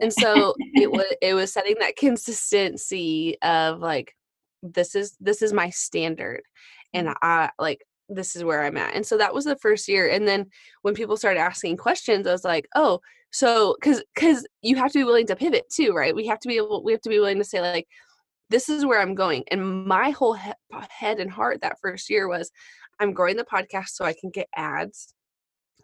And 0.00 0.12
so 0.20 0.54
it 0.74 0.90
was 0.90 1.06
it 1.22 1.34
was 1.34 1.52
setting 1.52 1.76
that 1.80 1.96
consistency 1.96 3.36
of 3.42 3.80
like 3.80 4.14
this 4.62 4.94
is 4.94 5.16
this 5.20 5.42
is 5.42 5.52
my 5.52 5.70
standard 5.70 6.42
and 6.92 7.08
mm-hmm. 7.08 7.16
i 7.22 7.50
like 7.58 7.84
this 8.08 8.36
is 8.36 8.44
where 8.44 8.64
i'm 8.64 8.76
at. 8.76 8.94
And 8.94 9.06
so 9.06 9.18
that 9.18 9.34
was 9.34 9.44
the 9.44 9.56
first 9.56 9.88
year 9.88 10.08
and 10.08 10.26
then 10.26 10.46
when 10.82 10.94
people 10.94 11.16
started 11.16 11.40
asking 11.40 11.76
questions 11.76 12.26
i 12.26 12.32
was 12.32 12.44
like 12.44 12.68
oh 12.74 13.00
so 13.30 13.76
because 13.80 14.02
because 14.14 14.46
you 14.62 14.76
have 14.76 14.90
to 14.92 14.98
be 14.98 15.04
willing 15.04 15.26
to 15.26 15.36
pivot 15.36 15.64
too 15.70 15.92
right? 15.92 16.14
We 16.14 16.26
have 16.26 16.40
to 16.40 16.48
be 16.48 16.56
able 16.56 16.82
we 16.82 16.92
have 16.92 17.02
to 17.02 17.10
be 17.10 17.18
willing 17.18 17.38
to 17.38 17.44
say 17.44 17.60
like 17.60 17.86
this 18.50 18.70
is 18.70 18.86
where 18.86 19.00
i'm 19.00 19.14
going. 19.14 19.44
And 19.50 19.86
my 19.86 20.10
whole 20.10 20.34
he- 20.34 20.52
head 20.88 21.20
and 21.20 21.30
heart 21.30 21.60
that 21.60 21.78
first 21.80 22.08
year 22.10 22.28
was 22.28 22.50
i'm 23.00 23.12
growing 23.12 23.36
the 23.36 23.44
podcast 23.44 23.90
so 23.90 24.04
i 24.04 24.14
can 24.18 24.30
get 24.30 24.48
ads 24.56 25.14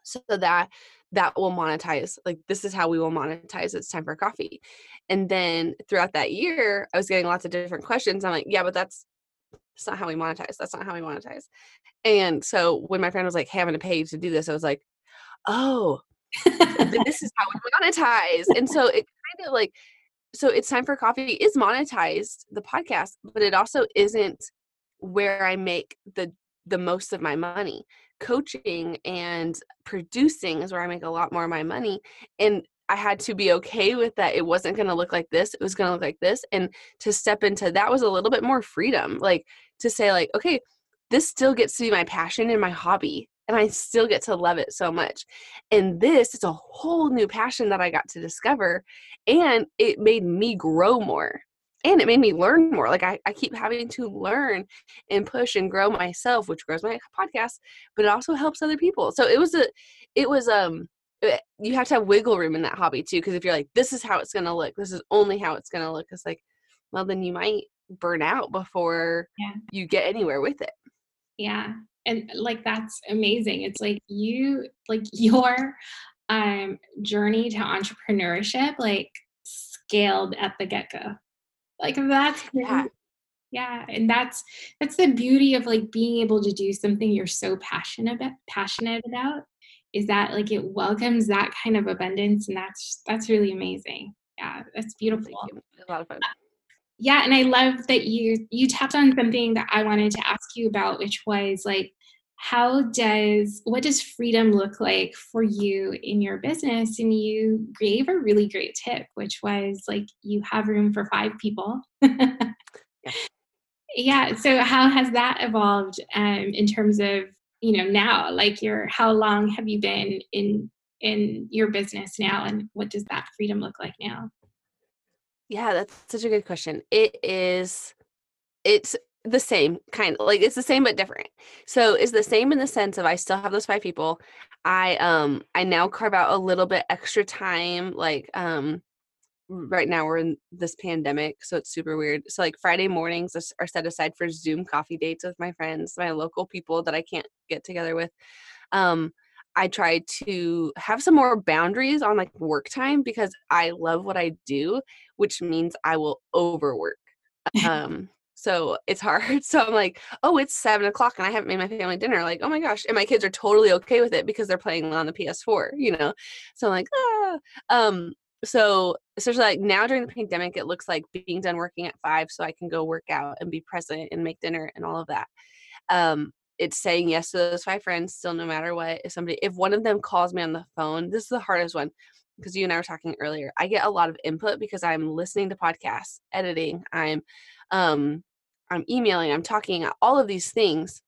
so 0.02 0.20
that 0.28 0.68
that 1.14 1.37
will 1.37 1.50
monetize 1.53 2.18
like 2.24 2.38
this 2.48 2.64
is 2.64 2.72
how 2.74 2.88
we 2.88 2.98
will 2.98 3.11
monetize 3.11 3.74
it's 3.74 3.88
time 3.88 4.05
for 4.05 4.16
coffee. 4.16 4.61
And 5.09 5.29
then 5.29 5.74
throughout 5.88 6.12
that 6.14 6.33
year 6.33 6.88
i 6.94 6.96
was 6.96 7.09
getting 7.09 7.27
lots 7.27 7.44
of 7.44 7.50
different 7.50 7.85
questions. 7.85 8.24
I'm 8.24 8.33
like 8.33 8.46
yeah 8.48 8.62
but 8.62 8.74
that's 8.74 9.07
that's 9.77 9.87
not 9.87 9.98
how 9.98 10.07
we 10.07 10.14
monetize 10.14 10.57
that's 10.59 10.74
not 10.74 10.85
how 10.85 10.94
we 10.94 11.00
monetize. 11.00 11.44
And 12.05 12.44
so 12.44 12.81
when 12.87 13.00
my 13.00 13.11
friend 13.11 13.24
was 13.24 13.35
like 13.35 13.48
i'm 13.55 13.66
gonna 13.66 13.79
pay 13.79 14.05
to 14.05 14.18
do 14.18 14.31
this 14.31 14.48
i 14.48 14.53
was 14.53 14.62
like 14.62 14.83
oh 15.48 16.00
this 16.44 17.22
is 17.22 17.31
how 17.37 17.46
we 17.53 17.90
monetize. 17.90 18.44
And 18.57 18.68
so 18.68 18.87
it 18.87 19.07
kind 19.07 19.46
of 19.46 19.53
like 19.53 19.72
so 20.35 20.48
it's 20.48 20.68
time 20.68 20.85
for 20.85 20.96
coffee 20.96 21.33
is 21.35 21.57
monetized 21.57 22.44
the 22.50 22.62
podcast 22.62 23.12
but 23.33 23.42
it 23.42 23.55
also 23.55 23.85
isn't 23.94 24.44
where 24.98 25.46
i 25.46 25.55
make 25.55 25.96
the 26.16 26.33
the 26.66 26.79
most 26.79 27.12
of 27.12 27.20
my 27.20 27.37
money. 27.37 27.85
Coaching 28.20 28.98
and 29.05 29.59
producing 29.85 30.62
is 30.62 30.72
where 30.72 30.83
I 30.83 30.87
make 30.87 31.05
a 31.05 31.11
lot 31.11 31.33
more 31.33 31.44
of 31.44 31.50
my 31.50 31.62
money. 31.62 32.00
And 32.38 32.66
I 32.88 32.96
had 32.96 33.18
to 33.20 33.35
be 33.35 33.53
okay 33.53 33.94
with 33.94 34.14
that. 34.16 34.35
It 34.35 34.44
wasn't 34.44 34.77
going 34.77 34.88
to 34.88 34.94
look 34.94 35.12
like 35.12 35.29
this. 35.31 35.55
It 35.55 35.61
was 35.61 35.74
going 35.74 35.88
to 35.88 35.92
look 35.92 36.03
like 36.03 36.20
this. 36.20 36.44
And 36.53 36.72
to 37.00 37.12
step 37.12 37.42
into 37.42 37.72
that 37.72 37.90
was 37.90 38.03
a 38.03 38.11
little 38.11 38.31
bit 38.31 38.42
more 38.42 38.62
freedom. 38.62 39.18
Like 39.18 39.46
to 39.81 39.88
say, 39.88 40.12
like, 40.12 40.31
okay, 40.35 40.61
this 41.11 41.29
still 41.29 41.55
gets 41.55 41.77
to 41.77 41.85
be 41.85 41.90
my 41.90 42.05
passion 42.05 42.50
and 42.50 42.61
my 42.61 42.70
hobby. 42.70 43.29
And 43.48 43.57
I 43.57 43.68
still 43.68 44.07
get 44.07 44.22
to 44.22 44.37
love 44.37 44.59
it 44.59 44.72
so 44.72 44.90
much. 44.90 45.27
And 45.70 46.00
this 46.00 46.35
is 46.35 46.44
a 46.44 46.53
whole 46.53 47.11
new 47.11 47.29
passion 47.29 47.68
that 47.70 47.81
I 47.81 47.90
got 47.90 48.09
to 48.11 48.20
discover. 48.20 48.85
And 49.27 49.66
it 49.79 49.98
made 49.98 50.24
me 50.24 50.55
grow 50.55 51.00
more 51.00 51.42
and 51.85 52.01
it 52.01 52.07
made 52.07 52.20
me 52.20 52.33
learn 52.33 52.70
more 52.70 52.88
like 52.88 53.03
I, 53.03 53.18
I 53.27 53.33
keep 53.33 53.55
having 53.55 53.88
to 53.90 54.09
learn 54.09 54.64
and 55.11 55.27
push 55.27 55.55
and 55.55 55.70
grow 55.70 55.90
myself 55.90 56.49
which 56.49 56.66
grows 56.66 56.83
my 56.83 56.99
podcast 57.18 57.59
but 57.94 58.05
it 58.05 58.09
also 58.09 58.35
helps 58.35 58.62
other 58.62 58.77
people. 58.77 59.12
So 59.12 59.27
it 59.27 59.38
was 59.38 59.55
a 59.55 59.66
it 60.14 60.29
was 60.29 60.49
um 60.49 60.88
it, 61.23 61.40
you 61.59 61.75
have 61.75 61.88
to 61.88 61.94
have 61.94 62.07
wiggle 62.07 62.38
room 62.38 62.55
in 62.55 62.62
that 62.62 62.79
hobby 62.79 63.03
too 63.03 63.18
because 63.18 63.35
if 63.35 63.44
you're 63.44 63.55
like 63.55 63.68
this 63.75 63.92
is 63.92 64.03
how 64.03 64.18
it's 64.18 64.33
going 64.33 64.44
to 64.44 64.55
look 64.55 64.75
this 64.77 64.92
is 64.92 65.03
only 65.11 65.38
how 65.38 65.55
it's 65.55 65.70
going 65.70 65.85
to 65.85 65.92
look 65.92 66.07
it's 66.11 66.27
like 66.27 66.42
well 66.92 67.05
then 67.05 67.23
you 67.23 67.33
might 67.33 67.64
burn 68.01 68.23
out 68.23 68.51
before 68.51 69.29
yeah. 69.38 69.53
you 69.70 69.87
get 69.87 70.07
anywhere 70.07 70.40
with 70.40 70.61
it. 70.61 70.73
Yeah 71.38 71.75
and 72.07 72.31
like 72.35 72.64
that's 72.64 73.01
amazing. 73.09 73.62
It's 73.62 73.81
like 73.81 74.03
you 74.09 74.68
like 74.88 75.03
your 75.12 75.75
um 76.29 76.79
journey 77.03 77.51
to 77.51 77.59
entrepreneurship 77.59 78.75
like 78.79 79.11
scaled 79.42 80.35
at 80.38 80.55
the 80.59 80.64
get-go 80.64 81.14
like 81.85 81.97
that's 81.97 82.42
yeah. 82.53 82.85
yeah. 83.51 83.85
And 83.88 84.09
that's 84.09 84.42
that's 84.81 84.97
the 84.97 85.12
beauty 85.12 85.55
of 85.55 85.66
like 85.66 85.92
being 85.92 86.23
able 86.23 86.42
to 86.42 86.51
do 86.51 86.73
something 86.73 87.11
you're 87.11 87.27
so 87.27 87.57
passionate 87.59 88.14
about 88.14 88.33
passionate 88.49 89.05
about 89.07 89.42
is 89.92 90.07
that 90.07 90.33
like 90.33 90.51
it 90.51 90.64
welcomes 90.64 91.27
that 91.29 91.55
kind 91.62 91.77
of 91.77 91.87
abundance 91.87 92.49
and 92.49 92.57
that's 92.57 93.03
that's 93.07 93.29
really 93.29 93.53
amazing. 93.53 94.14
Yeah, 94.38 94.62
that's 94.75 94.94
beautiful. 94.94 95.33
A 95.87 95.92
lot 95.92 96.01
of 96.01 96.09
fun. 96.09 96.16
Uh, 96.16 96.35
yeah, 96.99 97.23
and 97.25 97.35
I 97.35 97.42
love 97.42 97.87
that 97.87 98.07
you 98.07 98.47
you 98.51 98.66
tapped 98.66 98.94
on 98.94 99.14
something 99.14 99.55
that 99.55 99.68
I 99.70 99.85
wanted 99.85 100.11
to 100.12 100.27
ask 100.27 100.57
you 100.57 100.68
about, 100.68 100.99
which 100.99 101.23
was 101.27 101.62
like 101.64 101.92
how 102.37 102.83
does 102.83 103.62
what 103.64 103.83
does 103.83 104.03
freedom 104.03 104.53
look 104.53 104.81
like 104.81 105.14
for 105.14 105.42
you 105.42 105.97
in 106.03 106.20
your 106.20 106.38
business? 106.38 106.99
And 106.99 107.12
you 107.12 107.66
gave 107.81 108.09
a 108.09 108.18
really 108.18 108.49
great 108.49 108.79
tip 108.85 109.07
which 109.14 109.40
was 109.42 109.85
like 109.88 110.07
you 110.23 110.42
have 110.51 110.68
room 110.68 110.92
for 110.92 111.07
five 111.07 111.33
people. 111.40 111.81
Yeah. 112.03 112.37
Yeah 113.97 114.35
so 114.35 114.59
how 114.59 114.88
has 114.88 115.12
that 115.12 115.38
evolved 115.40 116.01
um, 116.16 116.51
in 116.53 116.66
terms 116.66 116.99
of 116.99 117.27
you 117.61 117.77
know 117.77 117.85
now? 117.85 118.31
Like 118.33 118.61
your 118.61 118.88
how 118.88 119.12
long 119.12 119.49
have 119.51 119.68
you 119.68 119.81
been 119.81 120.20
in 120.33 120.68
in 121.01 121.47
your 121.51 121.70
business 121.70 122.18
now 122.18 122.44
and 122.44 122.68
what 122.73 122.90
does 122.90 123.05
that 123.05 123.29
freedom 123.37 123.61
look 123.61 123.79
like 123.79 123.94
now? 124.01 124.31
Yeah 125.49 125.75
that's 125.75 125.94
such 126.09 126.25
a 126.25 126.29
good 126.29 126.44
question. 126.44 126.83
It 126.90 127.16
is 127.23 127.94
it's 128.64 128.97
the 129.25 129.41
same 129.41 129.79
kind 129.91 130.17
of 130.19 130.27
like 130.27 130.43
it's 130.43 130.55
the 130.55 130.63
same 130.63 130.85
but 130.85 130.97
different. 130.97 131.29
So 131.67 131.95
it's 131.95 132.13
the 132.13 132.23
same 132.23 132.53
in 132.53 132.59
the 132.59 132.67
sense 132.67 132.99
of 132.99 133.07
i 133.07 133.17
still 133.17 133.39
have 133.39 133.53
those 133.53 133.67
five 133.67 133.83
people. 133.83 134.21
I 134.65 134.97
um 134.97 135.43
i 135.55 135.65
now 135.65 135.89
carve 135.89 136.15
out 136.15 136.33
a 136.33 136.39
little 136.39 136.67
bit 136.67 136.85
extra 136.91 137.25
time 137.25 137.93
like 137.95 138.31
um 138.35 138.83
right 139.49 139.89
now 139.89 140.07
we're 140.07 140.19
in 140.19 140.37
this 140.53 140.75
pandemic 140.75 141.45
so 141.45 141.57
it's 141.57 141.71
super 141.73 141.97
weird. 141.97 142.23
So 142.29 142.43
like 142.43 142.57
friday 142.61 142.89
mornings 142.89 143.35
are 143.59 143.67
set 143.67 143.87
aside 143.87 144.13
for 144.17 144.29
zoom 144.31 144.65
coffee 144.65 144.97
dates 144.99 145.25
with 145.25 145.39
my 145.39 145.53
friends 145.53 145.95
my 145.99 146.11
local 146.13 146.47
people 146.47 146.83
that 146.85 146.95
i 146.95 147.03
can't 147.03 147.27
get 147.49 147.65
together 147.65 147.95
with. 147.95 148.11
Um 148.73 149.13
i 149.57 149.69
try 149.69 150.03
to 150.25 150.73
have 150.77 151.03
some 151.03 151.15
more 151.15 151.41
boundaries 151.41 152.03
on 152.03 152.17
like 152.17 152.35
work 152.39 152.69
time 152.69 153.03
because 153.03 153.33
i 153.51 153.71
love 153.71 154.05
what 154.05 154.17
i 154.17 154.33
do 154.47 154.81
which 155.17 155.41
means 155.43 155.75
i 155.85 155.97
will 155.97 156.21
overwork. 156.35 156.99
Um 157.69 158.09
so 158.35 158.77
it's 158.87 159.01
hard. 159.01 159.23
So 159.44 159.61
I'm 159.61 159.75
like, 159.75 160.01
oh, 160.23 160.38
it's 160.38 160.55
seven 160.55 160.87
o'clock 160.87 161.14
and 161.18 161.27
I 161.27 161.31
haven't 161.31 161.49
made 161.49 161.59
my 161.59 161.68
family 161.68 161.97
dinner. 161.97 162.23
Like, 162.23 162.40
oh 162.42 162.49
my 162.49 162.61
gosh. 162.61 162.85
And 162.87 162.94
my 162.94 163.05
kids 163.05 163.25
are 163.25 163.31
totally 163.31 163.73
okay 163.73 164.01
with 164.01 164.12
it 164.12 164.27
because 164.27 164.49
they're 164.49 164.59
playing 164.59 164.92
on 164.92 165.07
the 165.07 165.12
PS4, 165.12 165.70
you 165.77 165.92
know? 165.92 166.12
So 166.55 166.66
I'm 166.66 166.73
like, 166.73 166.88
ah. 166.94 167.38
Um, 167.70 168.12
so 168.44 168.97
especially 169.16 169.42
like 169.42 169.61
now 169.61 169.87
during 169.87 170.07
the 170.07 170.12
pandemic, 170.12 170.57
it 170.57 170.66
looks 170.66 170.88
like 170.88 171.05
being 171.12 171.40
done 171.40 171.57
working 171.57 171.87
at 171.87 171.99
five 172.03 172.29
so 172.31 172.44
I 172.44 172.53
can 172.53 172.68
go 172.68 172.85
work 172.85 173.05
out 173.11 173.38
and 173.40 173.51
be 173.51 173.61
present 173.61 174.09
and 174.12 174.25
make 174.25 174.40
dinner 174.40 174.70
and 174.75 174.85
all 174.85 175.01
of 175.01 175.07
that. 175.09 175.27
Um, 175.88 176.33
it's 176.59 176.81
saying 176.81 177.09
yes 177.09 177.31
to 177.31 177.38
those 177.38 177.64
five 177.64 177.83
friends 177.83 178.14
still 178.14 178.35
no 178.35 178.47
matter 178.47 178.75
what. 178.75 179.01
If 179.05 179.12
somebody 179.12 179.38
if 179.42 179.55
one 179.55 179.73
of 179.73 179.85
them 179.85 180.01
calls 180.01 180.33
me 180.35 180.42
on 180.42 180.53
the 180.53 180.64
phone, 180.77 181.11
this 181.11 181.25
is 181.25 181.29
the 181.29 181.40
hardest 181.40 181.75
one 181.75 181.90
because 182.37 182.57
you 182.57 182.64
and 182.64 182.73
I 182.73 182.77
were 182.77 182.83
talking 182.83 183.14
earlier. 183.20 183.53
I 183.59 183.66
get 183.66 183.85
a 183.85 183.90
lot 183.90 184.09
of 184.09 184.16
input 184.25 184.59
because 184.59 184.83
I'm 184.83 185.11
listening 185.11 185.51
to 185.51 185.57
podcasts, 185.57 186.20
editing, 186.33 186.85
I'm 186.92 187.23
um 187.75 188.23
I'm 188.71 188.85
emailing, 188.89 189.31
I'm 189.31 189.43
talking, 189.43 189.87
all 190.01 190.19
of 190.19 190.27
these 190.27 190.51
things. 190.51 191.03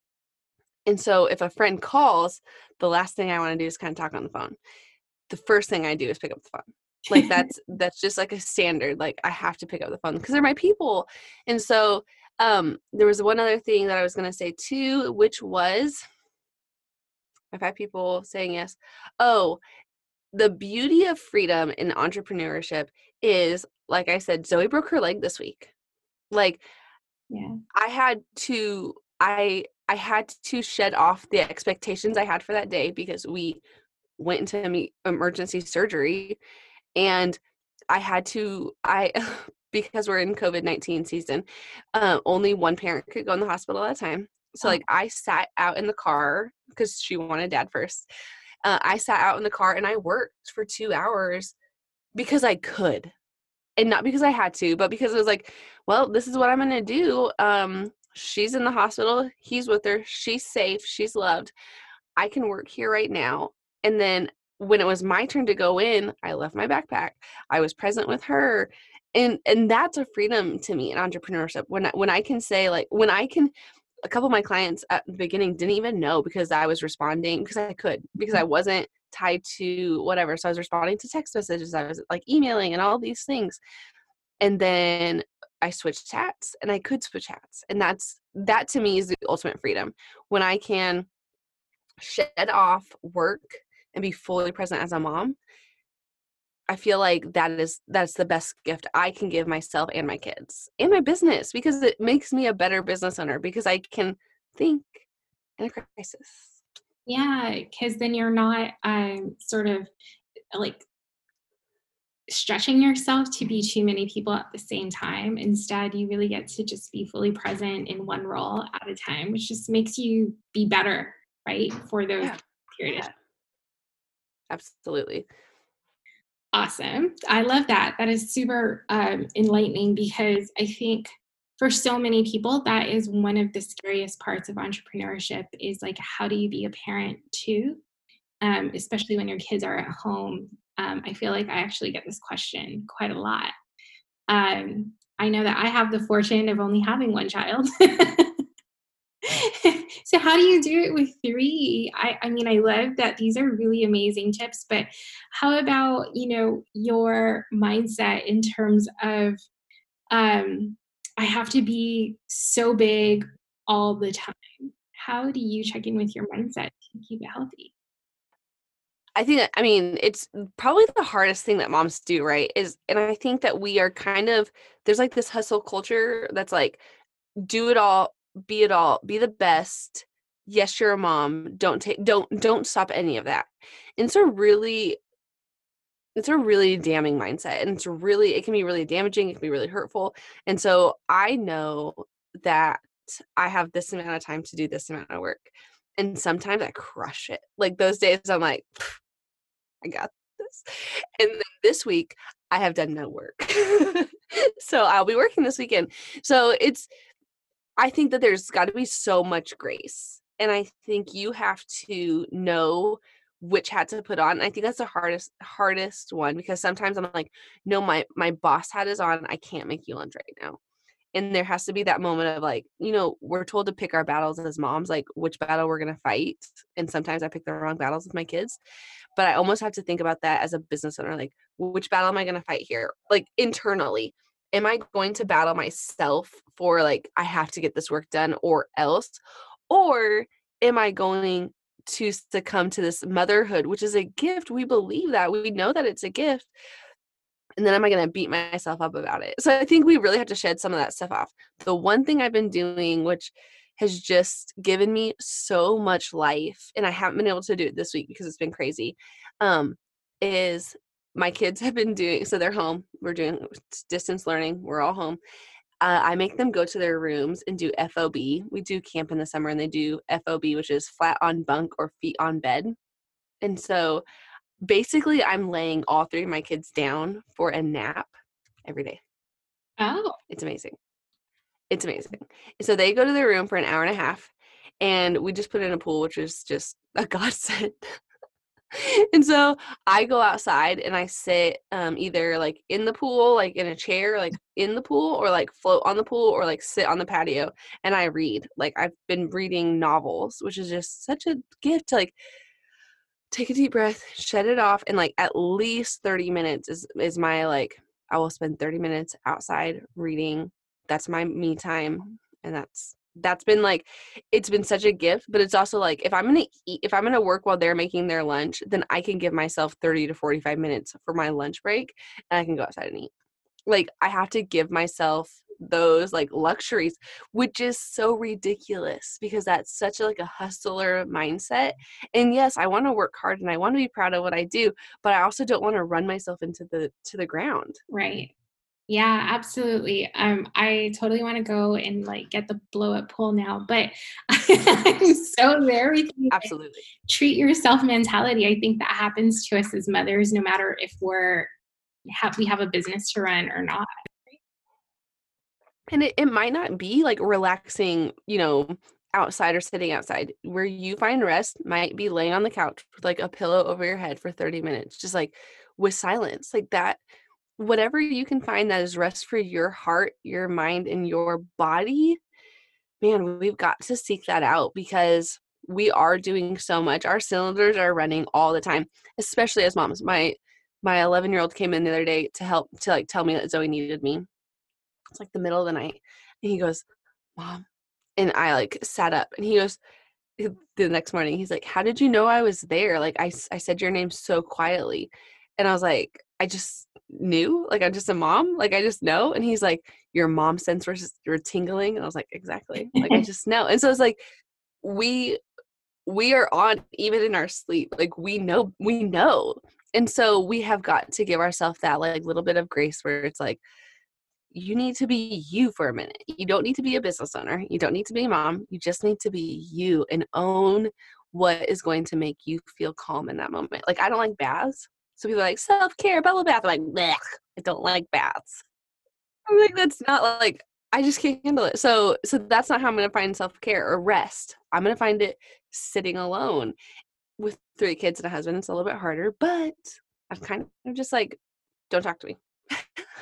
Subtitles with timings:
[0.85, 2.43] And so if a friend calls,
[2.81, 4.57] the last thing I want to do is kind of talk on the phone.
[5.31, 6.75] The first thing I do is pick up the phone.
[7.09, 8.99] Like that's that's just like a standard.
[8.99, 11.09] Like I have to pick up the phone because they're my people.
[11.47, 12.05] And so
[12.41, 16.03] um there was one other thing that I was going to say too, which was
[17.53, 18.77] I've had people saying yes.
[19.19, 19.61] Oh,
[20.33, 22.89] the beauty of freedom in entrepreneurship
[23.23, 25.69] is like I said, Zoe broke her leg this week.
[26.31, 26.61] Like
[27.29, 27.57] yeah.
[27.75, 32.69] I had to i i had to shed off the expectations i had for that
[32.69, 33.61] day because we
[34.19, 36.39] went into emergency surgery
[36.95, 37.39] and
[37.89, 39.12] i had to i
[39.73, 41.43] because we're in covid-19 season
[41.95, 44.29] uh, only one parent could go in the hospital at a time.
[44.55, 44.73] So oh.
[44.73, 48.11] like i sat out in the car because she wanted dad first.
[48.65, 51.55] Uh, i sat out in the car and i worked for two hours
[52.15, 53.12] because i could
[53.77, 55.53] and not because I had to, but because it was like,
[55.87, 57.31] well, this is what I'm gonna do.
[57.39, 61.53] Um, she's in the hospital, he's with her, she's safe, she's loved.
[62.17, 63.51] I can work here right now.
[63.85, 67.11] And then when it was my turn to go in, I left my backpack.
[67.51, 68.71] I was present with her.
[69.15, 71.65] And and that's a freedom to me in entrepreneurship.
[71.69, 73.51] When I, when I can say like when I can
[74.05, 77.43] a couple of my clients at the beginning didn't even know because I was responding
[77.43, 80.37] because I could because I wasn't tied to whatever.
[80.37, 83.59] So I was responding to text messages, I was like emailing and all these things.
[84.40, 85.23] And then
[85.62, 87.64] I switched hats and I could switch hats.
[87.69, 89.95] And that's that to me is the ultimate freedom.
[90.29, 91.07] When I can
[92.01, 93.42] shed off work
[93.95, 95.37] and be fully present as a mom.
[96.69, 100.16] I feel like that is that's the best gift I can give myself and my
[100.16, 104.16] kids and my business because it makes me a better business owner because I can
[104.57, 104.83] think
[105.59, 106.56] in a crisis.
[107.07, 109.88] Yeah, because then you're not um, sort of
[110.53, 110.85] like
[112.29, 115.38] stretching yourself to be too many people at the same time.
[115.38, 119.31] Instead, you really get to just be fully present in one role at a time,
[119.31, 121.14] which just makes you be better,
[121.47, 121.73] right?
[121.88, 122.37] For those yeah.
[122.79, 123.07] periods.
[123.07, 123.12] Yeah.
[124.51, 125.27] Absolutely.
[126.53, 127.14] Awesome.
[127.29, 127.97] I love that.
[127.99, 131.09] That is super um, enlightening because I think
[131.59, 135.99] for so many people that is one of the scariest parts of entrepreneurship is like
[135.99, 137.77] how do you be a parent too?
[138.42, 140.49] Um, especially when your kids are at home.
[140.79, 143.51] Um, i feel like i actually get this question quite a lot.
[144.29, 147.69] Um, i know that i have the fortune of only having one child.
[150.07, 151.92] So how do you do it with three?
[151.97, 154.87] I, I mean i love that these are really amazing tips but
[155.33, 159.35] how about you know your mindset in terms of
[160.12, 160.77] um
[161.17, 163.27] i have to be so big
[163.67, 164.35] all the time
[164.93, 167.73] how do you check in with your mindset to keep it healthy
[169.19, 172.53] I think I mean it's probably the hardest thing that moms do, right?
[172.55, 174.53] Is and I think that we are kind of
[174.85, 176.79] there's like this hustle culture that's like
[177.47, 178.15] do it all
[178.47, 180.05] be it all, be the best.
[180.47, 181.57] Yes, you're a mom.
[181.57, 183.47] Don't take don't don't stop any of that.
[183.99, 184.99] And so, really
[186.17, 189.43] it's a really damning mindset and it's really it can be really damaging, it can
[189.43, 190.17] be really hurtful.
[190.47, 191.95] And so I know
[192.43, 192.81] that
[193.37, 195.51] I have this amount of time to do this amount of work.
[195.99, 197.41] And sometimes I crush it.
[197.59, 198.65] Like those days I'm like
[199.85, 200.65] I got this.
[201.21, 202.17] And then this week
[202.51, 203.51] I have done no work.
[204.59, 205.93] so I'll be working this weekend.
[206.23, 206.89] So it's
[207.77, 210.23] I think that there's got to be so much grace.
[210.39, 212.99] And I think you have to know
[213.49, 214.41] which hat to put on.
[214.41, 217.31] I think that's the hardest hardest one because sometimes I'm like,
[217.65, 219.27] no, my my boss hat is on.
[219.29, 220.59] I can't make you lunch right now.
[221.15, 223.95] And there has to be that moment of like, you know, we're told to pick
[223.95, 226.39] our battles as moms, like which battle we're gonna fight.
[226.77, 228.59] And sometimes I pick the wrong battles with my kids.
[229.17, 232.09] But I almost have to think about that as a business owner, like which battle
[232.09, 232.93] am I gonna fight here?
[233.11, 234.15] Like internally
[234.53, 238.35] am I going to battle myself for like I have to get this work done
[238.43, 239.11] or else
[239.69, 240.27] or
[240.63, 241.53] am I going
[241.87, 244.51] to succumb to this motherhood which is a gift.
[244.51, 245.33] We believe that.
[245.33, 246.46] We know that it's a gift.
[247.57, 249.35] And then am I going to beat myself up about it?
[249.40, 251.33] So I think we really have to shed some of that stuff off.
[251.64, 253.33] The one thing I've been doing which
[253.79, 257.77] has just given me so much life and I haven't been able to do it
[257.77, 258.96] this week because it's been crazy
[259.40, 259.75] um
[260.22, 260.75] is
[261.14, 262.85] my kids have been doing so they're home.
[263.01, 263.38] We're doing
[263.88, 264.62] distance learning.
[264.62, 265.18] We're all home
[265.81, 269.19] uh, i make them go to their rooms and do fob we do camp in
[269.19, 272.67] the summer and they do fob which is flat on bunk or feet on bed.
[273.43, 274.03] And so
[274.65, 278.09] basically i'm laying all three of my kids down for a nap
[278.67, 279.01] every day.
[279.79, 280.12] Oh.
[280.29, 280.77] It's amazing.
[281.69, 282.21] It's amazing.
[282.62, 284.33] So they go to their room for an hour and a half
[284.81, 287.73] and we just put in a pool which is just a godsend
[289.12, 293.57] and so I go outside and I sit um, either like in the pool, like
[293.57, 296.62] in a chair, like in the pool, or like float on the pool, or like
[296.62, 297.51] sit on the patio
[297.85, 298.49] and I read.
[298.57, 302.15] Like I've been reading novels, which is just such a gift to like
[303.31, 307.19] take a deep breath, shut it off, and like at least 30 minutes is is
[307.19, 307.77] my like
[308.11, 310.51] I will spend 30 minutes outside reading.
[310.89, 312.19] That's my me time.
[312.45, 313.87] And that's that's been like
[314.33, 317.05] it's been such a gift but it's also like if i'm gonna eat if i'm
[317.05, 320.59] gonna work while they're making their lunch then i can give myself 30 to 45
[320.59, 321.95] minutes for my lunch break
[322.31, 323.11] and i can go outside and eat.
[323.67, 326.97] Like i have to give myself those like luxuries
[327.33, 331.73] which is so ridiculous because that's such a, like a hustler mindset
[332.13, 334.35] and yes i want to work hard and i want to be proud of what
[334.35, 334.71] i do
[335.03, 337.75] but i also don't want to run myself into the to the ground.
[337.91, 338.31] Right
[338.88, 340.12] yeah, absolutely.
[340.14, 343.90] Um, I totally want to go and like get the blow up pool now, but
[344.29, 346.29] I'm so there with you.
[346.33, 346.83] Absolutely.
[347.11, 348.46] Treat yourself mentality.
[348.46, 351.49] I think that happens to us as mothers, no matter if we're
[352.11, 353.87] have we have a business to run or not.
[355.90, 358.77] And it, it might not be like relaxing, you know,
[359.14, 360.33] outside or sitting outside.
[360.42, 363.85] Where you find rest might be laying on the couch with like a pillow over
[363.85, 365.35] your head for 30 minutes, just like
[365.77, 366.55] with silence.
[366.55, 366.99] Like that
[367.57, 372.16] whatever you can find that is rest for your heart, your mind, and your body,
[373.03, 375.38] man, we've got to seek that out because
[375.69, 377.05] we are doing so much.
[377.05, 378.87] Our cylinders are running all the time,
[379.19, 380.03] especially as moms.
[380.03, 380.35] My
[380.83, 383.35] my 11 year old came in the other day to help to like tell me
[383.35, 384.21] that Zoe needed me.
[385.11, 386.01] It's like the middle of the night,
[386.42, 386.85] and he goes,
[387.37, 387.66] "Mom,"
[388.16, 389.79] and I like sat up, and he goes.
[390.38, 393.01] Eh, the next morning, he's like, "How did you know I was there?
[393.01, 395.11] Like I, I said your name so quietly,"
[395.59, 399.03] and I was like, "I just knew like i'm just a mom like i just
[399.03, 399.81] know and he's like
[400.12, 403.81] your mom sensors were tingling and i was like exactly like i just know and
[403.81, 404.18] so it's like
[404.83, 405.38] we
[406.07, 409.55] we are on even in our sleep like we know we know
[409.94, 413.25] and so we have got to give ourselves that like little bit of grace where
[413.25, 413.61] it's like
[414.51, 416.22] you need to be you for a minute.
[416.27, 417.62] You don't need to be a business owner.
[417.68, 418.66] You don't need to be a mom.
[418.70, 420.88] You just need to be you and own
[421.33, 423.85] what is going to make you feel calm in that moment.
[423.87, 426.61] Like i don't like baths so people are like, self care, bubble bath.
[426.65, 427.17] I'm like, Blech,
[427.59, 428.63] I don't like baths.
[429.49, 431.79] I'm like, that's not like, I just can't handle it.
[431.79, 434.57] So so that's not how I'm gonna find self-care or rest.
[434.73, 435.37] I'm gonna find it
[435.71, 436.75] sitting alone
[437.39, 438.59] with three kids and a husband.
[438.59, 439.75] It's a little bit harder, but
[440.31, 441.39] I'm kind of just like,
[441.91, 442.37] don't talk to me.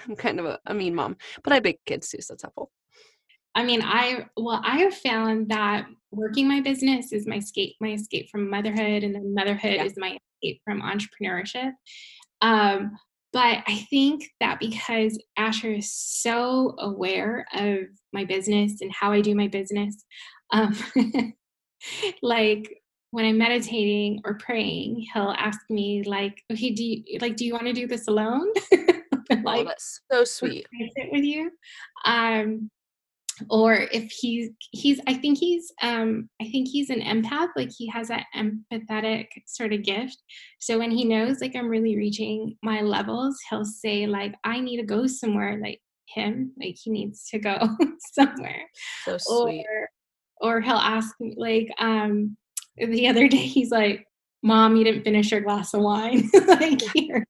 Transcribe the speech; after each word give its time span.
I'm 0.06 0.16
kind 0.16 0.40
of 0.40 0.46
a, 0.46 0.58
a 0.66 0.74
mean 0.74 0.94
mom, 0.94 1.16
but 1.42 1.52
I 1.52 1.56
have 1.56 1.62
big 1.62 1.78
kids 1.86 2.08
too, 2.08 2.20
so 2.20 2.34
it's 2.34 2.42
helpful. 2.42 2.70
I 3.54 3.64
mean, 3.64 3.82
I 3.82 4.26
well, 4.36 4.60
I 4.64 4.78
have 4.78 4.94
found 4.94 5.48
that 5.50 5.86
working 6.10 6.48
my 6.48 6.60
business 6.60 7.12
is 7.12 7.26
my 7.26 7.36
escape, 7.36 7.76
my 7.80 7.92
escape 7.92 8.28
from 8.30 8.50
motherhood, 8.50 9.04
and 9.04 9.14
then 9.14 9.34
motherhood 9.34 9.74
yeah. 9.74 9.84
is 9.84 9.94
my 9.96 10.18
escape 10.44 10.60
from 10.64 10.82
entrepreneurship. 10.82 11.72
Um, 12.40 12.96
but 13.32 13.64
I 13.66 13.86
think 13.90 14.30
that 14.40 14.60
because 14.60 15.18
Asher 15.36 15.72
is 15.72 15.92
so 15.92 16.76
aware 16.78 17.46
of 17.54 17.78
my 18.12 18.24
business 18.24 18.80
and 18.80 18.92
how 18.92 19.10
I 19.10 19.20
do 19.20 19.34
my 19.34 19.48
business, 19.48 20.04
um, 20.52 20.76
like 22.22 22.80
when 23.10 23.24
I'm 23.24 23.38
meditating 23.38 24.20
or 24.24 24.34
praying, 24.34 25.06
he'll 25.12 25.34
ask 25.36 25.58
me 25.68 26.02
like, 26.04 26.42
"Okay, 26.52 26.70
do 26.70 26.84
you 26.84 27.18
like 27.20 27.36
do 27.36 27.44
you 27.44 27.54
want 27.54 27.66
to 27.66 27.72
do 27.72 27.86
this 27.86 28.06
alone?" 28.06 28.52
like, 29.30 29.60
oh, 29.60 29.64
that's 29.64 30.00
so 30.10 30.24
sweet. 30.24 30.66
Sit 30.96 31.10
with 31.10 31.24
you. 31.24 31.50
Um, 32.04 32.70
or 33.50 33.74
if 33.92 34.10
he's 34.10 34.50
he's 34.72 35.00
i 35.06 35.14
think 35.14 35.38
he's 35.38 35.72
um 35.82 36.28
i 36.40 36.44
think 36.44 36.68
he's 36.68 36.90
an 36.90 37.00
empath 37.00 37.48
like 37.56 37.70
he 37.76 37.88
has 37.88 38.08
that 38.08 38.26
empathetic 38.36 39.26
sort 39.46 39.72
of 39.72 39.82
gift. 39.82 40.16
So 40.60 40.78
when 40.78 40.90
he 40.90 41.04
knows 41.04 41.40
like 41.40 41.56
i'm 41.56 41.68
really 41.68 41.96
reaching 41.96 42.56
my 42.62 42.80
levels 42.80 43.36
he'll 43.50 43.64
say 43.64 44.06
like 44.06 44.34
i 44.44 44.60
need 44.60 44.78
to 44.78 44.86
go 44.86 45.06
somewhere 45.06 45.58
like 45.62 45.80
him 46.06 46.52
like 46.58 46.76
he 46.82 46.90
needs 46.90 47.28
to 47.30 47.38
go 47.38 47.68
somewhere. 48.12 48.62
So 49.04 49.18
sweet. 49.18 49.66
or 49.68 49.88
or 50.40 50.60
he'll 50.60 50.74
ask 50.74 51.14
me 51.20 51.34
like 51.36 51.68
um 51.78 52.36
the 52.76 53.08
other 53.08 53.28
day 53.28 53.36
he's 53.36 53.70
like 53.70 54.06
mom 54.44 54.76
you 54.76 54.84
didn't 54.84 55.02
finish 55.02 55.32
your 55.32 55.40
glass 55.40 55.74
of 55.74 55.80
wine. 55.80 56.30
Like 56.46 56.82
here 56.94 57.26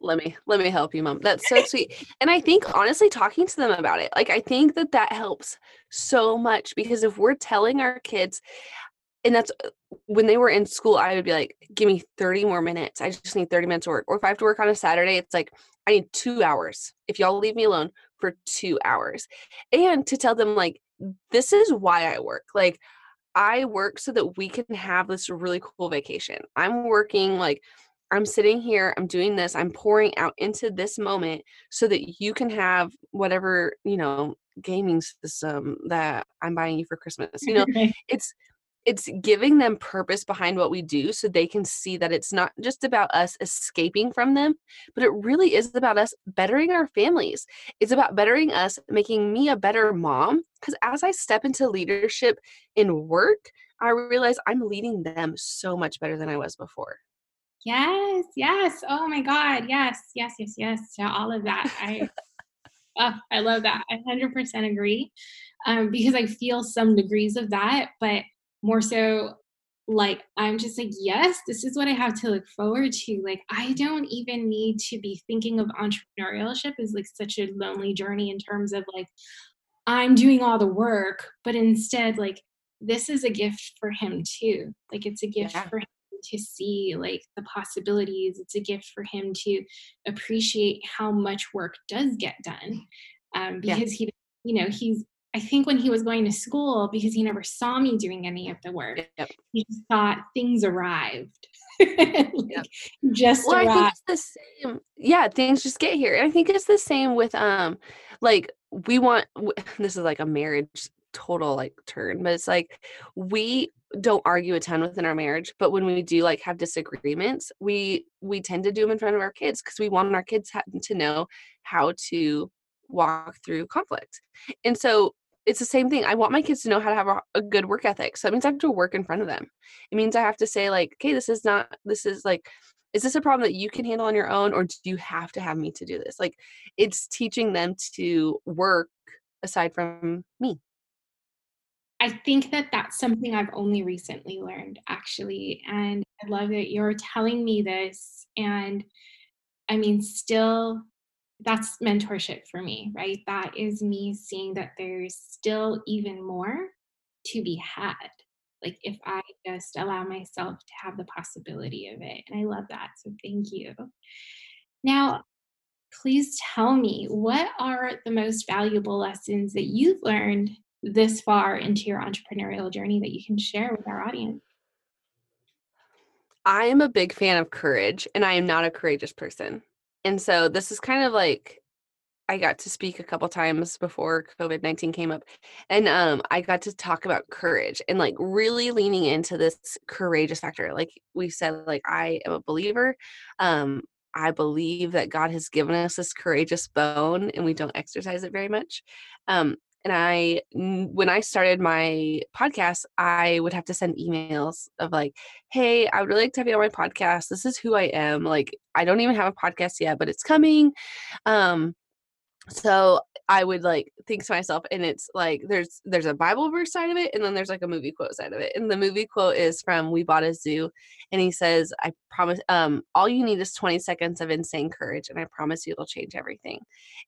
let 0.00 0.18
me 0.18 0.36
let 0.46 0.60
me 0.60 0.68
help 0.68 0.94
you 0.94 1.02
mom. 1.02 1.20
That's 1.20 1.48
so 1.48 1.62
sweet. 1.64 1.94
And 2.20 2.30
i 2.30 2.40
think 2.40 2.76
honestly 2.76 3.08
talking 3.08 3.46
to 3.46 3.56
them 3.56 3.70
about 3.70 4.00
it 4.00 4.10
like 4.14 4.28
i 4.30 4.40
think 4.40 4.74
that 4.74 4.92
that 4.92 5.12
helps 5.12 5.56
so 5.90 6.36
much 6.36 6.74
because 6.74 7.02
if 7.02 7.16
we're 7.16 7.34
telling 7.34 7.80
our 7.80 8.00
kids 8.00 8.42
and 9.24 9.34
that's 9.34 9.50
uh, 9.64 9.70
when 10.06 10.26
they 10.26 10.36
were 10.36 10.50
in 10.50 10.66
school 10.66 10.96
i 10.96 11.14
would 11.14 11.24
be 11.24 11.32
like 11.32 11.56
give 11.74 11.86
me 11.86 12.02
30 12.18 12.44
more 12.44 12.60
minutes. 12.60 13.00
I 13.00 13.10
just 13.10 13.36
need 13.36 13.50
30 13.50 13.66
minutes 13.66 13.84
to 13.84 13.90
work. 13.90 14.04
Or 14.08 14.16
if 14.16 14.24
i 14.24 14.28
have 14.28 14.38
to 14.38 14.44
work 14.44 14.58
on 14.58 14.68
a 14.68 14.74
saturday 14.74 15.16
it's 15.16 15.34
like 15.34 15.52
i 15.86 15.92
need 15.92 16.12
two 16.12 16.42
hours. 16.42 16.92
If 17.06 17.18
y'all 17.18 17.38
leave 17.38 17.56
me 17.56 17.64
alone 17.64 17.90
for 18.18 18.36
two 18.46 18.78
hours. 18.84 19.28
And 19.72 20.06
to 20.08 20.16
tell 20.16 20.34
them 20.34 20.54
like 20.54 20.80
this 21.30 21.52
is 21.52 21.72
why 21.72 22.12
i 22.14 22.18
work. 22.18 22.44
Like 22.54 22.80
I 23.38 23.66
work 23.66 24.00
so 24.00 24.10
that 24.12 24.36
we 24.36 24.48
can 24.48 24.74
have 24.74 25.06
this 25.06 25.30
really 25.30 25.62
cool 25.62 25.88
vacation. 25.88 26.38
I'm 26.56 26.84
working 26.86 27.38
like 27.38 27.62
I'm 28.10 28.26
sitting 28.26 28.60
here, 28.60 28.92
I'm 28.96 29.06
doing 29.06 29.36
this, 29.36 29.54
I'm 29.54 29.70
pouring 29.70 30.16
out 30.18 30.34
into 30.38 30.70
this 30.70 30.98
moment 30.98 31.42
so 31.70 31.86
that 31.86 32.20
you 32.20 32.34
can 32.34 32.50
have 32.50 32.90
whatever, 33.12 33.74
you 33.84 33.96
know, 33.96 34.34
gaming 34.60 35.00
system 35.00 35.76
that 35.86 36.26
I'm 36.42 36.56
buying 36.56 36.80
you 36.80 36.84
for 36.86 36.96
Christmas. 36.96 37.42
You 37.42 37.54
know, 37.54 37.66
it's 38.08 38.34
it's 38.88 39.06
giving 39.20 39.58
them 39.58 39.76
purpose 39.76 40.24
behind 40.24 40.56
what 40.56 40.70
we 40.70 40.80
do 40.80 41.12
so 41.12 41.28
they 41.28 41.46
can 41.46 41.62
see 41.62 41.98
that 41.98 42.10
it's 42.10 42.32
not 42.32 42.52
just 42.58 42.84
about 42.84 43.10
us 43.12 43.36
escaping 43.42 44.10
from 44.10 44.32
them, 44.32 44.54
but 44.94 45.04
it 45.04 45.12
really 45.12 45.54
is 45.54 45.74
about 45.74 45.98
us 45.98 46.14
bettering 46.26 46.72
our 46.72 46.86
families. 46.86 47.46
It's 47.80 47.92
about 47.92 48.16
bettering 48.16 48.50
us, 48.50 48.78
making 48.88 49.30
me 49.30 49.50
a 49.50 49.56
better 49.56 49.92
mom. 49.92 50.42
Because 50.58 50.74
as 50.80 51.02
I 51.02 51.10
step 51.10 51.44
into 51.44 51.68
leadership 51.68 52.38
in 52.76 53.06
work, 53.08 53.50
I 53.78 53.90
realize 53.90 54.36
I'm 54.46 54.66
leading 54.66 55.02
them 55.02 55.34
so 55.36 55.76
much 55.76 56.00
better 56.00 56.16
than 56.16 56.30
I 56.30 56.38
was 56.38 56.56
before. 56.56 56.96
Yes, 57.66 58.24
yes. 58.36 58.82
Oh 58.88 59.06
my 59.06 59.20
God. 59.20 59.66
Yes, 59.68 59.98
yes, 60.14 60.32
yes, 60.38 60.54
yes. 60.56 60.80
Yeah, 60.98 61.12
all 61.12 61.30
of 61.30 61.44
that. 61.44 61.70
I 61.78 62.08
oh, 62.98 63.14
I 63.30 63.40
love 63.40 63.64
that. 63.64 63.84
I 63.90 63.98
100% 64.08 64.70
agree. 64.72 65.12
Um, 65.66 65.90
because 65.90 66.14
I 66.14 66.24
feel 66.24 66.62
some 66.62 66.96
degrees 66.96 67.36
of 67.36 67.50
that, 67.50 67.90
but 68.00 68.22
more 68.62 68.80
so 68.80 69.34
like 69.88 70.22
i'm 70.36 70.58
just 70.58 70.78
like 70.78 70.90
yes 71.00 71.38
this 71.46 71.64
is 71.64 71.76
what 71.76 71.88
i 71.88 71.92
have 71.92 72.12
to 72.12 72.28
look 72.28 72.46
forward 72.48 72.92
to 72.92 73.22
like 73.24 73.40
i 73.50 73.72
don't 73.72 74.04
even 74.06 74.48
need 74.48 74.78
to 74.78 75.00
be 75.00 75.20
thinking 75.26 75.58
of 75.58 75.66
entrepreneurship 75.80 76.74
as 76.78 76.92
like 76.94 77.06
such 77.06 77.38
a 77.38 77.50
lonely 77.56 77.94
journey 77.94 78.30
in 78.30 78.38
terms 78.38 78.74
of 78.74 78.84
like 78.94 79.08
i'm 79.86 80.14
doing 80.14 80.42
all 80.42 80.58
the 80.58 80.66
work 80.66 81.30
but 81.42 81.54
instead 81.54 82.18
like 82.18 82.42
this 82.80 83.08
is 83.08 83.24
a 83.24 83.30
gift 83.30 83.72
for 83.80 83.90
him 83.90 84.22
too 84.24 84.72
like 84.92 85.06
it's 85.06 85.22
a 85.22 85.26
gift 85.26 85.54
yeah. 85.54 85.66
for 85.68 85.78
him 85.78 85.86
to 86.22 86.36
see 86.36 86.94
like 86.98 87.22
the 87.36 87.42
possibilities 87.42 88.38
it's 88.38 88.56
a 88.56 88.60
gift 88.60 88.90
for 88.94 89.04
him 89.04 89.32
to 89.34 89.62
appreciate 90.06 90.82
how 90.84 91.10
much 91.10 91.46
work 91.54 91.76
does 91.88 92.14
get 92.18 92.34
done 92.42 92.82
um, 93.34 93.60
because 93.60 93.98
yeah. 93.98 94.06
he 94.06 94.10
you 94.44 94.54
know 94.54 94.68
he's 94.68 95.04
I 95.34 95.40
think 95.40 95.66
when 95.66 95.78
he 95.78 95.90
was 95.90 96.02
going 96.02 96.24
to 96.24 96.32
school, 96.32 96.88
because 96.90 97.12
he 97.12 97.22
never 97.22 97.42
saw 97.42 97.78
me 97.78 97.96
doing 97.96 98.26
any 98.26 98.50
of 98.50 98.56
the 98.64 98.72
work, 98.72 99.00
yep. 99.18 99.30
he 99.52 99.64
just 99.70 99.82
thought 99.90 100.18
things 100.34 100.64
arrived. 100.64 101.48
like, 101.80 102.32
yep. 102.34 102.66
Just 103.12 103.46
well, 103.46 103.56
arrived. 103.56 103.70
I 103.70 103.74
think 103.74 103.92
it's 103.92 104.02
the 104.06 104.16
same. 104.62 104.80
Yeah, 104.96 105.28
things 105.28 105.62
just 105.62 105.78
get 105.78 105.94
here. 105.94 106.14
And 106.14 106.26
I 106.26 106.30
think 106.30 106.48
it's 106.48 106.64
the 106.64 106.78
same 106.78 107.14
with 107.14 107.34
um, 107.34 107.78
like 108.20 108.50
we 108.70 108.98
want. 108.98 109.26
This 109.78 109.96
is 109.96 110.04
like 110.04 110.20
a 110.20 110.26
marriage 110.26 110.90
total 111.12 111.56
like 111.56 111.74
turn, 111.86 112.22
but 112.22 112.32
it's 112.32 112.48
like 112.48 112.80
we 113.14 113.70
don't 114.00 114.22
argue 114.24 114.54
a 114.54 114.60
ton 114.60 114.82
within 114.82 115.06
our 115.06 115.14
marriage 115.14 115.54
but 115.58 115.70
when 115.70 115.86
we 115.86 116.02
do 116.02 116.22
like 116.22 116.42
have 116.42 116.58
disagreements 116.58 117.50
we 117.58 118.04
we 118.20 118.38
tend 118.38 118.62
to 118.62 118.70
do 118.70 118.82
them 118.82 118.90
in 118.90 118.98
front 118.98 119.16
of 119.16 119.22
our 119.22 119.32
kids 119.32 119.62
because 119.62 119.78
we 119.78 119.88
want 119.88 120.14
our 120.14 120.22
kids 120.22 120.52
to 120.82 120.94
know 120.94 121.26
how 121.62 121.90
to 121.96 122.50
walk 122.88 123.36
through 123.44 123.66
conflict. 123.66 124.20
And 124.64 124.76
so 124.76 125.14
it's 125.48 125.58
the 125.58 125.64
same 125.64 125.88
thing. 125.88 126.04
I 126.04 126.14
want 126.14 126.30
my 126.30 126.42
kids 126.42 126.62
to 126.62 126.68
know 126.68 126.78
how 126.78 126.90
to 126.90 126.94
have 126.94 127.08
a, 127.08 127.22
a, 127.34 127.40
good 127.40 127.64
work 127.64 127.86
ethic. 127.86 128.18
So 128.18 128.28
that 128.28 128.32
means 128.32 128.44
I 128.44 128.48
have 128.48 128.58
to 128.58 128.70
work 128.70 128.94
in 128.94 129.02
front 129.02 129.22
of 129.22 129.28
them. 129.28 129.46
It 129.90 129.96
means 129.96 130.14
I 130.14 130.20
have 130.20 130.36
to 130.36 130.46
say, 130.46 130.68
like, 130.68 130.92
okay, 130.96 131.14
this 131.14 131.30
is 131.30 131.42
not, 131.42 131.74
this 131.86 132.04
is 132.04 132.22
like, 132.22 132.50
is 132.92 133.02
this 133.02 133.14
a 133.14 133.20
problem 133.22 133.48
that 133.48 133.56
you 133.56 133.70
can 133.70 133.86
handle 133.86 134.06
on 134.06 134.14
your 134.14 134.28
own 134.28 134.52
or 134.52 134.64
do 134.64 134.74
you 134.84 134.96
have 134.96 135.32
to 135.32 135.40
have 135.40 135.56
me 135.56 135.72
to 135.72 135.86
do 135.86 135.98
this? 135.98 136.20
Like, 136.20 136.34
it's 136.76 137.06
teaching 137.06 137.54
them 137.54 137.76
to 137.94 138.38
work 138.44 138.90
aside 139.42 139.74
from 139.74 140.22
me. 140.38 140.60
I 141.98 142.10
think 142.10 142.50
that 142.50 142.68
that's 142.70 142.98
something 142.98 143.34
I've 143.34 143.50
only 143.54 143.82
recently 143.82 144.40
learned, 144.40 144.78
actually. 144.86 145.62
And 145.66 146.04
I 146.22 146.28
love 146.28 146.50
that 146.50 146.70
you're 146.70 146.94
telling 146.94 147.42
me 147.42 147.62
this. 147.62 148.26
And 148.36 148.84
I 149.70 149.78
mean, 149.78 150.02
still 150.02 150.82
that's 151.40 151.78
mentorship 151.78 152.42
for 152.50 152.62
me, 152.62 152.92
right? 152.94 153.20
That 153.26 153.56
is 153.56 153.82
me 153.82 154.14
seeing 154.14 154.54
that 154.54 154.72
there's 154.76 155.14
still 155.14 155.82
even 155.86 156.22
more 156.22 156.68
to 157.26 157.42
be 157.42 157.56
had. 157.56 157.94
Like 158.62 158.78
if 158.82 158.98
I 159.04 159.20
just 159.46 159.76
allow 159.76 160.02
myself 160.02 160.58
to 160.58 160.72
have 160.82 160.96
the 160.96 161.04
possibility 161.04 161.88
of 161.88 162.00
it. 162.02 162.24
And 162.28 162.40
I 162.40 162.44
love 162.44 162.64
that. 162.70 162.90
So 162.96 163.12
thank 163.22 163.52
you. 163.52 163.74
Now, 164.82 165.24
please 166.02 166.38
tell 166.54 166.74
me 166.74 167.06
what 167.08 167.48
are 167.58 167.92
the 168.04 168.10
most 168.10 168.46
valuable 168.46 168.98
lessons 168.98 169.52
that 169.52 169.66
you've 169.66 170.02
learned 170.02 170.50
this 170.82 171.20
far 171.20 171.56
into 171.56 171.82
your 171.82 172.00
entrepreneurial 172.00 172.72
journey 172.72 173.00
that 173.00 173.12
you 173.12 173.24
can 173.24 173.38
share 173.38 173.74
with 173.76 173.86
our 173.86 174.02
audience? 174.02 174.42
I 176.44 176.64
am 176.64 176.80
a 176.80 176.88
big 176.88 177.12
fan 177.12 177.36
of 177.36 177.50
courage, 177.50 178.08
and 178.14 178.24
I 178.24 178.34
am 178.34 178.46
not 178.46 178.64
a 178.64 178.70
courageous 178.70 179.12
person. 179.12 179.62
And 180.04 180.20
so 180.20 180.48
this 180.48 180.72
is 180.72 180.80
kind 180.80 181.04
of 181.04 181.12
like 181.12 181.60
I 182.28 182.36
got 182.36 182.58
to 182.60 182.70
speak 182.70 183.00
a 183.00 183.04
couple 183.04 183.28
times 183.28 183.78
before 183.78 184.26
COVID 184.38 184.62
19 184.62 184.92
came 184.92 185.10
up. 185.10 185.22
And 185.70 185.88
um, 185.88 186.22
I 186.30 186.42
got 186.42 186.62
to 186.62 186.76
talk 186.76 187.06
about 187.06 187.28
courage 187.30 187.80
and 187.88 187.98
like 187.98 188.14
really 188.18 188.70
leaning 188.70 189.04
into 189.04 189.38
this 189.38 189.78
courageous 189.86 190.40
factor. 190.40 190.74
Like 190.74 190.90
we 191.14 191.30
said, 191.30 191.66
like 191.66 191.82
I 191.86 192.20
am 192.26 192.32
a 192.32 192.40
believer. 192.40 192.96
Um, 193.38 193.82
I 194.14 194.32
believe 194.32 194.92
that 194.92 195.10
God 195.10 195.30
has 195.30 195.48
given 195.48 195.74
us 195.74 195.96
this 195.96 196.12
courageous 196.12 196.68
bone 196.68 197.30
and 197.30 197.44
we 197.44 197.54
don't 197.54 197.76
exercise 197.76 198.24
it 198.24 198.32
very 198.32 198.48
much. 198.48 198.82
Um, 199.26 199.56
and 199.84 199.92
I, 199.92 200.42
when 200.52 201.08
I 201.08 201.20
started 201.20 201.60
my 201.60 202.20
podcast, 202.36 202.84
I 202.98 203.40
would 203.40 203.52
have 203.52 203.64
to 203.66 203.74
send 203.74 203.96
emails 203.96 204.68
of 204.78 204.92
like, 204.92 205.16
"Hey, 205.50 205.88
I 205.88 206.00
would 206.00 206.08
really 206.08 206.22
like 206.22 206.32
to 206.34 206.40
have 206.40 206.48
you 206.48 206.54
on 206.54 206.60
my 206.60 206.68
podcast. 206.68 207.28
This 207.28 207.46
is 207.46 207.58
who 207.58 207.74
I 207.74 207.84
am. 207.84 208.24
Like, 208.24 208.56
I 208.74 208.84
don't 208.84 209.00
even 209.00 209.16
have 209.16 209.32
a 209.32 209.46
podcast 209.50 209.80
yet, 209.80 209.98
but 209.98 210.08
it's 210.08 210.22
coming." 210.22 210.72
Um, 211.26 211.74
so 212.48 213.00
I 213.30 213.44
would 213.44 213.62
like 213.62 213.92
think 214.06 214.24
to 214.24 214.32
myself, 214.32 214.64
and 214.70 214.84
it's 214.84 215.10
like 215.14 215.42
there's 215.48 215.82
there's 215.84 216.06
a 216.06 216.14
Bible 216.14 216.50
verse 216.50 216.72
side 216.72 216.90
of 216.90 216.96
it, 216.96 217.14
and 217.14 217.22
then 217.22 217.34
there's 217.34 217.50
like 217.50 217.62
a 217.62 217.68
movie 217.68 217.92
quote 217.92 218.14
side 218.14 218.32
of 218.32 218.40
it. 218.40 218.52
And 218.54 218.70
the 218.70 218.76
movie 218.76 219.06
quote 219.06 219.36
is 219.36 219.60
from 219.60 219.90
We 219.90 220.02
Bought 220.02 220.22
a 220.24 220.32
Zoo, 220.32 220.70
and 221.12 221.20
he 221.20 221.30
says, 221.30 221.72
"I 221.82 221.92
promise, 222.10 222.40
um, 222.48 222.82
all 222.94 223.08
you 223.08 223.24
need 223.24 223.38
is 223.40 223.52
20 223.52 223.78
seconds 223.80 224.20
of 224.22 224.30
insane 224.30 224.70
courage, 224.70 225.10
and 225.10 225.18
I 225.18 225.26
promise 225.30 225.66
you 225.66 225.72
it'll 225.72 225.86
change 225.86 226.14
everything." 226.14 226.60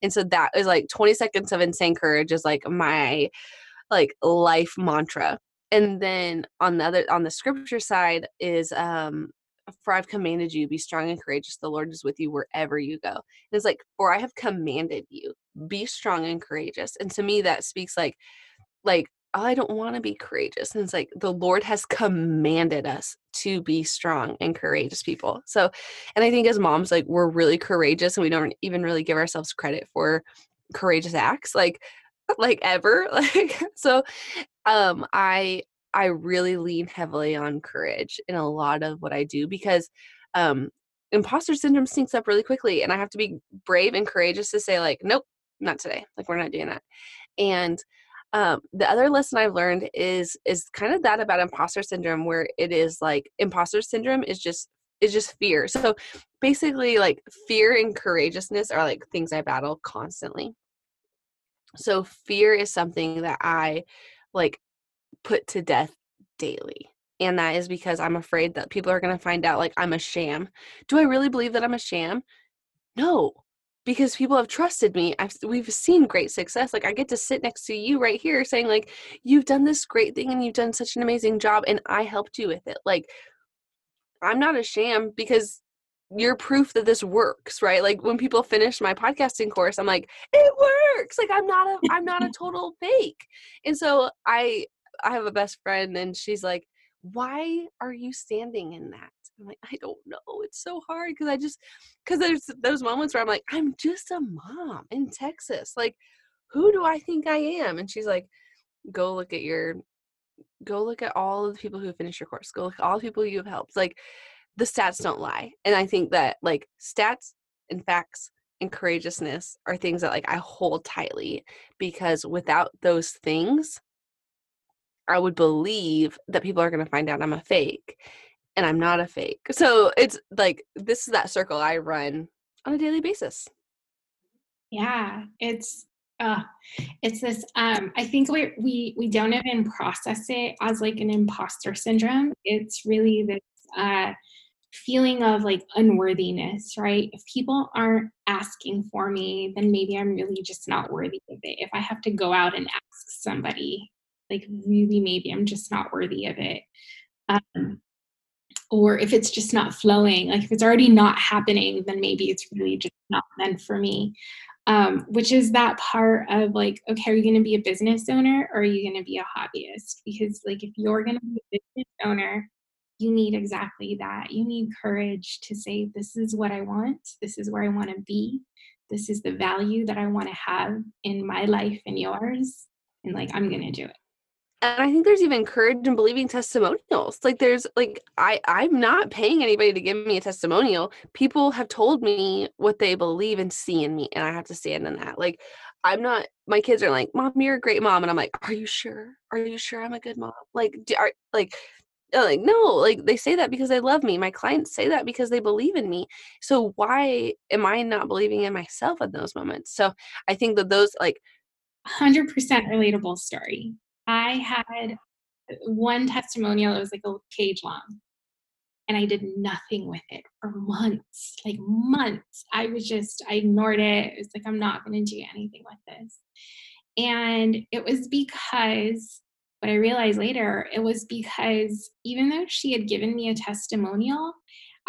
And 0.03 0.13
so 0.13 0.23
that 0.25 0.51
is 0.55 0.67
like 0.67 0.89
20 0.89 1.15
seconds 1.15 1.53
of 1.53 1.61
insane 1.63 1.95
courage 1.95 2.33
is 2.33 2.45
like 2.45 2.69
my 2.69 3.31
like 3.91 4.15
life 4.23 4.75
mantra. 4.79 5.39
And 5.73 6.01
then 6.03 6.47
on 6.61 6.79
the 6.79 6.85
other 6.85 7.05
on 7.11 7.23
the 7.23 7.31
scripture 7.31 7.81
side 7.81 8.27
is 8.41 8.73
um 8.73 9.31
for 9.83 9.93
I've 9.93 10.09
commanded 10.09 10.53
you, 10.53 10.69
be 10.69 10.79
strong 10.79 11.11
and 11.11 11.21
courageous. 11.21 11.57
The 11.57 11.71
Lord 11.71 11.93
is 11.93 12.05
with 12.05 12.19
you 12.21 12.31
wherever 12.31 12.79
you 12.79 12.99
go. 12.99 13.11
And 13.11 13.23
it's 13.53 13.65
like, 13.65 13.83
for 13.97 14.13
I 14.13 14.19
have 14.19 14.35
commanded 14.35 15.07
you, 15.09 15.35
be 15.69 15.87
strong 15.87 16.25
and 16.27 16.41
courageous. 16.41 16.97
And 16.97 17.11
to 17.13 17.23
me, 17.23 17.43
that 17.43 17.65
speaks 17.65 17.97
like, 17.97 18.17
like, 18.85 19.07
I 19.33 19.55
don't 19.55 19.71
want 19.71 19.95
to 19.95 20.01
be 20.01 20.15
courageous. 20.15 20.75
And 20.75 20.83
it's 20.83 20.93
like 20.93 21.11
the 21.15 21.33
Lord 21.33 21.63
has 21.63 21.87
commanded 21.87 22.87
us 22.87 23.17
to 23.35 23.63
be 23.63 23.83
strong 23.85 24.37
and 24.41 24.57
courageous 24.57 25.03
people. 25.03 25.41
So, 25.47 25.71
and 26.17 26.25
I 26.25 26.31
think 26.31 26.49
as 26.49 26.59
moms, 26.59 26.91
like 26.91 27.05
we're 27.07 27.29
really 27.29 27.59
courageous 27.59 28.17
and 28.17 28.23
we 28.23 28.31
don't 28.31 28.55
even 28.63 28.83
really 28.83 29.05
give 29.05 29.17
ourselves 29.17 29.53
credit 29.53 29.89
for 29.93 30.25
courageous 30.75 31.15
acts, 31.15 31.55
like, 31.55 31.81
like 32.39 32.59
ever. 32.63 33.09
Like, 33.13 33.63
so 33.77 34.03
um 34.67 35.07
I 35.13 35.63
I 35.93 36.07
really 36.07 36.57
lean 36.57 36.87
heavily 36.87 37.37
on 37.37 37.61
courage 37.61 38.21
in 38.29 38.35
a 38.35 38.49
lot 38.49 38.83
of 38.83 39.01
what 39.03 39.13
I 39.13 39.25
do 39.25 39.47
because 39.47 39.89
um, 40.35 40.71
imposter 41.13 41.55
syndrome 41.55 41.87
sneaks 41.87 42.15
up 42.15 42.27
really 42.27 42.43
quickly, 42.43 42.83
and 42.83 42.93
I 42.93 42.97
have 42.97 43.11
to 43.11 43.19
be 43.19 43.39
brave 43.67 43.95
and 43.95 44.07
courageous 44.07 44.51
to 44.53 44.61
say 44.61 44.81
like, 44.81 45.01
nope, 45.03 45.25
not 45.61 45.79
today. 45.79 46.05
Like 46.17 46.29
we're 46.29 46.37
not 46.37 46.53
doing 46.53 46.67
that. 46.67 46.83
And 47.39 47.83
um, 48.33 48.61
the 48.73 48.89
other 48.89 49.11
lesson 49.11 49.39
I've 49.39 49.55
learned 49.55 49.91
is 49.93 50.37
is 50.45 50.69
kind 50.73 50.95
of 50.95 51.03
that 51.03 51.21
about 51.21 51.41
imposter 51.41 51.83
syndrome, 51.83 52.25
where 52.25 52.49
it 52.59 52.73
is 52.73 52.99
like 53.01 53.31
imposter 53.39 53.83
syndrome 53.83 54.23
is 54.23 54.39
just 54.39 54.69
is 55.01 55.13
just 55.13 55.37
fear. 55.39 55.67
So 55.67 55.95
basically, 56.41 56.99
like 56.99 57.23
fear 57.49 57.75
and 57.77 57.95
courageousness 57.97 58.71
are 58.71 58.85
like 58.85 59.05
things 59.11 59.33
I 59.33 59.43
battle 59.43 59.81
constantly. 59.83 60.55
So 61.77 62.05
fear 62.05 62.55
is 62.55 62.73
something 62.73 63.23
that 63.23 63.39
I 63.41 63.85
like 64.33 64.61
put 65.25 65.47
to 65.49 65.63
death 65.63 65.95
daily. 66.39 66.91
And 67.21 67.39
that 67.39 67.57
is 67.57 67.69
because 67.69 68.01
I'm 68.01 68.17
afraid 68.17 68.55
that 68.55 68.71
people 68.71 68.91
are 68.91 69.01
going 69.01 69.17
to 69.17 69.23
find 69.23 69.45
out 69.45 69.59
like 69.59 69.75
I'm 69.77 69.93
a 69.93 69.99
sham. 69.99 70.49
Do 70.89 70.99
I 70.99 71.03
really 71.03 71.29
believe 71.29 71.53
that 71.53 71.65
I'm 71.65 71.75
a 71.75 71.79
sham? 71.79 72.23
No, 72.97 73.33
because 73.85 74.17
people 74.17 74.37
have 74.37 74.49
trusted 74.49 74.95
me. 74.95 75.15
I've 75.19 75.35
we've 75.47 75.71
seen 75.73 76.07
great 76.07 76.31
success. 76.31 76.73
Like 76.73 76.85
I 76.85 76.93
get 76.93 77.09
to 77.09 77.17
sit 77.17 77.43
next 77.43 77.65
to 77.67 77.75
you 77.75 77.99
right 78.01 78.21
here 78.21 78.45
saying 78.45 78.69
like 78.69 78.91
you've 79.25 79.45
done 79.45 79.65
this 79.65 79.85
great 79.85 80.15
thing 80.15 80.31
and 80.31 80.45
you've 80.45 80.55
done 80.55 80.73
such 80.73 80.97
an 80.97 81.03
amazing 81.03 81.39
job 81.39 81.65
and 81.67 81.81
I 81.87 82.03
helped 82.03 82.39
you 82.39 82.49
with 82.49 82.67
it. 82.67 82.79
Like 82.85 83.11
I'm 84.23 84.39
not 84.39 84.59
a 84.59 84.63
sham 84.63 85.13
because 85.17 85.61
you're 86.17 86.37
proof 86.37 86.73
that 86.73 86.87
this 86.87 87.05
works, 87.05 87.63
right? 87.63 87.83
Like 87.83 88.03
when 88.03 88.19
people 88.19 88.43
finish 88.43 88.81
my 88.81 88.95
podcasting 88.95 89.51
course, 89.51 89.79
I'm 89.79 89.87
like, 89.87 90.11
it 90.33 90.53
works. 90.59 91.19
Like 91.19 91.31
I'm 91.33 91.47
not 91.47 91.67
a 91.67 91.79
I'm 91.91 92.05
not 92.05 92.25
a 92.25 92.31
total 92.39 92.75
fake. 92.81 93.25
And 93.65 93.77
so 93.77 94.11
I 94.27 94.67
I 95.05 95.13
have 95.13 95.27
a 95.27 95.33
best 95.33 95.59
friend 95.63 95.97
and 95.97 96.17
she's 96.17 96.43
like, 96.43 96.67
why 97.03 97.67
are 97.81 97.93
you 97.93 98.13
standing 98.13 98.75
in 98.75 98.91
that? 98.91 99.11
I'm 99.39 99.47
like, 99.47 99.59
I 99.65 99.77
don't 99.81 99.99
know. 100.07 100.19
It's 100.43 100.63
so 100.63 100.83
hard 100.87 101.11
because 101.11 101.29
I 101.29 101.37
just, 101.37 101.59
because 102.05 102.19
there's 102.21 102.51
those 102.63 102.83
moments 102.83 103.15
where 103.15 103.23
I'm 103.23 103.29
like, 103.29 103.45
I'm 103.51 103.75
just 103.79 104.11
a 104.11 104.21
mom 104.21 104.85
in 104.91 105.09
Texas. 105.09 105.73
Like, 105.77 105.97
who 106.51 106.73
do 106.73 106.85
I 106.85 106.99
think 106.99 107.27
I 107.27 107.37
am? 107.37 107.79
And 107.79 107.91
she's 107.91 108.07
like, 108.07 108.27
go 108.93 109.15
look 109.15 109.33
at 109.33 109.43
your, 109.43 109.77
go 110.65 110.85
look 110.85 111.01
at 111.01 111.17
all 111.17 111.47
of 111.47 111.55
the 111.55 111.61
people 111.61 111.81
who 111.81 111.93
finished 111.93 112.21
your 112.21 112.27
course. 112.27 112.51
Go 112.53 112.65
look 112.65 112.75
at 112.79 112.85
all 112.85 112.99
the 112.99 113.03
people 113.03 113.25
you 113.25 113.39
have 113.39 113.47
helped. 113.47 113.77
Like, 113.77 113.97
the 114.57 114.65
stats 114.65 115.03
don't 115.03 115.21
lie. 115.21 115.53
And 115.65 115.75
I 115.75 115.87
think 115.87 116.11
that 116.11 116.37
like 116.43 116.69
stats 116.81 117.33
and 117.71 117.85
facts 117.85 118.31
and 118.61 118.71
courageousness 118.71 119.57
are 119.67 119.77
things 119.77 120.03
that 120.03 120.11
like 120.11 120.29
I 120.29 120.37
hold 120.37 120.85
tightly 120.85 121.45
because 121.79 122.27
without 122.27 122.71
those 122.83 123.13
things, 123.23 123.81
I 125.13 125.19
would 125.19 125.35
believe 125.35 126.19
that 126.29 126.43
people 126.43 126.63
are 126.63 126.71
going 126.71 126.85
to 126.85 126.91
find 126.91 127.09
out 127.09 127.23
I'm 127.23 127.33
a 127.33 127.41
fake 127.41 127.99
and 128.57 128.67
I'm 128.67 128.79
not 128.79 129.01
a 129.01 129.07
fake. 129.07 129.41
So 129.51 129.93
it's 129.97 130.19
like 130.37 130.65
this 130.77 131.07
is 131.09 131.13
that 131.13 131.31
circle 131.31 131.59
I 131.59 131.79
run 131.79 132.29
on 132.65 132.75
a 132.75 132.79
daily 132.79 133.01
basis. 133.01 133.49
Yeah, 134.71 135.25
it's 135.39 135.87
uh 136.21 136.43
it's 137.03 137.21
this 137.21 137.45
um 137.57 137.93
I 137.97 138.07
think 138.07 138.31
we 138.31 138.53
we 138.59 138.95
we 138.97 139.09
don't 139.09 139.33
even 139.33 139.65
process 139.65 140.27
it 140.29 140.55
as 140.61 140.81
like 140.81 141.01
an 141.01 141.11
imposter 141.11 141.75
syndrome. 141.75 142.33
It's 142.45 142.83
really 142.85 143.25
this 143.27 143.41
uh 143.77 144.13
feeling 144.73 145.23
of 145.23 145.43
like 145.43 145.63
unworthiness, 145.75 146.75
right? 146.79 147.11
If 147.13 147.23
people 147.33 147.71
aren't 147.75 148.11
asking 148.27 148.85
for 148.85 149.11
me, 149.11 149.53
then 149.57 149.73
maybe 149.73 149.97
I'm 149.97 150.15
really 150.15 150.43
just 150.43 150.69
not 150.69 150.93
worthy 150.93 151.21
of 151.29 151.39
it. 151.43 151.57
If 151.59 151.71
I 151.73 151.81
have 151.81 152.01
to 152.03 152.11
go 152.11 152.33
out 152.33 152.57
and 152.57 152.69
ask 152.69 153.21
somebody, 153.23 153.91
like 154.31 154.47
really 154.67 155.01
maybe 155.01 155.31
i'm 155.31 155.47
just 155.47 155.71
not 155.71 155.93
worthy 155.93 156.27
of 156.27 156.37
it. 156.39 156.63
Um, 157.29 157.81
or 158.71 158.99
if 158.99 159.13
it's 159.13 159.31
just 159.31 159.53
not 159.53 159.75
flowing 159.75 160.29
like 160.29 160.45
if 160.45 160.53
it's 160.53 160.63
already 160.63 160.89
not 160.89 161.19
happening 161.19 161.85
then 161.87 162.01
maybe 162.01 162.31
it's 162.31 162.47
really 162.53 162.77
just 162.77 162.95
not 163.11 163.25
meant 163.39 163.61
for 163.61 163.79
me. 163.79 164.15
Um, 164.67 165.07
which 165.09 165.33
is 165.33 165.53
that 165.53 165.79
part 165.79 166.27
of 166.31 166.53
like 166.55 166.81
okay 166.89 167.11
are 167.11 167.15
you 167.15 167.23
going 167.23 167.35
to 167.35 167.43
be 167.43 167.55
a 167.55 167.61
business 167.61 168.09
owner 168.09 168.49
or 168.53 168.61
are 168.61 168.65
you 168.65 168.89
going 168.89 169.03
to 169.03 169.05
be 169.05 169.19
a 169.19 169.25
hobbyist? 169.25 170.03
Because 170.05 170.43
like 170.47 170.63
if 170.63 170.71
you're 170.77 171.03
going 171.03 171.19
to 171.19 171.27
be 171.27 171.41
a 171.53 171.59
business 171.77 171.89
owner 172.05 172.49
you 173.01 173.11
need 173.11 173.35
exactly 173.35 173.97
that. 173.99 174.31
You 174.31 174.47
need 174.47 174.73
courage 174.81 175.41
to 175.45 175.55
say 175.55 175.89
this 175.95 176.17
is 176.17 176.37
what 176.37 176.53
i 176.53 176.61
want. 176.61 177.01
This 177.23 177.39
is 177.39 177.51
where 177.51 177.63
i 177.63 177.69
want 177.69 177.89
to 177.91 178.01
be. 178.03 178.43
This 178.91 179.09
is 179.09 179.23
the 179.23 179.33
value 179.33 179.87
that 179.87 179.99
i 179.99 180.07
want 180.07 180.29
to 180.29 180.35
have 180.35 180.83
in 181.03 181.27
my 181.27 181.47
life 181.47 181.81
and 181.87 181.99
yours. 181.99 182.67
And 183.05 183.15
like 183.15 183.31
i'm 183.33 183.49
going 183.49 183.63
to 183.63 183.71
do 183.73 183.87
it 183.87 183.97
and 184.63 184.83
I 184.83 184.93
think 184.93 185.05
there's 185.07 185.23
even 185.23 185.47
courage 185.47 185.87
in 185.87 185.97
believing 185.97 186.29
testimonials. 186.29 187.19
Like 187.25 187.39
there's 187.39 187.67
like 187.77 188.03
I 188.19 188.41
I'm 188.47 188.79
not 188.79 189.11
paying 189.11 189.43
anybody 189.43 189.73
to 189.73 189.81
give 189.81 190.07
me 190.07 190.19
a 190.19 190.21
testimonial. 190.21 190.93
People 191.15 191.51
have 191.53 191.69
told 191.69 192.03
me 192.03 192.49
what 192.59 192.79
they 192.79 192.95
believe 192.95 193.39
and 193.39 193.53
see 193.53 193.85
in 193.85 193.97
me, 193.97 194.09
and 194.13 194.25
I 194.25 194.33
have 194.33 194.45
to 194.47 194.55
stand 194.55 194.87
in 194.87 194.97
that. 194.97 195.19
Like 195.19 195.41
I'm 195.85 196.03
not. 196.03 196.27
My 196.47 196.61
kids 196.61 196.83
are 196.83 196.91
like, 196.91 197.11
"Mom, 197.15 197.33
you're 197.41 197.55
a 197.57 197.61
great 197.61 197.83
mom," 197.83 198.03
and 198.05 198.11
I'm 198.11 198.17
like, 198.17 198.37
"Are 198.43 198.53
you 198.53 198.67
sure? 198.67 199.15
Are 199.33 199.39
you 199.39 199.57
sure 199.59 199.83
I'm 199.83 199.95
a 199.95 200.01
good 200.01 200.19
mom?" 200.19 200.33
Like, 200.55 200.75
do, 200.85 200.95
are 200.97 201.13
like. 201.33 201.55
Like 202.13 202.41
no, 202.41 202.55
like 202.75 203.05
they 203.05 203.17
say 203.17 203.37
that 203.37 203.53
because 203.53 203.69
they 203.69 203.79
love 203.79 204.03
me. 204.03 204.19
My 204.19 204.33
clients 204.33 204.75
say 204.75 204.89
that 204.89 205.07
because 205.07 205.31
they 205.31 205.39
believe 205.39 205.77
in 205.77 205.89
me. 205.89 206.09
So 206.41 206.73
why 206.77 207.35
am 207.53 207.65
I 207.67 207.83
not 207.83 208.09
believing 208.09 208.43
in 208.43 208.53
myself 208.53 209.01
at 209.01 209.13
those 209.13 209.37
moments? 209.37 209.75
So 209.77 209.93
I 210.27 210.35
think 210.35 210.57
that 210.57 210.71
those 210.71 210.91
like 211.01 211.21
100% 211.87 212.29
relatable 212.69 213.19
story 213.19 213.75
I 214.11 214.39
had 214.39 214.97
one 215.67 216.09
testimonial, 216.09 216.75
it 216.75 216.81
was 216.81 216.93
like 216.93 217.03
a 217.07 217.15
page 217.37 217.61
long. 217.63 218.01
And 218.89 218.97
I 218.99 219.05
did 219.05 219.23
nothing 219.37 219.89
with 219.89 220.03
it 220.09 220.25
for 220.41 220.51
months, 220.53 221.37
like 221.45 221.59
months. 221.61 222.45
I 222.53 222.67
was 222.67 222.89
just, 222.89 223.25
I 223.31 223.35
ignored 223.35 223.79
it. 223.79 224.15
It 224.15 224.19
was 224.19 224.31
like, 224.35 224.43
I'm 224.47 224.59
not 224.59 224.85
going 224.85 225.05
to 225.05 225.15
do 225.15 225.23
anything 225.33 225.63
with 225.65 225.79
this. 225.87 226.19
And 226.97 227.57
it 227.71 227.85
was 227.85 228.09
because 228.09 229.21
what 229.61 229.71
I 229.71 229.77
realized 229.77 230.19
later, 230.19 230.69
it 230.75 230.83
was 230.83 231.05
because 231.05 231.91
even 232.05 232.31
though 232.31 232.47
she 232.49 232.73
had 232.73 232.89
given 232.89 233.15
me 233.15 233.29
a 233.29 233.35
testimonial, 233.35 234.33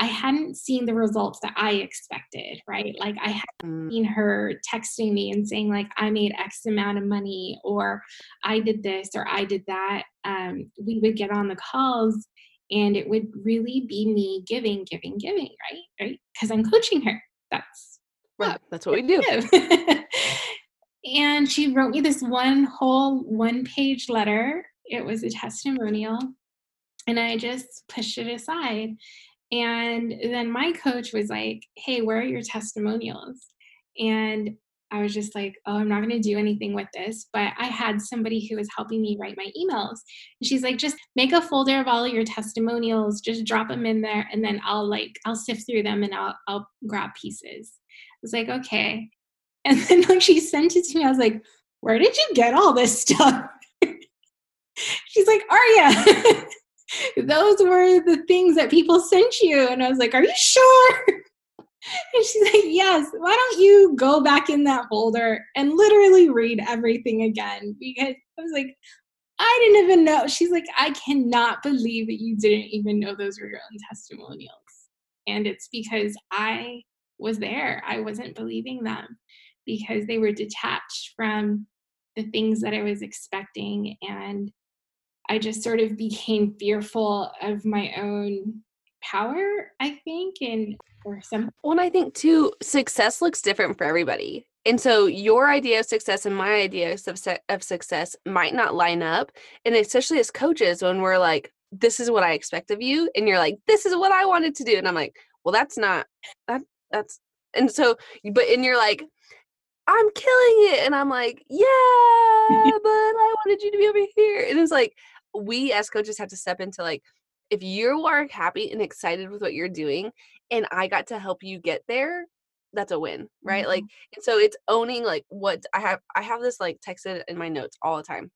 I 0.01 0.05
hadn't 0.05 0.57
seen 0.57 0.87
the 0.87 0.95
results 0.95 1.39
that 1.43 1.53
I 1.55 1.73
expected, 1.73 2.59
right? 2.67 2.95
Like 2.97 3.15
I 3.23 3.29
hadn't 3.29 3.85
mm. 3.87 3.91
seen 3.91 4.03
her 4.03 4.55
texting 4.73 5.13
me 5.13 5.29
and 5.29 5.47
saying 5.47 5.69
like 5.69 5.89
I 5.95 6.09
made 6.09 6.33
X 6.39 6.65
amount 6.65 6.97
of 6.97 7.03
money 7.03 7.59
or 7.63 8.01
I 8.43 8.61
did 8.61 8.81
this 8.81 9.09
or 9.15 9.27
I 9.29 9.45
did 9.45 9.61
that. 9.67 10.05
Um, 10.25 10.71
we 10.83 10.99
would 11.03 11.15
get 11.15 11.29
on 11.29 11.47
the 11.47 11.55
calls 11.55 12.27
and 12.71 12.97
it 12.97 13.07
would 13.07 13.27
really 13.45 13.85
be 13.87 14.11
me 14.11 14.43
giving, 14.47 14.87
giving, 14.89 15.19
giving, 15.19 15.49
right? 15.71 15.83
Right? 15.99 16.19
Because 16.33 16.49
I'm 16.49 16.67
coaching 16.67 17.03
her. 17.03 17.21
That's 17.51 17.99
right. 18.39 18.59
That's 18.71 18.87
what 18.87 18.95
we 18.95 19.03
do. 19.03 19.21
and 21.15 21.47
she 21.47 21.75
wrote 21.75 21.91
me 21.91 22.01
this 22.01 22.23
one 22.23 22.63
whole 22.63 23.19
one 23.19 23.65
page 23.65 24.09
letter. 24.09 24.65
It 24.83 25.05
was 25.05 25.21
a 25.21 25.29
testimonial. 25.29 26.17
And 27.07 27.19
I 27.19 27.37
just 27.37 27.83
pushed 27.87 28.17
it 28.17 28.27
aside 28.27 28.95
and 29.51 30.11
then 30.23 30.51
my 30.51 30.71
coach 30.71 31.13
was 31.13 31.29
like, 31.29 31.65
Hey, 31.75 32.01
where 32.01 32.19
are 32.19 32.23
your 32.23 32.41
testimonials? 32.41 33.47
And 33.97 34.51
I 34.91 35.01
was 35.01 35.13
just 35.13 35.35
like, 35.35 35.55
Oh, 35.65 35.75
I'm 35.75 35.89
not 35.89 35.99
going 35.99 36.09
to 36.09 36.19
do 36.19 36.37
anything 36.37 36.73
with 36.73 36.87
this. 36.93 37.27
But 37.33 37.53
I 37.57 37.65
had 37.65 38.01
somebody 38.01 38.47
who 38.47 38.57
was 38.57 38.69
helping 38.75 39.01
me 39.01 39.17
write 39.19 39.37
my 39.37 39.51
emails. 39.57 39.99
And 40.39 40.47
she's 40.47 40.63
like, 40.63 40.77
Just 40.77 40.97
make 41.15 41.33
a 41.33 41.41
folder 41.41 41.79
of 41.79 41.87
all 41.87 42.05
of 42.05 42.13
your 42.13 42.25
testimonials, 42.25 43.21
just 43.21 43.45
drop 43.45 43.69
them 43.69 43.85
in 43.85 44.01
there. 44.01 44.27
And 44.31 44.43
then 44.43 44.61
I'll 44.65 44.87
like, 44.87 45.11
I'll 45.25 45.35
sift 45.35 45.65
through 45.65 45.83
them 45.83 46.03
and 46.03 46.13
I'll, 46.13 46.37
I'll 46.47 46.69
grab 46.87 47.11
pieces. 47.21 47.73
I 47.89 48.19
was 48.21 48.33
like, 48.33 48.49
Okay. 48.49 49.09
And 49.63 49.77
then 49.77 50.01
like 50.09 50.23
she 50.23 50.39
sent 50.39 50.75
it 50.75 50.85
to 50.85 50.97
me, 50.97 51.05
I 51.05 51.09
was 51.09 51.19
like, 51.19 51.39
where 51.81 51.99
did 51.99 52.15
you 52.15 52.27
get 52.33 52.53
all 52.53 52.73
this 52.73 53.01
stuff? 53.01 53.45
She's 54.75 55.27
like, 55.27 55.43
Aria, 55.51 56.45
those 57.17 57.61
were 57.61 57.99
the 58.03 58.23
things 58.27 58.55
that 58.55 58.69
people 58.69 58.99
sent 58.99 59.39
you. 59.41 59.67
And 59.67 59.83
I 59.83 59.89
was 59.89 59.97
like, 59.97 60.13
are 60.13 60.23
you 60.23 60.33
sure? 60.35 61.05
And 62.13 62.23
she's 62.23 62.53
like, 62.53 62.63
Yes, 62.65 63.07
why 63.17 63.35
don't 63.35 63.59
you 63.59 63.95
go 63.95 64.21
back 64.21 64.51
in 64.51 64.63
that 64.65 64.85
folder 64.87 65.43
and 65.55 65.75
literally 65.75 66.29
read 66.29 66.61
everything 66.67 67.23
again? 67.23 67.75
Because 67.79 68.13
I 68.37 68.41
was 68.43 68.51
like, 68.53 68.77
I 69.39 69.59
didn't 69.61 69.83
even 69.85 70.05
know. 70.05 70.27
She's 70.27 70.51
like, 70.51 70.65
I 70.77 70.91
cannot 70.91 71.63
believe 71.63 72.05
that 72.05 72.21
you 72.21 72.37
didn't 72.37 72.69
even 72.71 72.99
know 72.99 73.15
those 73.15 73.39
were 73.39 73.47
your 73.47 73.57
own 73.71 73.79
testimonials. 73.89 74.51
And 75.27 75.47
it's 75.47 75.69
because 75.71 76.15
I 76.31 76.83
was 77.17 77.39
there. 77.39 77.81
I 77.87 77.99
wasn't 78.01 78.35
believing 78.35 78.83
them 78.83 79.17
because 79.65 80.05
they 80.05 80.19
were 80.19 80.31
detached 80.31 81.13
from 81.15 81.65
the 82.15 82.23
things 82.29 82.61
that 82.61 82.75
I 82.75 82.83
was 82.83 83.01
expecting. 83.01 83.95
And 84.03 84.51
I 85.31 85.37
just 85.37 85.63
sort 85.63 85.79
of 85.79 85.95
became 85.95 86.55
fearful 86.59 87.31
of 87.41 87.63
my 87.63 87.93
own 87.95 88.63
power, 89.01 89.71
I 89.79 89.91
think, 90.03 90.35
and 90.41 90.75
or 91.05 91.21
some. 91.21 91.49
Well, 91.63 91.71
and 91.71 91.79
I 91.79 91.89
think 91.89 92.13
too, 92.13 92.51
success 92.61 93.21
looks 93.21 93.41
different 93.41 93.77
for 93.77 93.85
everybody. 93.85 94.45
And 94.65 94.79
so 94.79 95.05
your 95.05 95.49
idea 95.49 95.79
of 95.79 95.85
success 95.85 96.25
and 96.25 96.35
my 96.35 96.55
idea 96.55 96.93
of, 96.93 97.27
of 97.47 97.63
success 97.63 98.13
might 98.25 98.53
not 98.53 98.75
line 98.75 99.01
up. 99.01 99.31
And 99.63 99.73
especially 99.73 100.19
as 100.19 100.31
coaches, 100.31 100.81
when 100.81 100.99
we're 100.99 101.17
like, 101.17 101.53
this 101.71 102.01
is 102.01 102.11
what 102.11 102.23
I 102.23 102.33
expect 102.33 102.69
of 102.69 102.81
you. 102.81 103.09
And 103.15 103.25
you're 103.25 103.39
like, 103.39 103.57
this 103.67 103.85
is 103.85 103.95
what 103.95 104.11
I 104.11 104.25
wanted 104.25 104.53
to 104.55 104.65
do. 104.65 104.77
And 104.77 104.85
I'm 104.85 104.95
like, 104.95 105.15
well, 105.45 105.53
that's 105.53 105.77
not, 105.77 106.07
that, 106.49 106.59
that's, 106.91 107.21
and 107.53 107.71
so, 107.71 107.95
but, 108.33 108.49
and 108.49 108.65
you're 108.65 108.77
like, 108.77 109.01
I'm 109.87 110.11
killing 110.13 110.73
it. 110.73 110.85
And 110.85 110.93
I'm 110.93 111.09
like, 111.09 111.41
yeah, 111.49 111.63
but 112.83 112.89
I 112.89 113.35
wanted 113.45 113.63
you 113.63 113.71
to 113.71 113.77
be 113.77 113.87
over 113.87 114.05
here. 114.13 114.45
And 114.49 114.59
it's 114.59 114.73
like, 114.73 114.93
we 115.33 115.71
as 115.71 115.89
coaches 115.89 116.17
have 116.17 116.29
to 116.29 116.37
step 116.37 116.59
into 116.59 116.83
like, 116.83 117.03
if 117.49 117.61
you 117.63 118.05
are 118.05 118.27
happy 118.27 118.71
and 118.71 118.81
excited 118.81 119.29
with 119.29 119.41
what 119.41 119.53
you're 119.53 119.69
doing 119.69 120.11
and 120.49 120.65
I 120.71 120.87
got 120.87 121.07
to 121.07 121.19
help 121.19 121.43
you 121.43 121.59
get 121.59 121.81
there, 121.87 122.25
that's 122.73 122.91
a 122.91 122.99
win, 122.99 123.27
right? 123.43 123.63
Mm-hmm. 123.63 123.69
Like 123.69 123.83
and 124.15 124.23
so 124.23 124.37
it's 124.37 124.55
owning 124.67 125.03
like 125.03 125.25
what 125.29 125.65
I 125.73 125.81
have 125.81 125.99
I 126.15 126.21
have 126.21 126.41
this 126.41 126.59
like 126.59 126.79
texted 126.87 127.23
in 127.27 127.37
my 127.37 127.49
notes 127.49 127.77
all 127.81 127.97
the 127.97 128.03
time. 128.03 128.31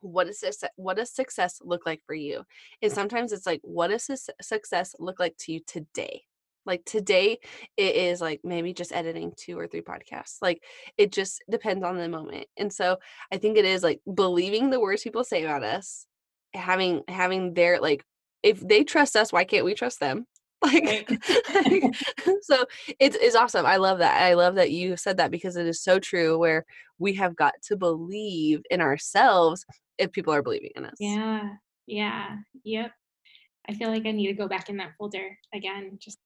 What 0.00 0.28
does 0.28 0.38
success, 0.38 0.70
what 0.76 0.96
does 0.96 1.12
success 1.12 1.58
look 1.62 1.84
like 1.84 2.00
for 2.06 2.14
you? 2.14 2.44
And 2.82 2.92
sometimes 2.92 3.32
it's 3.32 3.46
like 3.46 3.60
what 3.62 3.88
does 3.88 4.08
success 4.40 4.94
look 5.00 5.18
like 5.18 5.36
to 5.40 5.52
you 5.52 5.60
today? 5.66 6.22
Like 6.68 6.84
today 6.84 7.38
it 7.76 7.96
is 7.96 8.20
like 8.20 8.40
maybe 8.44 8.72
just 8.72 8.92
editing 8.92 9.32
two 9.36 9.58
or 9.58 9.66
three 9.66 9.80
podcasts. 9.80 10.36
Like 10.40 10.62
it 10.96 11.10
just 11.10 11.42
depends 11.50 11.82
on 11.82 11.96
the 11.96 12.08
moment. 12.08 12.46
And 12.56 12.72
so 12.72 12.98
I 13.32 13.38
think 13.38 13.56
it 13.56 13.64
is 13.64 13.82
like 13.82 14.00
believing 14.14 14.70
the 14.70 14.78
words 14.78 15.02
people 15.02 15.24
say 15.24 15.42
about 15.42 15.64
us, 15.64 16.06
having 16.54 17.02
having 17.08 17.54
their 17.54 17.80
like 17.80 18.04
if 18.44 18.60
they 18.60 18.84
trust 18.84 19.16
us, 19.16 19.32
why 19.32 19.44
can't 19.44 19.64
we 19.64 19.74
trust 19.74 19.98
them? 19.98 20.26
Like, 20.60 21.08
so 22.42 22.66
it's, 22.98 23.16
it's 23.20 23.36
awesome. 23.36 23.64
I 23.64 23.76
love 23.76 23.98
that. 23.98 24.20
I 24.20 24.34
love 24.34 24.56
that 24.56 24.72
you 24.72 24.96
said 24.96 25.18
that 25.18 25.30
because 25.30 25.54
it 25.54 25.68
is 25.68 25.80
so 25.80 26.00
true 26.00 26.36
where 26.36 26.64
we 26.98 27.14
have 27.14 27.36
got 27.36 27.54
to 27.68 27.76
believe 27.76 28.62
in 28.68 28.80
ourselves 28.80 29.64
if 29.98 30.10
people 30.10 30.34
are 30.34 30.42
believing 30.42 30.72
in 30.74 30.84
us. 30.84 30.96
Yeah. 30.98 31.50
Yeah. 31.86 32.38
Yep. 32.64 32.90
I 33.68 33.74
feel 33.74 33.90
like 33.90 34.06
I 34.06 34.12
need 34.12 34.28
to 34.28 34.32
go 34.32 34.48
back 34.48 34.70
in 34.70 34.78
that 34.78 34.94
folder 34.96 35.36
again. 35.52 35.98
Just 35.98 36.18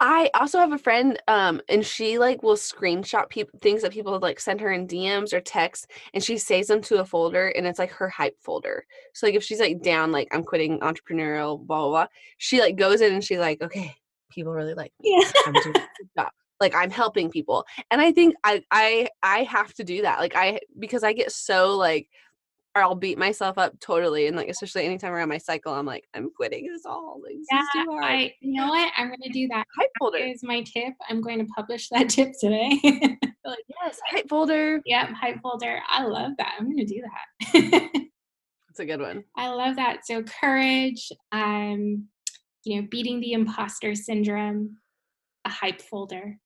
I 0.00 0.28
also 0.34 0.58
have 0.58 0.72
a 0.72 0.78
friend, 0.78 1.20
um, 1.28 1.60
and 1.68 1.86
she 1.86 2.18
like 2.18 2.42
will 2.42 2.56
screenshot 2.56 3.28
people 3.28 3.58
things 3.60 3.82
that 3.82 3.92
people 3.92 4.18
like 4.18 4.40
send 4.40 4.60
her 4.60 4.72
in 4.72 4.88
DMs 4.88 5.32
or 5.32 5.40
texts, 5.40 5.86
and 6.12 6.22
she 6.22 6.36
saves 6.36 6.66
them 6.66 6.82
to 6.82 7.00
a 7.00 7.04
folder, 7.04 7.48
and 7.48 7.66
it's 7.66 7.78
like 7.78 7.92
her 7.92 8.08
hype 8.08 8.36
folder. 8.40 8.84
So 9.12 9.26
like 9.26 9.36
if 9.36 9.44
she's 9.44 9.60
like 9.60 9.82
down, 9.82 10.10
like 10.10 10.28
I'm 10.32 10.42
quitting 10.42 10.80
entrepreneurial, 10.80 11.64
blah 11.64 11.82
blah 11.82 11.90
blah, 11.90 12.06
she 12.38 12.60
like 12.60 12.76
goes 12.76 13.00
in 13.00 13.12
and 13.12 13.22
she's 13.22 13.38
like, 13.38 13.62
okay, 13.62 13.94
people 14.30 14.52
really 14.52 14.74
like 14.74 14.92
me. 15.00 15.16
Yeah. 15.16 15.30
I'm 15.46 15.52
doing 15.52 15.74
job. 16.18 16.30
Like 16.60 16.74
I'm 16.74 16.90
helping 16.90 17.30
people, 17.30 17.66
and 17.90 18.00
I 18.00 18.10
think 18.10 18.34
I 18.42 18.64
I 18.72 19.08
I 19.22 19.44
have 19.44 19.72
to 19.74 19.84
do 19.84 20.02
that. 20.02 20.18
Like 20.18 20.34
I 20.34 20.58
because 20.76 21.04
I 21.04 21.12
get 21.12 21.30
so 21.30 21.76
like 21.76 22.08
or 22.74 22.82
I'll 22.82 22.94
beat 22.94 23.18
myself 23.18 23.56
up 23.56 23.78
totally. 23.80 24.26
And 24.26 24.36
like, 24.36 24.48
especially 24.48 24.84
anytime 24.84 25.12
around 25.12 25.28
my 25.28 25.38
cycle, 25.38 25.72
I'm 25.72 25.86
like, 25.86 26.08
I'm 26.14 26.30
quitting 26.34 26.66
this 26.66 26.84
all. 26.84 27.20
Like, 27.22 27.36
this 27.36 27.46
yeah, 27.74 27.84
I, 28.02 28.34
you 28.40 28.60
know 28.60 28.68
what? 28.68 28.92
I'm 28.96 29.08
going 29.08 29.20
to 29.22 29.28
do 29.30 29.46
that. 29.48 29.66
Hype 29.76 29.90
folder 29.98 30.18
is 30.18 30.42
my 30.42 30.62
tip. 30.62 30.94
I'm 31.08 31.20
going 31.20 31.38
to 31.38 31.46
publish 31.54 31.88
that 31.90 32.08
tip 32.08 32.32
today. 32.40 32.80
like, 33.44 33.64
yes, 33.82 34.00
hype 34.10 34.28
folder. 34.28 34.82
Yep, 34.86 35.10
hype 35.10 35.40
folder. 35.40 35.80
I 35.88 36.04
love 36.04 36.32
that. 36.38 36.54
I'm 36.58 36.66
going 36.66 36.78
to 36.78 36.84
do 36.84 37.02
that. 37.02 37.90
That's 37.92 38.80
a 38.80 38.86
good 38.86 39.00
one. 39.00 39.22
I 39.36 39.50
love 39.50 39.76
that. 39.76 40.04
So 40.04 40.24
courage, 40.24 41.12
um, 41.30 42.08
you 42.64 42.80
know, 42.80 42.88
beating 42.90 43.20
the 43.20 43.34
imposter 43.34 43.94
syndrome, 43.94 44.78
a 45.44 45.50
hype 45.50 45.80
folder. 45.80 46.38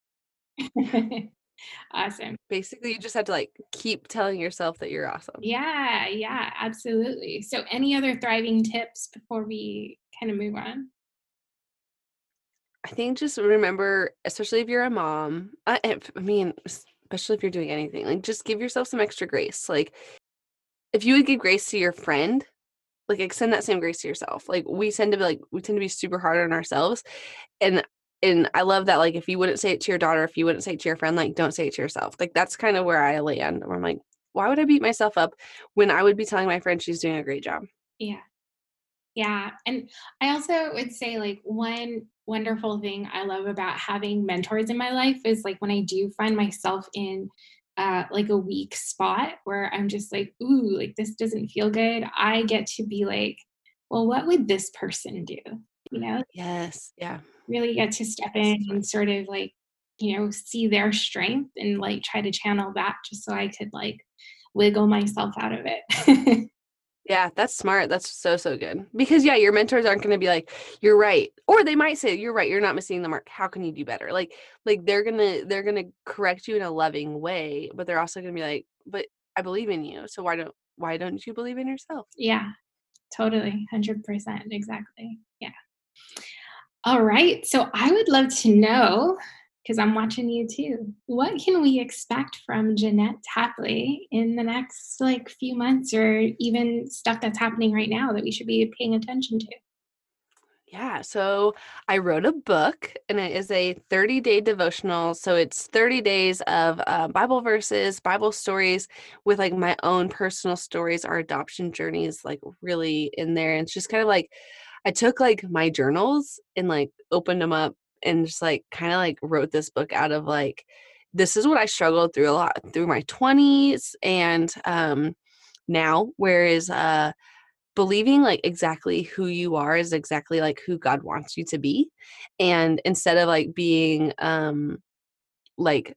Awesome. 1.92 2.36
Basically, 2.48 2.92
you 2.92 2.98
just 2.98 3.14
have 3.14 3.26
to 3.26 3.32
like 3.32 3.50
keep 3.72 4.08
telling 4.08 4.40
yourself 4.40 4.78
that 4.78 4.90
you're 4.90 5.10
awesome. 5.10 5.36
Yeah, 5.40 6.08
yeah, 6.08 6.52
absolutely. 6.58 7.42
So, 7.42 7.64
any 7.70 7.94
other 7.94 8.18
thriving 8.18 8.62
tips 8.62 9.08
before 9.08 9.44
we 9.44 9.98
kind 10.18 10.30
of 10.30 10.38
move 10.38 10.54
on? 10.54 10.88
I 12.84 12.88
think 12.88 13.18
just 13.18 13.38
remember, 13.38 14.12
especially 14.24 14.60
if 14.60 14.68
you're 14.68 14.84
a 14.84 14.90
mom, 14.90 15.50
uh, 15.66 15.78
I, 15.84 15.98
I 16.16 16.20
mean, 16.20 16.54
especially 16.64 17.36
if 17.36 17.42
you're 17.42 17.50
doing 17.50 17.70
anything, 17.70 18.06
like 18.06 18.22
just 18.22 18.44
give 18.44 18.60
yourself 18.60 18.88
some 18.88 19.00
extra 19.00 19.26
grace. 19.26 19.68
Like, 19.68 19.94
if 20.92 21.04
you 21.04 21.14
would 21.14 21.26
give 21.26 21.40
grace 21.40 21.66
to 21.66 21.78
your 21.78 21.92
friend, 21.92 22.44
like 23.08 23.20
extend 23.20 23.52
that 23.52 23.64
same 23.64 23.80
grace 23.80 24.00
to 24.02 24.08
yourself. 24.08 24.48
Like 24.48 24.64
we 24.68 24.90
tend 24.90 25.12
to 25.12 25.18
be 25.18 25.24
like 25.24 25.40
we 25.50 25.60
tend 25.60 25.76
to 25.76 25.80
be 25.80 25.88
super 25.88 26.18
hard 26.18 26.38
on 26.38 26.52
ourselves, 26.52 27.02
and 27.60 27.82
and 28.22 28.50
I 28.54 28.62
love 28.62 28.86
that 28.86 28.96
like 28.96 29.14
if 29.14 29.28
you 29.28 29.38
wouldn't 29.38 29.60
say 29.60 29.70
it 29.70 29.80
to 29.82 29.92
your 29.92 29.98
daughter, 29.98 30.24
if 30.24 30.36
you 30.36 30.44
wouldn't 30.44 30.64
say 30.64 30.72
it 30.74 30.80
to 30.80 30.88
your 30.88 30.96
friend, 30.96 31.16
like 31.16 31.34
don't 31.34 31.54
say 31.54 31.68
it 31.68 31.74
to 31.74 31.82
yourself. 31.82 32.16
Like 32.18 32.32
that's 32.34 32.56
kind 32.56 32.76
of 32.76 32.84
where 32.84 33.02
I 33.02 33.20
land. 33.20 33.62
Where 33.64 33.76
I'm 33.76 33.82
like, 33.82 34.00
why 34.32 34.48
would 34.48 34.58
I 34.58 34.64
beat 34.64 34.82
myself 34.82 35.16
up 35.16 35.34
when 35.74 35.90
I 35.90 36.02
would 36.02 36.16
be 36.16 36.24
telling 36.24 36.46
my 36.46 36.60
friend 36.60 36.82
she's 36.82 37.00
doing 37.00 37.16
a 37.16 37.22
great 37.22 37.44
job? 37.44 37.64
Yeah. 37.98 38.20
Yeah. 39.14 39.50
And 39.66 39.90
I 40.20 40.30
also 40.30 40.72
would 40.74 40.92
say 40.92 41.18
like 41.18 41.40
one 41.42 42.02
wonderful 42.26 42.78
thing 42.78 43.08
I 43.12 43.24
love 43.24 43.46
about 43.46 43.78
having 43.78 44.26
mentors 44.26 44.70
in 44.70 44.76
my 44.76 44.90
life 44.90 45.18
is 45.24 45.42
like 45.44 45.56
when 45.60 45.70
I 45.70 45.80
do 45.80 46.10
find 46.16 46.36
myself 46.36 46.86
in 46.94 47.28
uh, 47.78 48.04
like 48.10 48.28
a 48.28 48.36
weak 48.36 48.76
spot 48.76 49.34
where 49.44 49.72
I'm 49.72 49.88
just 49.88 50.12
like, 50.12 50.34
ooh, 50.42 50.76
like 50.76 50.94
this 50.96 51.14
doesn't 51.14 51.48
feel 51.48 51.70
good. 51.70 52.04
I 52.16 52.42
get 52.42 52.66
to 52.76 52.84
be 52.84 53.06
like, 53.06 53.38
well, 53.88 54.06
what 54.06 54.26
would 54.26 54.46
this 54.46 54.70
person 54.70 55.24
do? 55.24 55.38
You 55.90 56.00
know? 56.00 56.22
Yes. 56.32 56.92
Yeah. 56.96 57.20
Really 57.46 57.74
get 57.74 57.92
to 57.92 58.04
step 58.04 58.32
in 58.34 58.66
and 58.70 58.84
sort 58.84 59.08
of 59.08 59.26
like 59.28 59.52
you 59.98 60.16
know 60.16 60.30
see 60.30 60.68
their 60.68 60.92
strength 60.92 61.50
and 61.56 61.78
like 61.78 62.02
try 62.02 62.20
to 62.20 62.30
channel 62.30 62.72
that 62.76 62.94
just 63.04 63.24
so 63.24 63.32
i 63.32 63.48
could 63.48 63.68
like 63.72 63.98
wiggle 64.54 64.86
myself 64.86 65.34
out 65.38 65.52
of 65.52 65.66
it. 65.66 66.50
Yeah 67.08 67.30
that's 67.34 67.56
smart. 67.56 67.88
That's 67.88 68.10
so 68.10 68.36
so 68.36 68.58
good. 68.58 68.84
Because 68.94 69.24
yeah 69.24 69.34
your 69.34 69.50
mentors 69.50 69.86
aren't 69.86 70.02
going 70.02 70.12
to 70.12 70.18
be 70.18 70.26
like 70.26 70.52
you're 70.82 70.98
right. 70.98 71.30
Or 71.46 71.64
they 71.64 71.74
might 71.74 71.96
say 71.96 72.14
you're 72.14 72.34
right 72.34 72.50
you're 72.50 72.60
not 72.60 72.74
missing 72.74 73.00
the 73.00 73.08
mark. 73.08 73.26
How 73.30 73.48
can 73.48 73.64
you 73.64 73.72
do 73.72 73.82
better? 73.82 74.12
Like 74.12 74.34
like 74.66 74.84
they're 74.84 75.02
gonna 75.02 75.46
they're 75.46 75.62
gonna 75.62 75.84
correct 76.04 76.46
you 76.46 76.56
in 76.56 76.62
a 76.62 76.70
loving 76.70 77.18
way 77.18 77.70
but 77.74 77.86
they're 77.86 77.98
also 77.98 78.20
gonna 78.20 78.34
be 78.34 78.42
like 78.42 78.66
but 78.86 79.06
i 79.36 79.40
believe 79.40 79.70
in 79.70 79.84
you 79.84 80.04
so 80.06 80.22
why 80.22 80.36
don't 80.36 80.54
why 80.76 80.98
don't 80.98 81.26
you 81.26 81.32
believe 81.32 81.56
in 81.56 81.66
yourself? 81.66 82.06
Yeah. 82.14 82.50
Totally. 83.16 83.66
100% 83.72 84.02
exactly. 84.50 85.18
Yeah 85.40 85.48
all 86.84 87.02
right. 87.02 87.44
So 87.46 87.68
I 87.74 87.90
would 87.90 88.08
love 88.08 88.34
to 88.38 88.54
know, 88.54 89.18
because 89.62 89.78
I'm 89.78 89.94
watching 89.94 90.28
you 90.28 90.46
too, 90.48 90.94
what 91.06 91.38
can 91.38 91.60
we 91.60 91.80
expect 91.80 92.40
from 92.46 92.76
Jeanette 92.76 93.22
Tapley 93.22 94.08
in 94.10 94.36
the 94.36 94.42
next 94.42 95.00
like 95.00 95.28
few 95.28 95.54
months 95.54 95.92
or 95.92 96.20
even 96.38 96.88
stuff 96.88 97.20
that's 97.20 97.38
happening 97.38 97.72
right 97.72 97.90
now 97.90 98.12
that 98.12 98.24
we 98.24 98.30
should 98.30 98.46
be 98.46 98.72
paying 98.78 98.94
attention 98.94 99.38
to? 99.38 99.48
Yeah, 100.66 101.00
so 101.00 101.54
I 101.88 101.96
wrote 101.98 102.26
a 102.26 102.32
book 102.32 102.92
and 103.08 103.18
it 103.18 103.32
is 103.32 103.50
a 103.50 103.74
30 103.88 104.20
day 104.20 104.40
devotional. 104.42 105.14
So 105.14 105.34
it's 105.34 105.66
30 105.66 106.02
days 106.02 106.42
of 106.42 106.80
uh, 106.86 107.08
Bible 107.08 107.40
verses, 107.40 108.00
Bible 108.00 108.32
stories 108.32 108.86
with 109.24 109.38
like 109.38 109.54
my 109.54 109.76
own 109.82 110.10
personal 110.10 110.56
stories, 110.56 111.06
our 111.06 111.18
adoption 111.18 111.72
journeys, 111.72 112.22
like 112.22 112.40
really 112.60 113.10
in 113.16 113.32
there. 113.32 113.54
And 113.54 113.62
it's 113.62 113.72
just 113.72 113.88
kind 113.88 114.02
of 114.02 114.08
like 114.08 114.30
I 114.84 114.90
took 114.90 115.20
like 115.20 115.44
my 115.48 115.70
journals 115.70 116.40
and 116.56 116.68
like 116.68 116.90
opened 117.10 117.42
them 117.42 117.52
up 117.52 117.74
and 118.02 118.26
just 118.26 118.42
like 118.42 118.64
kind 118.70 118.92
of 118.92 118.98
like 118.98 119.18
wrote 119.22 119.50
this 119.50 119.70
book 119.70 119.92
out 119.92 120.12
of 120.12 120.24
like 120.24 120.64
this 121.14 121.36
is 121.36 121.46
what 121.46 121.58
I 121.58 121.66
struggled 121.66 122.14
through 122.14 122.30
a 122.30 122.32
lot 122.32 122.58
through 122.72 122.86
my 122.86 123.02
20s 123.02 123.94
and 124.02 124.52
um 124.64 125.14
now 125.66 126.10
whereas 126.16 126.70
uh 126.70 127.12
believing 127.78 128.22
like 128.22 128.40
exactly 128.42 129.02
who 129.02 129.26
you 129.26 129.54
are 129.54 129.76
is 129.76 129.92
exactly 129.92 130.40
like 130.40 130.60
who 130.66 130.78
God 130.78 131.04
wants 131.04 131.36
you 131.36 131.44
to 131.44 131.58
be. 131.58 131.88
And 132.40 132.80
instead 132.84 133.16
of 133.18 133.28
like 133.28 133.54
being 133.54 134.12
um 134.18 134.78
like 135.56 135.94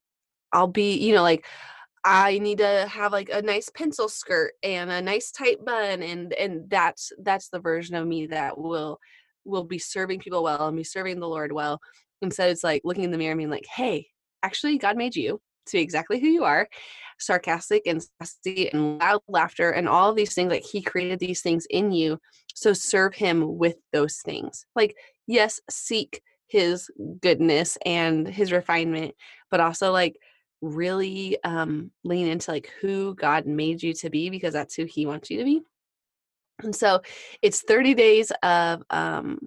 I'll 0.54 0.68
be, 0.68 0.98
you 0.98 1.16
know, 1.16 1.24
like 1.24 1.46
I 2.04 2.40
need 2.40 2.58
to 2.60 2.88
have 2.90 3.12
like 3.12 3.30
a 3.30 3.42
nice 3.42 3.70
pencil 3.70 4.10
skirt 4.10 4.54
and 4.64 4.90
a 4.90 5.02
nice 5.02 5.32
tight 5.32 5.64
bun 5.64 6.02
and 6.02 6.34
and 6.34 6.70
that's 6.70 7.12
that's 7.22 7.50
the 7.50 7.60
version 7.60 7.96
of 7.96 8.08
me 8.08 8.28
that 8.28 8.58
will 8.58 9.00
will 9.46 9.64
be 9.64 9.78
serving 9.78 10.20
people 10.20 10.44
well 10.44 10.68
and 10.68 10.78
be 10.78 10.84
serving 10.84 11.20
the 11.20 11.28
Lord 11.28 11.52
well. 11.52 11.80
Instead 12.22 12.50
it's 12.50 12.64
like 12.64 12.82
looking 12.84 13.04
in 13.04 13.12
the 13.12 13.18
mirror 13.18 13.32
and 13.32 13.40
being 13.40 13.50
like, 13.50 13.66
hey, 13.66 14.08
actually 14.44 14.78
God 14.78 14.98
made 14.98 15.16
you 15.16 15.40
to 15.68 15.78
be 15.78 15.82
exactly 15.82 16.20
who 16.20 16.28
you 16.28 16.44
are, 16.44 16.68
sarcastic 17.20 17.84
and 17.86 18.04
sassy 18.20 18.72
and 18.72 19.00
loud 19.00 19.22
laughter 19.28 19.72
and 19.72 19.88
all 19.88 20.10
of 20.10 20.16
these 20.16 20.34
things. 20.34 20.52
Like 20.52 20.64
he 20.64 20.82
created 20.82 21.20
these 21.20 21.42
things 21.42 21.68
in 21.70 21.92
you. 21.92 22.20
So 22.54 22.74
serve 22.74 23.14
him 23.14 23.58
with 23.58 23.76
those 23.94 24.18
things. 24.18 24.66
Like, 24.76 24.96
yes, 25.28 25.60
seek 25.70 26.22
his 26.48 26.90
goodness 27.22 27.78
and 27.86 28.28
his 28.28 28.52
refinement, 28.52 29.16
but 29.50 29.62
also 29.62 29.92
like 29.92 30.18
really 30.62 31.38
um, 31.44 31.92
lean 32.04 32.28
into 32.28 32.52
like 32.52 32.72
who 32.82 33.16
God 33.16 33.46
made 33.46 33.82
you 33.82 33.94
to 33.96 34.10
be 34.10 34.30
because 34.30 34.54
that's 34.54 34.76
who 34.76 34.86
He 34.86 35.06
wants 35.06 35.30
you 35.30 35.40
to 35.40 35.46
be. 35.46 35.62
And 36.64 36.76
so 36.76 37.02
it's 37.42 37.62
30 37.62 37.94
days 37.96 38.32
of 38.44 38.84
um, 38.90 39.40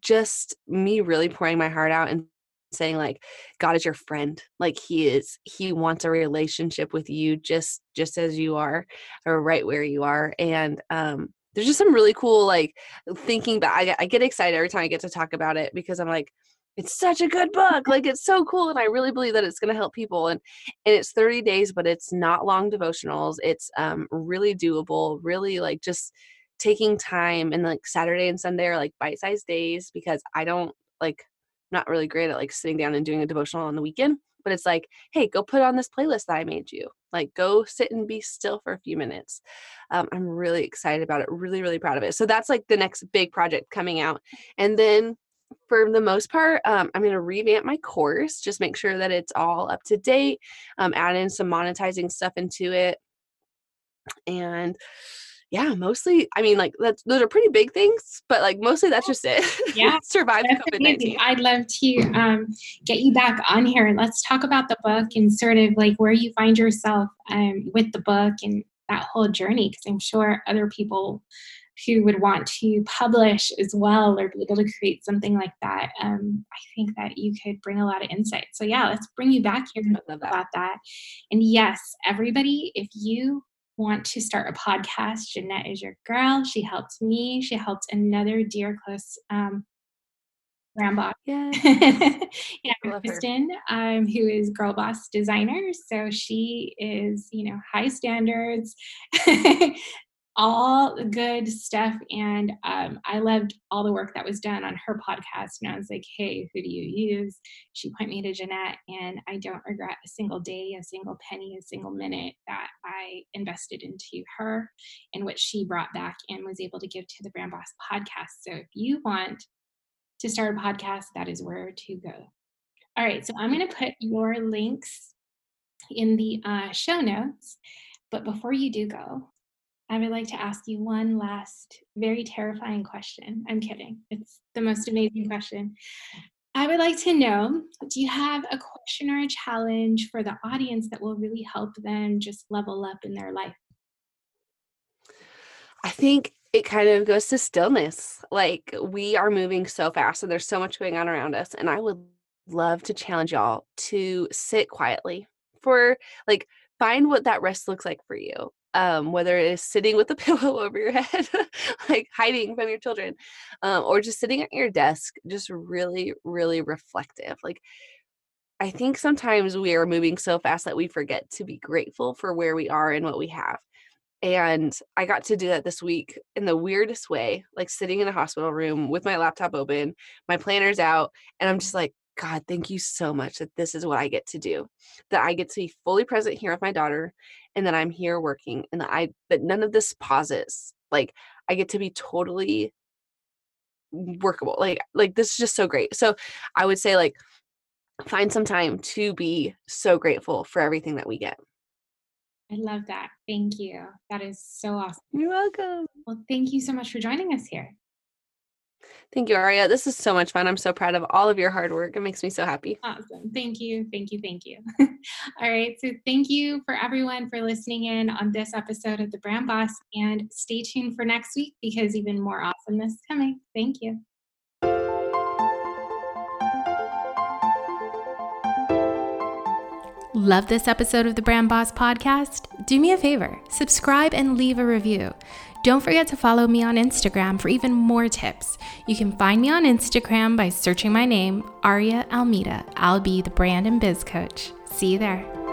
just 0.00 0.54
me 0.68 1.00
really 1.00 1.28
pouring 1.28 1.58
my 1.58 1.68
heart 1.68 1.90
out 1.90 2.08
and 2.10 2.26
saying 2.72 2.96
like 2.96 3.22
god 3.60 3.76
is 3.76 3.84
your 3.84 3.94
friend. 3.94 4.42
Like 4.58 4.78
he 4.78 5.08
is. 5.08 5.38
He 5.44 5.72
wants 5.72 6.04
a 6.04 6.10
relationship 6.10 6.92
with 6.92 7.08
you 7.08 7.36
just 7.36 7.80
just 7.94 8.18
as 8.18 8.38
you 8.38 8.56
are 8.56 8.86
or 9.24 9.40
right 9.40 9.64
where 9.64 9.84
you 9.84 10.02
are. 10.02 10.34
And 10.38 10.82
um 10.90 11.32
there's 11.54 11.66
just 11.66 11.78
some 11.78 11.94
really 11.94 12.14
cool 12.14 12.46
like 12.46 12.76
thinking 13.16 13.60
back 13.60 13.72
I, 13.74 13.96
I 13.98 14.06
get 14.06 14.22
excited 14.22 14.56
every 14.56 14.68
time 14.68 14.82
i 14.82 14.88
get 14.88 15.00
to 15.00 15.08
talk 15.08 15.32
about 15.32 15.56
it 15.56 15.72
because 15.74 16.00
i'm 16.00 16.08
like 16.08 16.32
it's 16.76 16.98
such 16.98 17.20
a 17.20 17.28
good 17.28 17.52
book 17.52 17.86
like 17.88 18.06
it's 18.06 18.24
so 18.24 18.44
cool 18.44 18.68
and 18.68 18.78
i 18.78 18.84
really 18.84 19.12
believe 19.12 19.32
that 19.32 19.44
it's 19.44 19.58
going 19.58 19.72
to 19.72 19.78
help 19.78 19.92
people 19.92 20.28
and 20.28 20.40
and 20.86 20.94
it's 20.94 21.12
30 21.12 21.42
days 21.42 21.72
but 21.72 21.86
it's 21.86 22.12
not 22.12 22.46
long 22.46 22.70
devotionals 22.70 23.36
it's 23.42 23.70
um 23.76 24.06
really 24.10 24.54
doable 24.54 25.18
really 25.22 25.60
like 25.60 25.80
just 25.80 26.12
taking 26.58 26.96
time 26.96 27.52
and 27.52 27.62
like 27.62 27.86
saturday 27.86 28.28
and 28.28 28.38
sunday 28.40 28.66
are 28.66 28.76
like 28.76 28.92
bite-sized 29.00 29.46
days 29.46 29.90
because 29.92 30.22
i 30.34 30.44
don't 30.44 30.74
like 31.00 31.24
not 31.72 31.88
really 31.88 32.06
great 32.06 32.30
at 32.30 32.36
like 32.36 32.52
sitting 32.52 32.76
down 32.76 32.94
and 32.94 33.06
doing 33.06 33.22
a 33.22 33.26
devotional 33.26 33.66
on 33.66 33.76
the 33.76 33.82
weekend 33.82 34.18
but 34.44 34.52
it's 34.52 34.66
like 34.66 34.88
hey 35.12 35.26
go 35.26 35.42
put 35.42 35.62
on 35.62 35.74
this 35.76 35.88
playlist 35.88 36.26
that 36.26 36.36
i 36.36 36.44
made 36.44 36.70
you. 36.70 36.88
Like 37.12 37.32
go 37.34 37.64
sit 37.64 37.92
and 37.92 38.08
be 38.08 38.20
still 38.20 38.60
for 38.62 38.72
a 38.72 38.80
few 38.80 38.96
minutes. 38.96 39.40
Um, 39.90 40.08
i'm 40.12 40.26
really 40.28 40.64
excited 40.64 41.02
about 41.02 41.22
it 41.22 41.28
really 41.30 41.62
really 41.62 41.78
proud 41.78 41.96
of 41.96 42.02
it. 42.02 42.14
So 42.14 42.26
that's 42.26 42.48
like 42.48 42.66
the 42.68 42.76
next 42.76 43.04
big 43.12 43.32
project 43.32 43.70
coming 43.70 44.00
out 44.00 44.20
and 44.58 44.78
then 44.78 45.16
for 45.68 45.90
the 45.90 46.00
most 46.00 46.30
part, 46.30 46.60
um, 46.64 46.90
I'm 46.94 47.02
going 47.02 47.12
to 47.12 47.20
revamp 47.20 47.64
my 47.64 47.76
course, 47.78 48.40
just 48.40 48.60
make 48.60 48.76
sure 48.76 48.98
that 48.98 49.10
it's 49.10 49.32
all 49.34 49.70
up 49.70 49.82
to 49.84 49.96
date, 49.96 50.40
um, 50.78 50.92
add 50.94 51.16
in 51.16 51.30
some 51.30 51.48
monetizing 51.48 52.10
stuff 52.10 52.32
into 52.36 52.72
it. 52.72 52.98
And 54.26 54.76
yeah, 55.50 55.74
mostly, 55.74 56.28
I 56.34 56.42
mean, 56.42 56.58
like 56.58 56.74
that's 56.78 57.02
those 57.04 57.22
are 57.22 57.28
pretty 57.28 57.48
big 57.48 57.72
things, 57.72 58.22
but 58.28 58.40
like 58.40 58.58
mostly 58.58 58.90
that's 58.90 59.06
just 59.06 59.24
it. 59.24 59.44
Yeah, 59.76 59.98
survive 60.02 60.44
COVID 60.46 60.80
nineteen. 60.80 61.16
I'd 61.20 61.38
love 61.38 61.66
to 61.68 61.96
um, 62.14 62.48
get 62.84 62.98
you 62.98 63.12
back 63.12 63.40
on 63.48 63.64
here 63.64 63.86
and 63.86 63.96
let's 63.96 64.22
talk 64.22 64.42
about 64.42 64.68
the 64.68 64.76
book 64.82 65.10
and 65.14 65.32
sort 65.32 65.56
of 65.58 65.74
like 65.76 65.94
where 65.98 66.12
you 66.12 66.32
find 66.32 66.58
yourself 66.58 67.08
um, 67.30 67.70
with 67.72 67.92
the 67.92 68.00
book 68.00 68.34
and 68.42 68.64
that 68.88 69.06
whole 69.12 69.28
journey, 69.28 69.68
because 69.68 69.84
I'm 69.86 70.00
sure 70.00 70.42
other 70.46 70.68
people 70.68 71.22
who 71.86 72.04
would 72.04 72.20
want 72.20 72.46
to 72.46 72.82
publish 72.86 73.50
as 73.58 73.74
well 73.74 74.18
or 74.18 74.28
be 74.28 74.42
able 74.42 74.56
to 74.56 74.72
create 74.78 75.04
something 75.04 75.34
like 75.34 75.52
that, 75.62 75.92
um, 76.00 76.44
I 76.52 76.58
think 76.74 76.96
that 76.96 77.18
you 77.18 77.34
could 77.42 77.60
bring 77.62 77.80
a 77.80 77.86
lot 77.86 78.04
of 78.04 78.10
insight. 78.10 78.46
So, 78.52 78.64
yeah, 78.64 78.88
let's 78.88 79.08
bring 79.16 79.32
you 79.32 79.42
back 79.42 79.66
here 79.74 79.84
about 80.08 80.46
that. 80.54 80.76
And 81.30 81.42
yes, 81.42 81.80
everybody, 82.06 82.72
if 82.74 82.88
you 82.94 83.42
want 83.76 84.04
to 84.04 84.20
start 84.20 84.54
a 84.54 84.58
podcast, 84.58 85.28
Jeanette 85.32 85.66
is 85.66 85.82
your 85.82 85.96
girl. 86.06 86.44
She 86.44 86.62
helped 86.62 87.00
me. 87.00 87.42
She 87.42 87.56
helped 87.56 87.86
another 87.90 88.44
dear 88.44 88.76
close 88.84 89.18
um, 89.30 89.64
grandma. 90.76 91.12
Yeah. 91.26 91.50
yeah, 92.62 93.00
Kristen, 93.00 93.48
um, 93.70 94.06
who 94.06 94.28
is 94.28 94.50
Girl 94.50 94.74
Boss 94.74 95.08
Designer. 95.08 95.70
So 95.88 96.10
she 96.10 96.74
is, 96.78 97.28
you 97.32 97.50
know, 97.50 97.58
high 97.72 97.88
standards, 97.88 98.74
all 100.36 100.96
the 100.96 101.04
good 101.04 101.48
stuff. 101.48 101.94
And 102.10 102.52
um, 102.64 102.98
I 103.04 103.20
loved 103.20 103.54
all 103.70 103.84
the 103.84 103.92
work 103.92 104.12
that 104.14 104.24
was 104.24 104.40
done 104.40 104.64
on 104.64 104.78
her 104.86 105.00
podcast. 105.08 105.58
And 105.62 105.72
I 105.72 105.76
was 105.76 105.88
like, 105.90 106.04
hey, 106.16 106.50
who 106.52 106.62
do 106.62 106.68
you 106.68 106.82
use? 106.82 107.38
She 107.72 107.92
pointed 107.96 108.10
me 108.10 108.22
to 108.22 108.32
Jeanette, 108.32 108.78
and 108.88 109.20
I 109.28 109.38
don't 109.38 109.62
regret 109.66 109.96
a 110.04 110.08
single 110.08 110.40
day, 110.40 110.76
a 110.78 110.82
single 110.82 111.18
penny, 111.28 111.56
a 111.58 111.62
single 111.62 111.92
minute 111.92 112.34
that 112.48 112.68
I 112.84 113.22
invested 113.34 113.82
into 113.82 114.24
her 114.38 114.70
and 115.14 115.24
what 115.24 115.38
she 115.38 115.64
brought 115.64 115.92
back 115.94 116.16
and 116.28 116.44
was 116.44 116.60
able 116.60 116.80
to 116.80 116.88
give 116.88 117.06
to 117.06 117.22
the 117.22 117.30
Brand 117.30 117.52
Boss 117.52 117.72
podcast. 117.90 118.42
So 118.42 118.52
if 118.54 118.66
you 118.74 119.00
want 119.04 119.44
to 120.20 120.28
start 120.28 120.56
a 120.56 120.60
podcast, 120.60 121.04
that 121.14 121.28
is 121.28 121.42
where 121.42 121.72
to 121.76 121.94
go. 121.96 122.14
All 122.96 123.04
right, 123.04 123.26
so 123.26 123.34
I'm 123.38 123.52
going 123.52 123.68
to 123.68 123.76
put 123.76 123.94
your 123.98 124.38
links 124.38 125.14
in 125.90 126.16
the 126.16 126.40
uh, 126.44 126.72
show 126.72 127.00
notes. 127.00 127.58
But 128.10 128.24
before 128.24 128.52
you 128.52 128.70
do 128.70 128.86
go, 128.86 129.28
I 129.90 129.98
would 129.98 130.10
like 130.10 130.28
to 130.28 130.40
ask 130.40 130.62
you 130.66 130.82
one 130.82 131.18
last 131.18 131.78
very 131.96 132.24
terrifying 132.24 132.84
question. 132.84 133.44
I'm 133.48 133.60
kidding. 133.60 133.98
It's 134.10 134.40
the 134.54 134.62
most 134.62 134.88
amazing 134.88 135.28
question. 135.28 135.74
I 136.54 136.66
would 136.66 136.78
like 136.78 136.98
to 137.02 137.12
know 137.12 137.62
do 137.88 138.00
you 138.00 138.08
have 138.08 138.44
a 138.50 138.58
question 138.58 139.10
or 139.10 139.18
a 139.18 139.28
challenge 139.28 140.08
for 140.10 140.22
the 140.22 140.36
audience 140.44 140.88
that 140.90 141.00
will 141.00 141.16
really 141.16 141.42
help 141.42 141.74
them 141.76 142.20
just 142.20 142.46
level 142.48 142.84
up 142.84 142.98
in 143.02 143.14
their 143.14 143.32
life? 143.32 143.54
I 145.84 145.90
think 145.90 146.32
it 146.52 146.64
kind 146.64 146.88
of 146.88 147.04
goes 147.04 147.26
to 147.28 147.38
stillness. 147.38 148.24
Like 148.30 148.74
we 148.80 149.16
are 149.16 149.30
moving 149.30 149.66
so 149.66 149.90
fast 149.90 150.22
and 150.22 150.32
there's 150.32 150.46
so 150.46 150.60
much 150.60 150.78
going 150.78 150.96
on 150.96 151.08
around 151.08 151.34
us. 151.34 151.52
And 151.54 151.68
I 151.68 151.80
would 151.80 152.02
love 152.48 152.82
to 152.84 152.94
challenge 152.94 153.32
y'all 153.32 153.66
to 153.76 154.28
sit 154.30 154.68
quietly 154.68 155.26
for 155.60 155.98
like 156.26 156.46
find 156.78 157.08
what 157.08 157.24
that 157.24 157.42
rest 157.42 157.68
looks 157.68 157.84
like 157.84 158.00
for 158.06 158.16
you 158.16 158.52
um, 158.74 159.12
whether 159.12 159.38
it 159.38 159.52
is 159.52 159.62
sitting 159.62 159.96
with 159.96 160.10
a 160.10 160.16
pillow 160.16 160.60
over 160.60 160.78
your 160.78 160.92
head, 160.92 161.28
like 161.88 162.08
hiding 162.12 162.54
from 162.54 162.68
your 162.68 162.78
children, 162.78 163.14
um, 163.62 163.84
or 163.84 164.00
just 164.00 164.20
sitting 164.20 164.42
at 164.42 164.52
your 164.52 164.70
desk, 164.70 165.14
just 165.26 165.48
really, 165.48 166.12
really 166.24 166.60
reflective. 166.60 167.36
Like, 167.42 167.60
I 168.60 168.70
think 168.70 168.98
sometimes 168.98 169.56
we 169.56 169.74
are 169.74 169.86
moving 169.86 170.18
so 170.18 170.38
fast 170.38 170.64
that 170.66 170.76
we 170.76 170.88
forget 170.88 171.30
to 171.32 171.44
be 171.44 171.58
grateful 171.58 172.14
for 172.14 172.34
where 172.34 172.54
we 172.54 172.68
are 172.68 172.92
and 172.92 173.04
what 173.04 173.18
we 173.18 173.28
have. 173.28 173.58
And 174.22 174.76
I 174.96 175.04
got 175.04 175.24
to 175.24 175.36
do 175.36 175.48
that 175.48 175.64
this 175.64 175.82
week 175.82 176.18
in 176.34 176.46
the 176.46 176.56
weirdest 176.56 177.10
way, 177.10 177.44
like 177.56 177.68
sitting 177.68 178.00
in 178.00 178.08
a 178.08 178.12
hospital 178.12 178.50
room 178.52 178.88
with 178.88 179.04
my 179.04 179.18
laptop 179.18 179.54
open, 179.54 179.94
my 180.28 180.38
planner's 180.38 180.78
out, 180.78 181.12
and 181.40 181.50
I'm 181.50 181.58
just 181.58 181.74
like, 181.74 181.92
God, 182.16 182.44
thank 182.46 182.70
you 182.70 182.78
so 182.78 183.12
much 183.12 183.38
that 183.38 183.54
this 183.56 183.74
is 183.74 183.84
what 183.84 183.98
I 183.98 184.08
get 184.08 184.26
to 184.28 184.38
do. 184.38 184.68
That 185.10 185.24
I 185.24 185.34
get 185.34 185.50
to 185.50 185.60
be 185.60 185.74
fully 185.84 186.04
present 186.04 186.38
here 186.38 186.52
with 186.52 186.62
my 186.62 186.72
daughter 186.72 187.12
and 187.56 187.66
that 187.66 187.74
I'm 187.74 187.90
here 187.90 188.20
working 188.20 188.64
and 188.72 188.80
that 188.80 188.90
I 188.92 189.10
that 189.30 189.42
none 189.42 189.62
of 189.62 189.72
this 189.72 189.94
pauses. 189.98 190.72
Like 190.92 191.12
I 191.48 191.54
get 191.54 191.70
to 191.70 191.78
be 191.78 191.90
totally 191.90 192.72
workable. 193.92 194.56
Like 194.58 194.78
like 194.94 195.14
this 195.14 195.30
is 195.30 195.36
just 195.36 195.56
so 195.56 195.66
great. 195.66 195.94
So 195.94 196.14
I 196.56 196.66
would 196.66 196.78
say 196.78 196.96
like 196.96 197.16
find 198.06 198.32
some 198.32 198.44
time 198.44 198.78
to 198.78 199.14
be 199.14 199.54
so 199.66 199.98
grateful 199.98 200.44
for 200.44 200.60
everything 200.60 200.96
that 200.96 201.06
we 201.06 201.18
get. 201.18 201.38
I 202.52 202.56
love 202.56 202.86
that. 202.86 203.08
Thank 203.26 203.58
you. 203.58 203.86
That 204.10 204.22
is 204.22 204.40
so 204.40 204.74
awesome. 204.74 205.00
You're 205.12 205.30
welcome. 205.30 205.86
Well, 206.06 206.22
thank 206.28 206.52
you 206.52 206.60
so 206.60 206.72
much 206.72 206.92
for 206.92 206.98
joining 206.98 207.32
us 207.32 207.46
here. 207.46 207.74
Thank 209.12 209.28
you, 209.28 209.36
Aria. 209.36 209.68
This 209.68 209.86
is 209.86 209.96
so 209.96 210.12
much 210.12 210.32
fun. 210.32 210.46
I'm 210.46 210.56
so 210.56 210.72
proud 210.72 210.94
of 210.94 211.04
all 211.10 211.28
of 211.28 211.38
your 211.38 211.50
hard 211.50 211.72
work. 211.72 211.96
It 211.96 212.00
makes 212.00 212.22
me 212.22 212.30
so 212.30 212.44
happy. 212.44 212.78
Awesome. 212.82 213.30
Thank 213.32 213.60
you. 213.60 213.86
Thank 213.92 214.10
you. 214.12 214.20
Thank 214.22 214.44
you. 214.44 214.58
all 215.40 215.50
right. 215.50 215.76
So, 215.80 215.90
thank 216.04 216.28
you 216.28 216.62
for 216.64 216.74
everyone 216.74 217.30
for 217.30 217.40
listening 217.40 217.84
in 217.84 218.10
on 218.10 218.32
this 218.32 218.54
episode 218.54 219.00
of 219.00 219.10
The 219.10 219.18
Brand 219.18 219.46
Boss. 219.46 219.70
And 219.94 220.28
stay 220.32 220.62
tuned 220.62 220.96
for 220.96 221.04
next 221.04 221.36
week 221.36 221.54
because 221.62 221.94
even 221.94 222.20
more 222.20 222.42
awesomeness 222.42 222.94
is 222.94 223.00
coming. 223.08 223.40
Thank 223.54 223.76
you. 223.80 224.00
Love 230.16 230.46
this 230.46 230.68
episode 230.68 231.06
of 231.06 231.16
the 231.16 231.22
Brand 231.22 231.48
Boss 231.48 231.72
podcast? 231.72 232.46
Do 232.66 232.78
me 232.78 232.92
a 232.92 232.96
favor 232.96 233.38
subscribe 233.50 234.14
and 234.14 234.38
leave 234.38 234.58
a 234.58 234.64
review. 234.64 235.12
Don't 235.64 235.80
forget 235.80 236.06
to 236.08 236.16
follow 236.16 236.46
me 236.46 236.62
on 236.62 236.76
Instagram 236.76 237.40
for 237.40 237.48
even 237.48 237.72
more 237.72 238.06
tips. 238.06 238.58
You 238.86 238.94
can 238.94 239.12
find 239.12 239.40
me 239.40 239.48
on 239.48 239.64
Instagram 239.64 240.36
by 240.36 240.50
searching 240.50 240.92
my 240.92 241.06
name, 241.06 241.42
Aria 241.62 242.04
Almeida. 242.12 242.66
I'll 242.76 243.00
be 243.00 243.22
the 243.22 243.30
brand 243.30 243.66
and 243.66 243.80
biz 243.80 244.04
coach. 244.04 244.52
See 244.66 244.92
you 244.92 244.98
there. 244.98 245.43